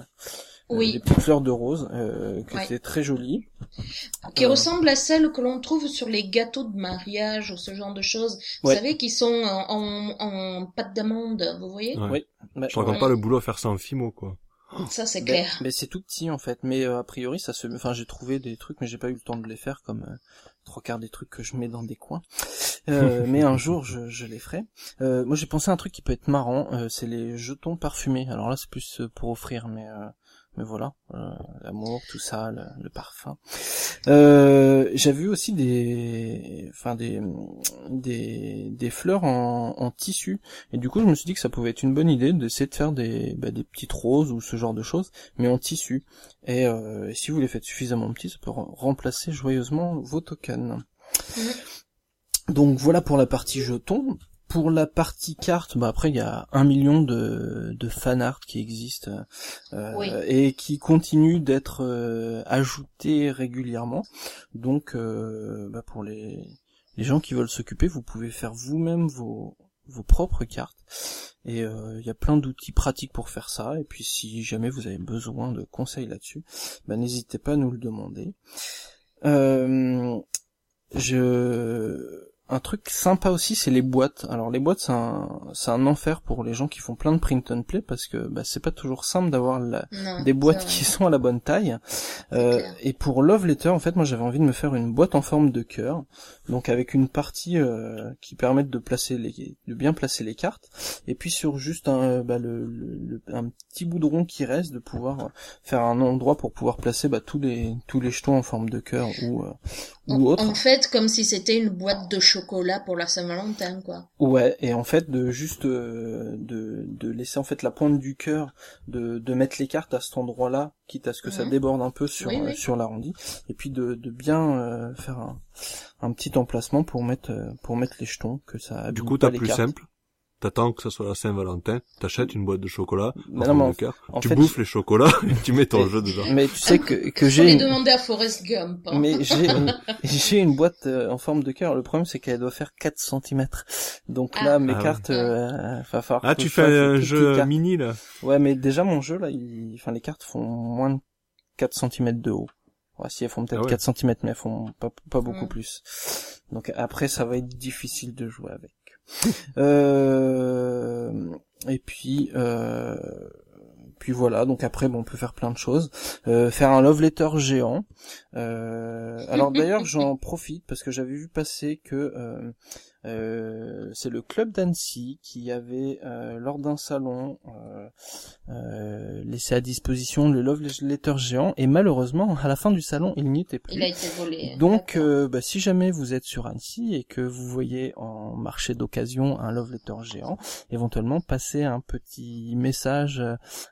Oui. 0.70 0.90
euh, 0.90 0.94
des 0.94 1.00
petites 1.02 1.20
fleurs 1.22 1.42
de 1.42 1.52
rose, 1.52 1.90
euh, 1.94 2.42
qui 2.44 2.56
Ouais. 2.56 2.64
étaient 2.66 2.80
très 2.80 3.04
jolies. 3.04 3.46
Qui 4.36 4.46
Euh. 4.46 4.50
ressemble 4.50 4.88
à 4.88 4.96
celles 4.96 5.32
que 5.34 5.42
l'on 5.42 5.60
trouve 5.60 5.88
sur 5.88 6.08
les 6.08 6.30
gâteaux 6.30 6.64
de 6.64 6.78
mariage 6.78 7.52
ou 7.52 7.58
ce 7.58 7.74
genre 7.76 7.94
de 7.94 8.02
choses. 8.02 8.40
Vous 8.64 8.70
Ouais. 8.70 8.76
savez, 8.76 8.96
qui 8.96 9.10
sont 9.10 9.26
en, 9.44 9.66
en, 9.70 10.16
en 10.20 10.66
pâte 10.68 10.94
d'amande, 10.96 11.44
vous 11.60 11.70
voyez? 11.70 11.98
Ouais. 11.98 12.10
Oui. 12.12 12.26
Bah, 12.56 12.68
Je 12.70 12.80
raconte 12.80 12.94
Ouais. 12.96 13.00
pas 13.00 13.10
le 13.10 13.18
boulot 13.18 13.38
à 13.38 13.42
faire 13.42 13.60
ça 13.60 13.68
en 13.70 13.78
fimo 13.78 14.12
quoi. 14.12 14.38
Ça, 14.90 15.06
c'est 15.06 15.22
Ben, 15.22 15.28
clair. 15.28 15.58
ben, 15.62 15.72
c'est 15.72 15.88
tout 15.88 16.02
petit 16.02 16.30
en 16.30 16.38
fait, 16.38 16.60
mais 16.64 16.84
euh, 16.86 17.00
a 17.00 17.04
priori 17.04 17.40
ça 17.40 17.54
se, 17.54 17.68
enfin 17.74 17.94
j'ai 17.94 18.06
trouvé 18.06 18.40
des 18.40 18.58
trucs, 18.58 18.82
mais 18.82 18.88
j'ai 18.88 18.98
pas 18.98 19.10
eu 19.10 19.14
le 19.14 19.20
temps 19.20 19.38
de 19.38 19.48
les 19.48 19.56
faire 19.56 19.82
comme 19.82 20.04
euh, 20.04 20.16
trois 20.66 20.82
quarts 20.84 21.00
des 21.00 21.10
trucs 21.10 21.30
que 21.30 21.42
je 21.44 21.56
mets 21.56 21.70
dans 21.70 21.84
des 21.84 21.96
coins. 21.96 22.22
Euh, 22.90 23.26
mais 23.28 23.44
un 23.44 23.58
jour 23.58 23.86
je, 23.86 24.10
je 24.10 24.26
les 24.26 24.40
ferai. 24.40 24.66
Euh, 25.02 25.24
moi 25.26 25.36
j'ai 25.36 25.46
pensé 25.46 25.72
à 25.72 25.74
un 25.74 25.78
truc 25.78 25.94
qui 25.94 26.02
peut 26.02 26.12
être 26.14 26.28
marrant, 26.28 26.68
euh, 26.74 26.90
c'est 26.90 27.08
les 27.08 27.38
jetons 27.38 27.78
parfumés. 27.78 28.28
Alors 28.30 28.50
là 28.50 28.58
c'est 28.58 28.70
plus 28.70 29.02
euh, 29.02 29.08
pour 29.10 29.30
offrir, 29.30 29.68
mais 29.70 29.88
euh, 29.88 30.08
mais 30.58 30.64
voilà, 30.64 30.94
euh, 31.14 31.30
l'amour, 31.62 32.02
tout 32.10 32.20
ça, 32.20 32.52
le, 32.52 32.64
le 32.82 32.90
parfum. 32.90 33.38
Euh, 34.08 34.90
j'ai 34.94 35.12
vu 35.12 35.30
aussi 35.30 35.54
des, 35.54 36.68
enfin 36.72 36.96
des, 36.96 37.22
des, 37.90 38.70
des 38.72 38.90
fleurs 38.90 39.24
en, 39.24 39.76
en 39.78 39.92
tissu. 39.92 40.42
Et 40.74 40.78
du 40.78 40.90
coup, 40.90 41.00
je 41.00 41.06
me 41.06 41.16
suis 41.16 41.26
dit 41.26 41.34
que 41.36 41.40
ça 41.40 41.50
pouvait 41.50 41.70
être 41.70 41.84
une 41.84 41.94
bonne 41.94 42.10
idée 42.10 42.34
d'essayer 42.34 42.68
de 42.68 42.76
faire 42.76 42.92
des, 42.92 43.36
bah, 43.38 43.52
des 43.52 43.64
petites 43.64 43.94
roses 43.94 44.32
ou 44.32 44.42
ce 44.42 44.56
genre 44.56 44.74
de 44.74 44.84
choses, 44.84 45.12
mais 45.38 45.48
en 45.48 45.58
tissu. 45.58 46.06
Et 46.46 46.66
euh, 46.66 47.14
si 47.14 47.32
vous 47.32 47.40
les 47.40 47.48
faites 47.48 47.64
suffisamment 47.64 48.12
petits, 48.14 48.30
ça 48.30 48.38
peut 48.42 48.52
rem- 48.52 48.74
remplacer 48.76 49.32
joyeusement 49.32 50.02
vos 50.02 50.22
tokens. 50.22 50.84
Donc 52.50 52.80
voilà 52.80 53.02
pour 53.02 53.18
la 53.18 53.26
partie 53.26 53.62
jetons. 53.62 54.18
Pour 54.48 54.72
la 54.72 54.88
partie 54.88 55.36
carte, 55.36 55.78
bah 55.78 55.90
après 55.90 56.10
il 56.10 56.16
y 56.16 56.22
a 56.22 56.48
un 56.54 56.64
million 56.64 57.02
de, 57.02 57.76
de 57.78 57.90
fan 57.90 58.22
art 58.22 58.40
qui 58.40 58.60
existent 58.60 59.26
euh, 59.74 59.94
Oui. 59.98 60.10
et 60.26 60.54
qui 60.54 60.78
continuent 60.78 61.42
d'être 61.44 61.84
euh, 61.84 62.44
ajoutés 62.46 63.30
régulièrement. 63.32 64.04
Donc 64.54 64.96
euh, 64.96 65.70
bah, 65.70 65.82
pour 65.82 66.02
les, 66.04 66.48
les 66.96 67.04
gens 67.04 67.20
qui 67.20 67.34
veulent 67.34 67.50
s'occuper, 67.50 67.88
vous 67.88 68.02
pouvez 68.02 68.30
faire 68.30 68.54
vous-même 68.54 69.08
vos, 69.08 69.58
vos 69.86 70.04
propres 70.04 70.46
cartes. 70.46 70.78
Et 71.46 71.64
euh, 71.64 72.00
il 72.00 72.06
y 72.06 72.10
a 72.10 72.14
plein 72.14 72.38
d'outils 72.38 72.72
pratiques 72.72 73.14
pour 73.14 73.30
faire 73.30 73.50
ça. 73.50 73.80
Et 73.80 73.84
puis 73.84 74.04
si 74.04 74.44
jamais 74.44 74.70
vous 74.70 74.88
avez 74.88 74.98
besoin 74.98 75.52
de 75.52 75.64
conseils 75.64 76.08
là-dessus, 76.08 76.44
bah, 76.88 76.96
n'hésitez 76.96 77.38
pas 77.38 77.54
à 77.54 77.58
nous 77.58 77.72
le 77.72 77.78
demander. 77.78 78.34
Euh, 79.26 80.20
je 80.96 82.28
un 82.50 82.60
truc 82.60 82.90
sympa 82.90 83.30
aussi, 83.30 83.56
c'est 83.56 83.72
les 83.72 83.82
boîtes. 83.82 84.26
Alors 84.30 84.50
les 84.52 84.60
boîtes, 84.60 84.80
c'est 84.80 84.92
un, 84.94 85.28
c'est 85.54 85.72
un 85.72 85.86
enfer 85.86 86.22
pour 86.22 86.44
les 86.44 86.54
gens 86.54 86.68
qui 86.68 86.80
font 86.80 86.96
plein 86.96 87.12
de 87.12 87.18
print 87.20 87.52
and 87.52 87.64
play 87.64 87.82
parce 87.82 88.08
que 88.08 88.28
bah, 88.28 88.44
c'est 88.46 88.62
pas 88.62 88.72
toujours 88.72 89.04
simple 89.06 89.30
d'avoir 89.30 89.60
la- 89.60 89.86
Non, 89.92 90.24
des 90.24 90.34
boîtes 90.34 90.66
qui 90.66 90.86
sont 90.86 91.06
à 91.06 91.10
la 91.10 91.18
bonne 91.18 91.42
taille. 91.42 91.78
Euh, 92.34 92.62
et 92.82 92.94
pour 92.94 93.22
Love 93.24 93.46
Letter, 93.48 93.70
en 93.70 93.80
fait, 93.80 93.96
moi 93.96 94.06
j'avais 94.06 94.24
envie 94.24 94.40
de 94.40 94.44
me 94.46 94.52
faire 94.52 94.76
une 94.76 94.94
boîte 94.94 95.16
en 95.16 95.22
forme 95.22 95.52
de 95.52 95.62
cœur, 95.62 96.04
donc 96.50 96.70
avec 96.70 96.94
une 96.94 97.10
partie 97.10 97.58
euh, 97.58 98.12
qui 98.22 98.36
permette 98.36 98.70
de 98.70 98.78
placer 98.80 99.18
les, 99.18 99.58
de 99.68 99.74
bien 99.74 99.94
placer 99.94 100.24
les 100.24 100.36
cartes, 100.36 100.70
et 101.08 101.16
puis 101.16 101.32
sur 101.32 101.58
juste 101.58 101.88
un, 101.88 102.02
euh, 102.02 102.24
bah, 102.24 102.38
le, 102.38 103.22
un 103.28 103.50
petit 103.70 103.86
bout 103.86 104.00
de 104.00 104.06
rond 104.06 104.26
qui 104.26 104.46
reste, 104.46 104.72
de 104.74 104.80
pouvoir 104.80 105.32
faire 105.64 105.82
un 105.82 106.00
endroit 106.02 106.38
pour 106.38 106.52
pouvoir 106.54 106.78
placer 106.78 107.08
bah, 107.10 107.20
tous 107.22 107.40
les 107.40 107.76
tous 107.88 108.00
les 108.00 108.12
jetons 108.12 108.38
en 108.38 108.44
forme 108.44 108.70
de 108.70 108.80
cœur 108.80 109.08
ou 109.24 109.44
euh, 109.44 109.54
ou 110.08 110.30
autre. 110.30 110.44
en 110.44 110.54
fait, 110.54 110.88
comme 110.88 111.08
si 111.08 111.26
c'était 111.26 111.58
une 111.58 111.70
boîte 111.70 112.10
de 112.10 112.20
chocolat 112.20 112.80
pour 112.80 112.96
la 112.96 113.08
Saint-Valentin, 113.08 113.82
quoi. 113.82 114.10
Ouais, 114.20 114.56
et 114.62 114.74
en 114.74 114.84
fait 114.84 115.10
de 115.10 115.32
juste 115.32 115.66
euh, 115.66 116.36
de, 116.38 116.86
de 116.88 117.10
laisser 117.10 117.40
en 117.40 117.44
fait 117.44 117.62
la 117.64 117.72
pointe 117.72 118.00
du 118.00 118.16
cœur, 118.16 118.54
de, 118.88 119.20
de 119.20 119.34
mettre 119.34 119.58
les 119.60 119.68
cartes 119.68 119.94
à 119.94 120.00
cet 120.00 120.18
endroit-là, 120.18 120.72
quitte 120.88 121.08
à 121.08 121.14
ce 121.14 121.22
que 121.22 121.32
ça 121.32 121.44
Mhm. 121.44 121.50
déborde 121.52 121.82
un 121.82 121.92
peu 121.92 122.08
sur 122.08 122.30
Oui, 122.30 122.40
oui. 122.44 122.56
sur 122.56 122.76
l'arrondi, 122.76 123.14
et 123.50 123.54
puis 123.54 123.70
de, 123.70 123.96
de 123.96 124.10
bien 124.12 124.60
euh, 124.60 124.96
faire 124.96 125.20
un, 125.20 125.40
un 126.02 126.12
petit 126.14 126.38
emplacement 126.38 126.84
pour 126.84 127.04
mettre 127.04 127.32
euh, 127.32 127.50
pour 127.64 127.76
mettre 127.78 127.96
les 128.00 128.06
jetons, 128.06 128.40
que 128.46 128.58
ça 128.58 128.92
Du 128.92 129.04
coup, 129.04 129.18
t'as 129.18 129.30
plus 129.30 129.48
cartes. 129.48 129.58
simple. 129.58 129.84
T'attends 130.40 130.72
que 130.72 130.84
ça 130.84 130.92
soit 130.92 131.08
la 131.08 131.16
Saint-Valentin, 131.16 131.82
t'achètes 132.00 132.36
une 132.36 132.46
boîte 132.46 132.60
de 132.60 132.68
chocolat, 132.68 133.12
non, 133.30 133.44
forme 133.46 133.58
mais 133.58 133.64
de 133.64 133.70
en- 133.70 133.74
cœur, 133.74 133.96
en 134.14 134.20
tu 134.20 134.28
fait, 134.28 134.36
bouffes 134.36 134.60
les 134.60 134.66
chocolats 134.66 135.12
et 135.28 135.34
tu 135.44 135.52
mets 135.52 135.66
ton 135.66 135.84
Mais- 135.84 135.90
jeu 135.90 136.02
dedans. 136.04 136.26
Mais 136.32 136.48
tu 136.48 136.58
sais 136.60 136.78
que 136.78 137.10
que 137.10 137.28
j'ai 137.28 137.54
une- 137.54 137.58
demander 137.58 137.90
à 137.90 137.98
Forrest 137.98 138.44
Gump. 138.46 138.88
hein. 138.88 139.00
mais 139.00 139.24
j'ai 139.24 139.46
une, 139.50 139.76
j'ai 140.04 140.38
une 140.38 140.56
boîte 140.56 140.86
euh, 140.86 141.10
en 141.10 141.18
forme 141.18 141.42
de 141.44 141.52
cœur. 141.52 141.74
Le 141.74 141.82
problème 141.82 142.06
c'est 142.06 142.20
qu'elle 142.20 142.38
doit 142.40 142.52
faire 142.52 142.76
4 142.76 143.00
cm. 143.00 143.48
Donc 144.10 144.34
Ah. 144.40 144.46
là 144.46 144.60
mes 144.60 144.74
Ah 144.74 144.78
ouais. 144.78 144.84
cartes 144.84 145.10
euh, 145.10 145.82
va 145.92 146.02
falloir 146.04 146.22
Ah, 146.24 146.36
tu 146.36 146.50
je 146.50 146.54
fais 146.54 146.62
un 146.62 147.00
jeu 147.00 147.44
mini, 147.46 147.76
là 147.78 147.94
Ouais, 148.22 148.38
mais 148.38 148.54
déjà 148.56 148.84
mon 148.84 149.02
jeu 149.02 149.18
là, 149.18 149.32
il... 149.32 149.74
enfin 149.74 149.92
les 149.92 150.02
cartes 150.02 150.22
font 150.24 150.44
moins 150.46 150.92
de 150.92 151.00
4 151.58 151.74
cm 151.74 152.22
de 152.22 152.30
haut. 152.30 152.46
Ouais, 153.00 153.10
si 153.10 153.24
elles 153.24 153.30
font 153.32 153.44
peut-être 153.46 153.62
Ah 153.62 153.64
ouais. 153.64 153.70
4 153.72 153.82
cm, 153.98 154.14
mais 154.22 154.30
elles 154.30 154.36
font 154.36 154.68
pas, 154.80 154.92
pas 155.10 155.22
beaucoup 155.22 155.48
plus. 155.48 155.82
Donc 156.52 156.72
après, 156.76 157.08
ça 157.08 157.26
va 157.26 157.38
être 157.38 157.48
difficile 157.48 158.14
de 158.14 158.28
jouer 158.28 158.52
avec. 158.52 158.72
euh... 159.58 161.12
Et 161.68 161.80
puis, 161.80 162.32
euh... 162.36 162.96
puis 164.00 164.12
voilà. 164.12 164.46
Donc 164.46 164.64
après, 164.64 164.88
bon, 164.88 165.00
on 165.00 165.04
peut 165.04 165.18
faire 165.18 165.34
plein 165.34 165.52
de 165.52 165.58
choses. 165.58 165.92
Euh, 166.28 166.52
faire 166.52 166.72
un 166.72 166.82
love 166.82 167.02
letter 167.02 167.30
géant. 167.38 167.86
Euh... 168.36 169.26
Alors 169.30 169.52
d'ailleurs, 169.52 169.86
j'en 169.86 170.16
profite 170.18 170.66
parce 170.68 170.84
que 170.84 170.92
j'avais 170.92 171.16
vu 171.16 171.28
passer 171.28 171.82
que 171.84 172.14
euh, 173.06 173.90
c'est 173.94 174.10
le 174.10 174.22
club 174.22 174.52
d'Annecy 174.52 175.20
qui 175.22 175.52
avait 175.52 176.00
euh, 176.04 176.40
lors 176.40 176.60
d'un 176.60 176.78
salon 176.78 177.40
euh, 177.48 177.88
euh, 178.50 179.24
laissé 179.24 179.56
à 179.56 179.62
disposition 179.62 180.30
le 180.30 180.42
love 180.42 180.62
letter 180.82 181.14
géant 181.18 181.54
et 181.58 181.68
malheureusement 181.68 182.36
à 182.42 182.48
la 182.48 182.56
fin 182.56 182.72
du 182.72 182.82
salon 182.82 183.14
il 183.16 183.32
n'y 183.32 183.42
était 183.42 183.60
plus. 183.60 183.74
Il 183.74 183.84
a 183.84 183.88
été 183.88 184.08
volé. 184.18 184.56
Donc, 184.58 184.96
euh, 184.96 185.28
bah, 185.28 185.42
si 185.42 185.60
jamais 185.60 185.92
vous 185.92 186.14
êtes 186.14 186.24
sur 186.24 186.48
Annecy 186.48 186.96
et 186.96 187.04
que 187.04 187.22
vous 187.22 187.48
voyez 187.48 187.94
en 187.98 188.36
marché 188.36 188.74
d'occasion 188.74 189.40
un 189.40 189.52
love 189.52 189.72
letter 189.72 189.96
géant, 190.04 190.38
éventuellement 190.70 191.22
passez 191.22 191.64
un 191.64 191.80
petit 191.80 192.56
message 192.56 193.24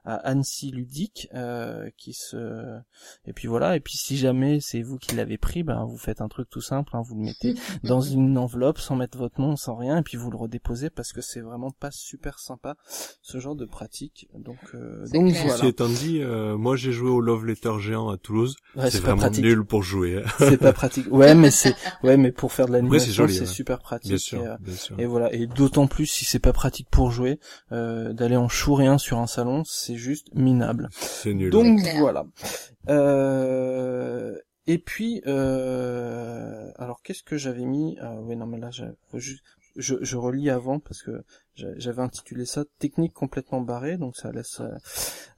à 0.03 0.15
Annecy 0.15 0.71
ludique 0.71 1.29
euh, 1.33 1.89
qui 1.97 2.13
se 2.13 2.79
et 3.25 3.33
puis 3.33 3.47
voilà 3.47 3.75
et 3.75 3.79
puis 3.79 3.97
si 3.97 4.17
jamais 4.17 4.59
c'est 4.59 4.81
vous 4.81 4.97
qui 4.97 5.15
l'avez 5.15 5.37
pris, 5.37 5.63
ben 5.63 5.85
vous 5.85 5.97
faites 5.97 6.21
un 6.21 6.27
truc 6.27 6.49
tout 6.49 6.61
simple, 6.61 6.95
hein, 6.95 7.01
vous 7.05 7.15
le 7.15 7.21
mettez 7.21 7.55
dans 7.83 8.01
une 8.01 8.37
enveloppe 8.37 8.79
sans 8.79 8.95
mettre 8.95 9.14
votre 9.15 9.39
nom, 9.41 9.55
sans 9.55 9.75
rien 9.75 9.97
et 9.97 10.01
puis 10.01 10.17
vous 10.17 10.29
le 10.31 10.37
redéposez 10.37 10.89
parce 10.89 11.13
que 11.13 11.21
c'est 11.21 11.41
vraiment 11.41 11.71
pas 11.71 11.91
super 11.91 12.39
sympa 12.39 12.75
ce 13.21 13.39
genre 13.39 13.55
de 13.55 13.65
pratique. 13.65 14.27
Donc 14.37 14.57
euh, 14.73 15.05
donc 15.13 15.29
clair. 15.31 15.41
voilà. 15.43 15.57
Ceci 15.57 15.67
étant 15.67 15.89
dit, 15.89 16.21
euh, 16.21 16.57
moi 16.57 16.75
j'ai 16.75 16.91
joué 16.91 17.09
au 17.09 17.21
Love 17.21 17.45
Letter 17.45 17.73
géant 17.79 18.09
à 18.09 18.17
Toulouse. 18.17 18.55
Ouais, 18.75 18.89
c'est 18.91 18.99
pas 18.99 19.07
vraiment 19.07 19.21
pratique. 19.21 19.43
nul 19.43 19.63
pour 19.65 19.83
jouer. 19.83 20.23
hein. 20.23 20.29
C'est 20.39 20.57
pas 20.57 20.73
pratique. 20.73 21.07
Ouais, 21.11 21.35
mais 21.35 21.51
c'est 21.51 21.75
ouais, 22.03 22.17
mais 22.17 22.31
pour 22.31 22.51
faire 22.51 22.65
de 22.67 22.71
Après, 22.71 22.81
l'animation, 22.81 23.05
c'est 23.07 23.13
joli, 23.13 23.33
c'est 23.33 23.39
ouais. 23.41 23.45
super 23.47 23.79
pratique. 23.79 24.09
Bien 24.09 24.17
sûr, 24.17 24.41
Et, 24.41 24.47
euh, 24.47 24.55
bien 24.59 24.75
sûr. 24.75 24.99
Et 24.99 25.05
voilà, 25.05 25.33
et 25.33 25.47
d'autant 25.47 25.87
plus 25.87 26.05
si 26.05 26.25
c'est 26.25 26.39
pas 26.39 26.53
pratique 26.53 26.89
pour 26.89 27.11
jouer, 27.11 27.39
euh, 27.71 28.13
d'aller 28.13 28.35
en 28.37 28.49
chou 28.49 28.75
rien 28.75 28.97
sur 28.97 29.17
un 29.19 29.27
salon, 29.27 29.63
c'est 29.65 29.95
juste 29.95 30.27
minable. 30.33 30.89
C'est 30.91 31.33
nul. 31.33 31.49
Donc 31.51 31.79
voilà. 31.97 32.25
Euh, 32.89 34.35
et 34.67 34.77
puis, 34.77 35.21
euh, 35.27 36.71
alors 36.77 37.01
qu'est-ce 37.03 37.23
que 37.23 37.37
j'avais 37.37 37.65
mis? 37.65 37.97
Euh, 38.01 38.15
Oui, 38.21 38.35
non, 38.35 38.45
mais 38.47 38.57
là, 38.59 38.69
juste- 39.13 39.43
je, 39.75 39.95
je 40.01 40.17
relis 40.17 40.49
avant 40.49 40.79
parce 40.79 41.01
que 41.03 41.23
j'a- 41.55 41.77
j'avais 41.77 42.01
intitulé 42.01 42.45
ça 42.45 42.63
technique 42.79 43.13
complètement 43.13 43.61
barrée, 43.61 43.97
donc 43.97 44.15
ça 44.15 44.31
laisse. 44.31 44.61
euh, 44.61 44.71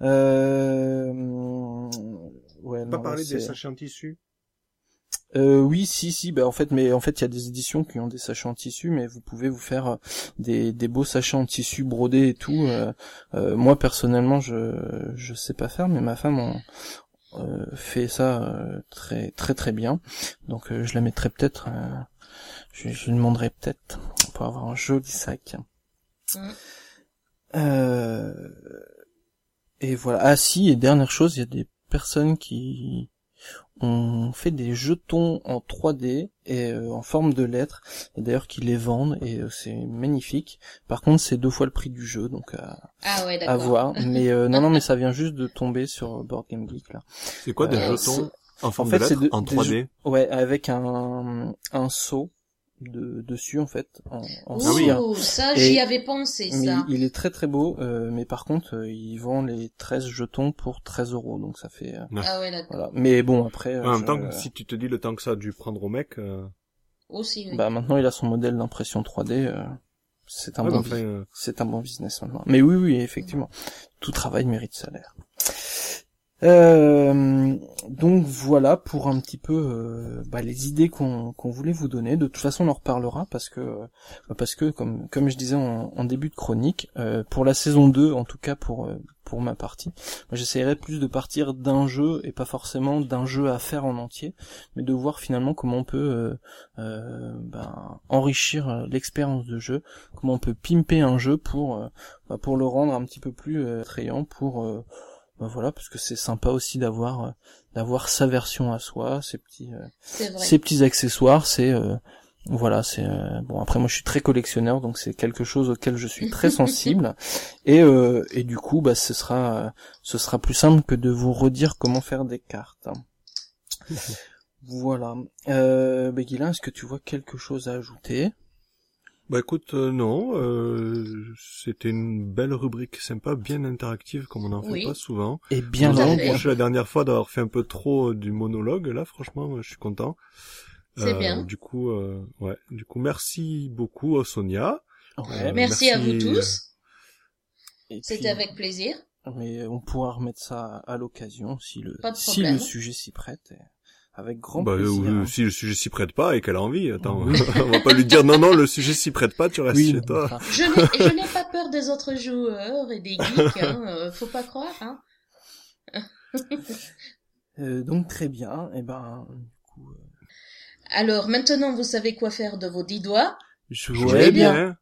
euh, 0.01 1.11
ouais, 2.61 2.85
non, 2.85 3.01
là, 3.03 3.17
c'est- 3.17 3.39
sachets 3.39 3.67
en 3.67 3.75
tissu 3.75 4.17
euh, 5.35 5.59
oui, 5.61 5.85
si, 5.85 6.11
si. 6.11 6.31
Bah 6.31 6.47
en 6.47 6.51
fait, 6.51 6.71
mais 6.71 6.91
en 6.93 6.99
fait, 6.99 7.19
il 7.19 7.21
y 7.23 7.25
a 7.25 7.27
des 7.27 7.47
éditions 7.47 7.83
qui 7.83 7.99
ont 7.99 8.07
des 8.07 8.17
sachets 8.17 8.47
en 8.47 8.53
tissu, 8.53 8.89
mais 8.89 9.07
vous 9.07 9.21
pouvez 9.21 9.49
vous 9.49 9.57
faire 9.57 9.87
euh, 9.87 9.95
des, 10.39 10.71
des 10.73 10.87
beaux 10.87 11.03
sachets 11.03 11.37
en 11.37 11.45
tissu 11.45 11.83
brodés 11.83 12.29
et 12.29 12.33
tout. 12.33 12.63
Euh, 12.65 12.93
euh, 13.33 13.55
moi 13.55 13.77
personnellement, 13.77 14.39
je 14.39 14.75
je 15.15 15.33
sais 15.33 15.53
pas 15.53 15.67
faire, 15.69 15.89
mais 15.89 16.01
ma 16.01 16.15
femme 16.15 16.39
en, 16.39 16.61
fait 17.75 18.07
ça 18.07 18.43
euh, 18.43 18.81
très 18.89 19.31
très 19.31 19.53
très 19.53 19.71
bien. 19.71 19.99
Donc 20.47 20.71
euh, 20.71 20.83
je 20.83 20.93
la 20.95 21.01
mettrai 21.01 21.29
peut-être. 21.29 21.67
euh, 21.69 22.01
je, 22.73 22.89
je 22.89 23.05
lui 23.05 23.17
demanderai 23.17 23.49
peut-être 23.49 23.99
pour 24.33 24.45
avoir 24.45 24.65
un 24.65 24.75
joli 24.75 25.05
sac. 25.05 25.55
Mm. 26.35 26.49
Euh, 27.55 28.33
et 29.79 29.95
voilà. 29.95 30.19
Ah 30.21 30.35
si, 30.35 30.69
et 30.69 30.75
dernière 30.75 31.11
chose, 31.11 31.35
il 31.35 31.39
y 31.39 31.43
a 31.43 31.45
des 31.45 31.67
personnes 31.89 32.37
qui 32.37 33.09
ont 33.81 34.31
fait 34.33 34.51
des 34.51 34.73
jetons 34.75 35.41
en 35.45 35.57
3D 35.59 36.29
et 36.45 36.71
euh, 36.71 36.89
en 36.91 37.01
forme 37.01 37.33
de 37.33 37.43
lettres, 37.43 37.81
et 38.15 38.21
d'ailleurs 38.21 38.47
qui 38.47 38.61
les 38.61 38.75
vendent, 38.77 39.17
et 39.21 39.37
euh, 39.39 39.49
c'est 39.49 39.75
magnifique. 39.75 40.59
Par 40.87 41.01
contre, 41.01 41.21
c'est 41.21 41.37
deux 41.37 41.49
fois 41.49 41.65
le 41.65 41.71
prix 41.71 41.89
du 41.89 42.05
jeu, 42.05 42.29
donc 42.29 42.53
à, 42.53 42.79
Ah 43.03 43.25
ouais, 43.25 43.41
à 43.43 43.57
voir. 43.57 43.93
Mais 44.05 44.29
euh, 44.29 44.47
non, 44.47 44.61
non, 44.61 44.69
mais 44.69 44.79
ça 44.79 44.95
vient 44.95 45.11
juste 45.11 45.33
de 45.35 45.47
tomber 45.47 45.87
sur 45.87 46.23
Board 46.23 46.45
Game 46.49 46.69
Geek 46.69 46.93
là. 46.93 47.01
C'est 47.09 47.53
quoi 47.53 47.67
des 47.67 47.77
Euh, 47.77 47.97
jetons 47.97 48.29
en 48.61 48.71
forme 48.71 48.89
fait, 48.89 48.99
de 48.99 49.03
c'est 49.03 49.09
lettres 49.15 49.23
de- 49.23 49.29
en 49.31 49.41
des 49.41 49.55
3D 49.55 49.87
Ouais, 50.05 50.27
avec 50.29 50.69
un 50.69 51.53
un 51.73 51.89
seau 51.89 52.29
de 52.81 53.21
dessus 53.21 53.59
en 53.59 53.65
fait 53.67 54.01
en, 54.11 54.21
en 54.45 54.57
Ouh, 54.59 54.89
hein. 54.91 55.13
ça, 55.15 55.55
j'y 55.55 55.79
avais 55.79 56.03
pensé, 56.03 56.49
Mais 56.51 56.65
ça. 56.67 56.85
il 56.89 57.03
est 57.03 57.13
très 57.13 57.29
très 57.31 57.47
beau, 57.47 57.75
euh, 57.79 58.11
mais 58.11 58.25
par 58.25 58.45
contre, 58.45 58.75
euh, 58.75 58.87
il 58.89 59.17
vend 59.17 59.41
les 59.41 59.69
13 59.77 60.05
jetons 60.05 60.51
pour 60.51 60.81
13 60.81 61.13
euros, 61.13 61.39
donc 61.39 61.57
ça 61.57 61.69
fait... 61.69 61.95
euh, 61.95 62.05
Ah 62.23 62.39
ouais, 62.39 62.51
d'accord. 62.51 62.77
voilà. 62.77 62.89
Mais 62.93 63.23
bon, 63.23 63.45
après... 63.45 63.75
euh, 63.75 63.83
En 63.83 63.91
même 63.93 64.01
je- 64.01 64.05
temps, 64.05 64.31
si 64.31 64.51
tu 64.51 64.65
te 64.65 64.75
dis 64.75 64.87
le 64.87 64.99
temps 64.99 65.15
que 65.15 65.21
ça 65.23 65.31
a 65.31 65.35
dû 65.35 65.53
prendre 65.53 65.81
au 65.81 65.89
mec, 65.89 66.19
euh... 66.19 66.45
Aussi, 67.09 67.47
oui. 67.49 67.57
Bah 67.57 67.69
maintenant, 67.69 67.97
il 67.97 68.05
a 68.05 68.11
son 68.11 68.27
modèle 68.27 68.57
d'impression 68.57 69.01
3D, 69.01 69.31
euh, 69.47 69.63
c'est 70.27 70.59
un, 70.59 70.65
ouais, 70.65 70.71
bon 70.71 70.77
enfin, 70.79 70.97
euh, 70.97 71.25
c'est 71.33 71.61
un 71.61 71.65
bon 71.65 71.79
business 71.79 72.21
maintenant. 72.21 72.43
Mais 72.45 72.61
oui, 72.61 72.75
oui, 72.75 72.95
effectivement, 72.97 73.49
tout 74.01 74.11
travail 74.11 74.45
mérite 74.45 74.73
salaire. 74.75 75.15
Euh, 76.43 77.57
donc 77.89 78.25
voilà 78.25 78.77
pour 78.77 79.07
un 79.07 79.19
petit 79.19 79.37
peu 79.37 79.53
euh, 79.53 80.23
bah, 80.27 80.41
les 80.41 80.67
idées 80.67 80.89
qu'on 80.89 81.33
qu'on 81.33 81.49
voulait 81.49 81.71
vous 81.71 81.87
donner. 81.87 82.15
De 82.17 82.27
toute 82.27 82.37
façon, 82.37 82.65
on 82.65 82.69
en 82.69 82.73
reparlera 82.73 83.25
parce 83.31 83.49
que 83.49 83.87
bah, 84.29 84.35
parce 84.37 84.55
que 84.55 84.69
comme 84.69 85.07
comme 85.09 85.29
je 85.29 85.37
disais 85.37 85.55
en, 85.55 85.93
en 85.95 86.03
début 86.03 86.29
de 86.29 86.35
chronique, 86.35 86.89
euh, 86.97 87.23
pour 87.29 87.43
la 87.45 87.53
saison 87.53 87.87
2, 87.87 88.13
en 88.13 88.23
tout 88.23 88.37
cas 88.37 88.55
pour 88.55 88.85
euh, 88.85 88.97
pour 89.23 89.41
ma 89.41 89.55
partie, 89.55 89.91
j'essaierai 90.31 90.75
plus 90.75 90.99
de 90.99 91.07
partir 91.07 91.53
d'un 91.53 91.87
jeu 91.87 92.21
et 92.23 92.31
pas 92.31 92.45
forcément 92.45 93.01
d'un 93.01 93.25
jeu 93.25 93.49
à 93.49 93.59
faire 93.59 93.83
en 93.83 93.97
entier, 93.97 94.35
mais 94.75 94.83
de 94.83 94.93
voir 94.93 95.19
finalement 95.19 95.53
comment 95.53 95.79
on 95.79 95.83
peut 95.83 96.37
bah, 96.77 97.99
enrichir 98.07 98.87
l'expérience 98.87 99.45
de 99.45 99.59
jeu, 99.59 99.83
comment 100.15 100.35
on 100.35 100.39
peut 100.39 100.53
pimper 100.53 101.01
un 101.01 101.17
jeu 101.17 101.35
pour 101.35 101.89
bah, 102.29 102.37
pour 102.37 102.55
le 102.55 102.65
rendre 102.65 102.93
un 102.93 103.03
petit 103.03 103.19
peu 103.19 103.33
plus 103.33 103.67
attrayant 103.81 104.23
pour 104.23 104.65
ben 105.39 105.47
voilà 105.47 105.71
parce 105.71 105.89
que 105.89 105.97
c'est 105.97 106.15
sympa 106.15 106.49
aussi 106.49 106.77
d'avoir 106.77 107.23
euh, 107.23 107.31
d'avoir 107.75 108.09
sa 108.09 108.27
version 108.27 108.73
à 108.73 108.79
soi 108.79 109.21
ces 109.21 109.37
petits 109.37 109.71
euh, 109.73 110.27
ces 110.37 110.57
petits 110.57 110.83
accessoires 110.83 111.45
c'est 111.45 111.71
euh, 111.71 111.95
voilà 112.45 112.81
c'est 112.81 113.05
bon 113.43 113.59
après 113.59 113.77
moi 113.77 113.87
je 113.87 113.95
suis 113.95 114.03
très 114.03 114.21
collectionneur 114.21 114.81
donc 114.81 114.97
c'est 114.97 115.13
quelque 115.13 115.43
chose 115.43 115.69
auquel 115.69 115.97
je 115.97 116.07
suis 116.07 116.29
très 116.29 116.49
sensible. 116.61 117.15
Et 117.65 117.79
et 118.31 118.43
du 118.43 118.57
coup 118.57 118.81
bah 118.81 118.95
ce 118.95 119.13
sera 119.13 119.73
ce 120.01 120.17
sera 120.17 120.39
plus 120.39 120.53
simple 120.53 120.81
que 120.83 120.95
de 120.95 121.09
vous 121.09 121.33
redire 121.33 121.77
comment 121.77 122.01
faire 122.01 122.23
des 122.23 122.39
cartes. 122.39 122.87
Voilà. 124.67 125.15
Euh, 125.47 126.11
Beguilin 126.11 126.49
est-ce 126.49 126.61
que 126.61 126.69
tu 126.69 126.85
vois 126.85 126.99
quelque 126.99 127.37
chose 127.37 127.67
à 127.67 127.73
ajouter? 127.73 128.33
Bah 129.29 129.39
écoute, 129.39 129.73
euh, 129.73 129.91
non, 129.91 130.37
euh, 130.37 131.33
c'était 131.37 131.89
une 131.89 132.31
belle 132.31 132.53
rubrique 132.53 132.95
sympa, 132.95 133.35
bien 133.35 133.65
interactive 133.65 134.25
comme 134.27 134.45
on 134.45 134.53
en 134.53 134.61
fait 134.61 134.83
pas 134.83 134.93
souvent. 134.93 135.41
Et 135.51 135.61
bien 135.61 135.91
longue. 135.91 136.21
la 136.45 136.55
dernière 136.55 136.87
fois 136.87 137.03
d'avoir 137.03 137.29
fait 137.29 137.41
un 137.41 137.47
peu 137.47 137.63
trop 137.63 138.11
euh, 138.11 138.15
du 138.15 138.31
monologue. 138.31 138.87
Là, 138.87 139.03
franchement, 139.03 139.61
je 139.61 139.67
suis 139.67 139.77
content. 139.77 140.15
C'est 140.95 141.13
bien. 141.13 141.43
Du 141.43 141.57
coup, 141.57 141.91
ouais, 142.39 142.57
du 142.71 142.85
coup, 142.85 142.99
merci 142.99 143.69
beaucoup 143.69 144.23
Sonia. 144.23 144.81
merci, 145.53 145.91
à 145.91 145.99
vous 145.99 146.17
tous. 146.17 146.77
C'était 148.01 148.29
avec 148.29 148.55
plaisir. 148.55 148.95
Mais 149.35 149.67
on 149.67 149.81
pourra 149.81 150.13
remettre 150.13 150.39
ça 150.39 150.77
à 150.87 150.97
l'occasion 150.97 151.59
si 151.59 151.81
le 151.81 151.97
si 152.15 152.43
le 152.43 152.57
sujet 152.57 152.93
s'y 152.93 153.11
prête. 153.11 153.53
Avec 154.17 154.39
grand 154.39 154.63
bah, 154.63 154.75
plaisir. 154.75 155.03
Euh, 155.05 155.25
si 155.27 155.43
le 155.43 155.51
sujet 155.51 155.75
s'y 155.75 155.89
prête 155.89 156.11
pas 156.11 156.35
et 156.35 156.41
qu'elle 156.41 156.55
a 156.55 156.61
envie, 156.61 156.91
attends, 156.91 157.19
on 157.55 157.71
va 157.71 157.79
pas 157.81 157.93
lui 157.93 158.03
dire 158.03 158.23
non 158.23 158.39
non 158.39 158.51
le 158.51 158.65
sujet 158.65 158.93
s'y 158.93 159.11
prête 159.11 159.37
pas, 159.37 159.47
tu 159.47 159.61
restes 159.61 159.79
chez 159.79 160.01
toi. 160.01 160.39
Je 160.49 161.13
n'ai 161.13 161.27
pas 161.31 161.43
peur 161.43 161.69
des 161.69 161.91
autres 161.91 162.15
joueurs 162.15 162.91
et 162.91 162.99
des 162.99 163.11
geeks, 163.11 163.57
hein, 163.61 163.83
euh, 163.85 164.11
faut 164.11 164.25
pas 164.25 164.41
croire. 164.41 164.73
Hein. 164.81 164.99
euh, 167.59 167.83
donc 167.83 168.07
très 168.07 168.27
bien, 168.27 168.71
et 168.73 168.79
eh 168.79 168.81
ben. 168.81 169.27
Du 169.29 169.45
coup, 169.61 169.91
euh... 169.91 170.25
Alors 170.89 171.27
maintenant 171.27 171.75
vous 171.75 171.83
savez 171.83 172.15
quoi 172.15 172.31
faire 172.31 172.57
de 172.57 172.65
vos 172.65 172.83
dix 172.83 173.01
doigts? 173.01 173.37
Jouez 173.69 174.31
bien. 174.31 174.53
bien. 174.53 174.77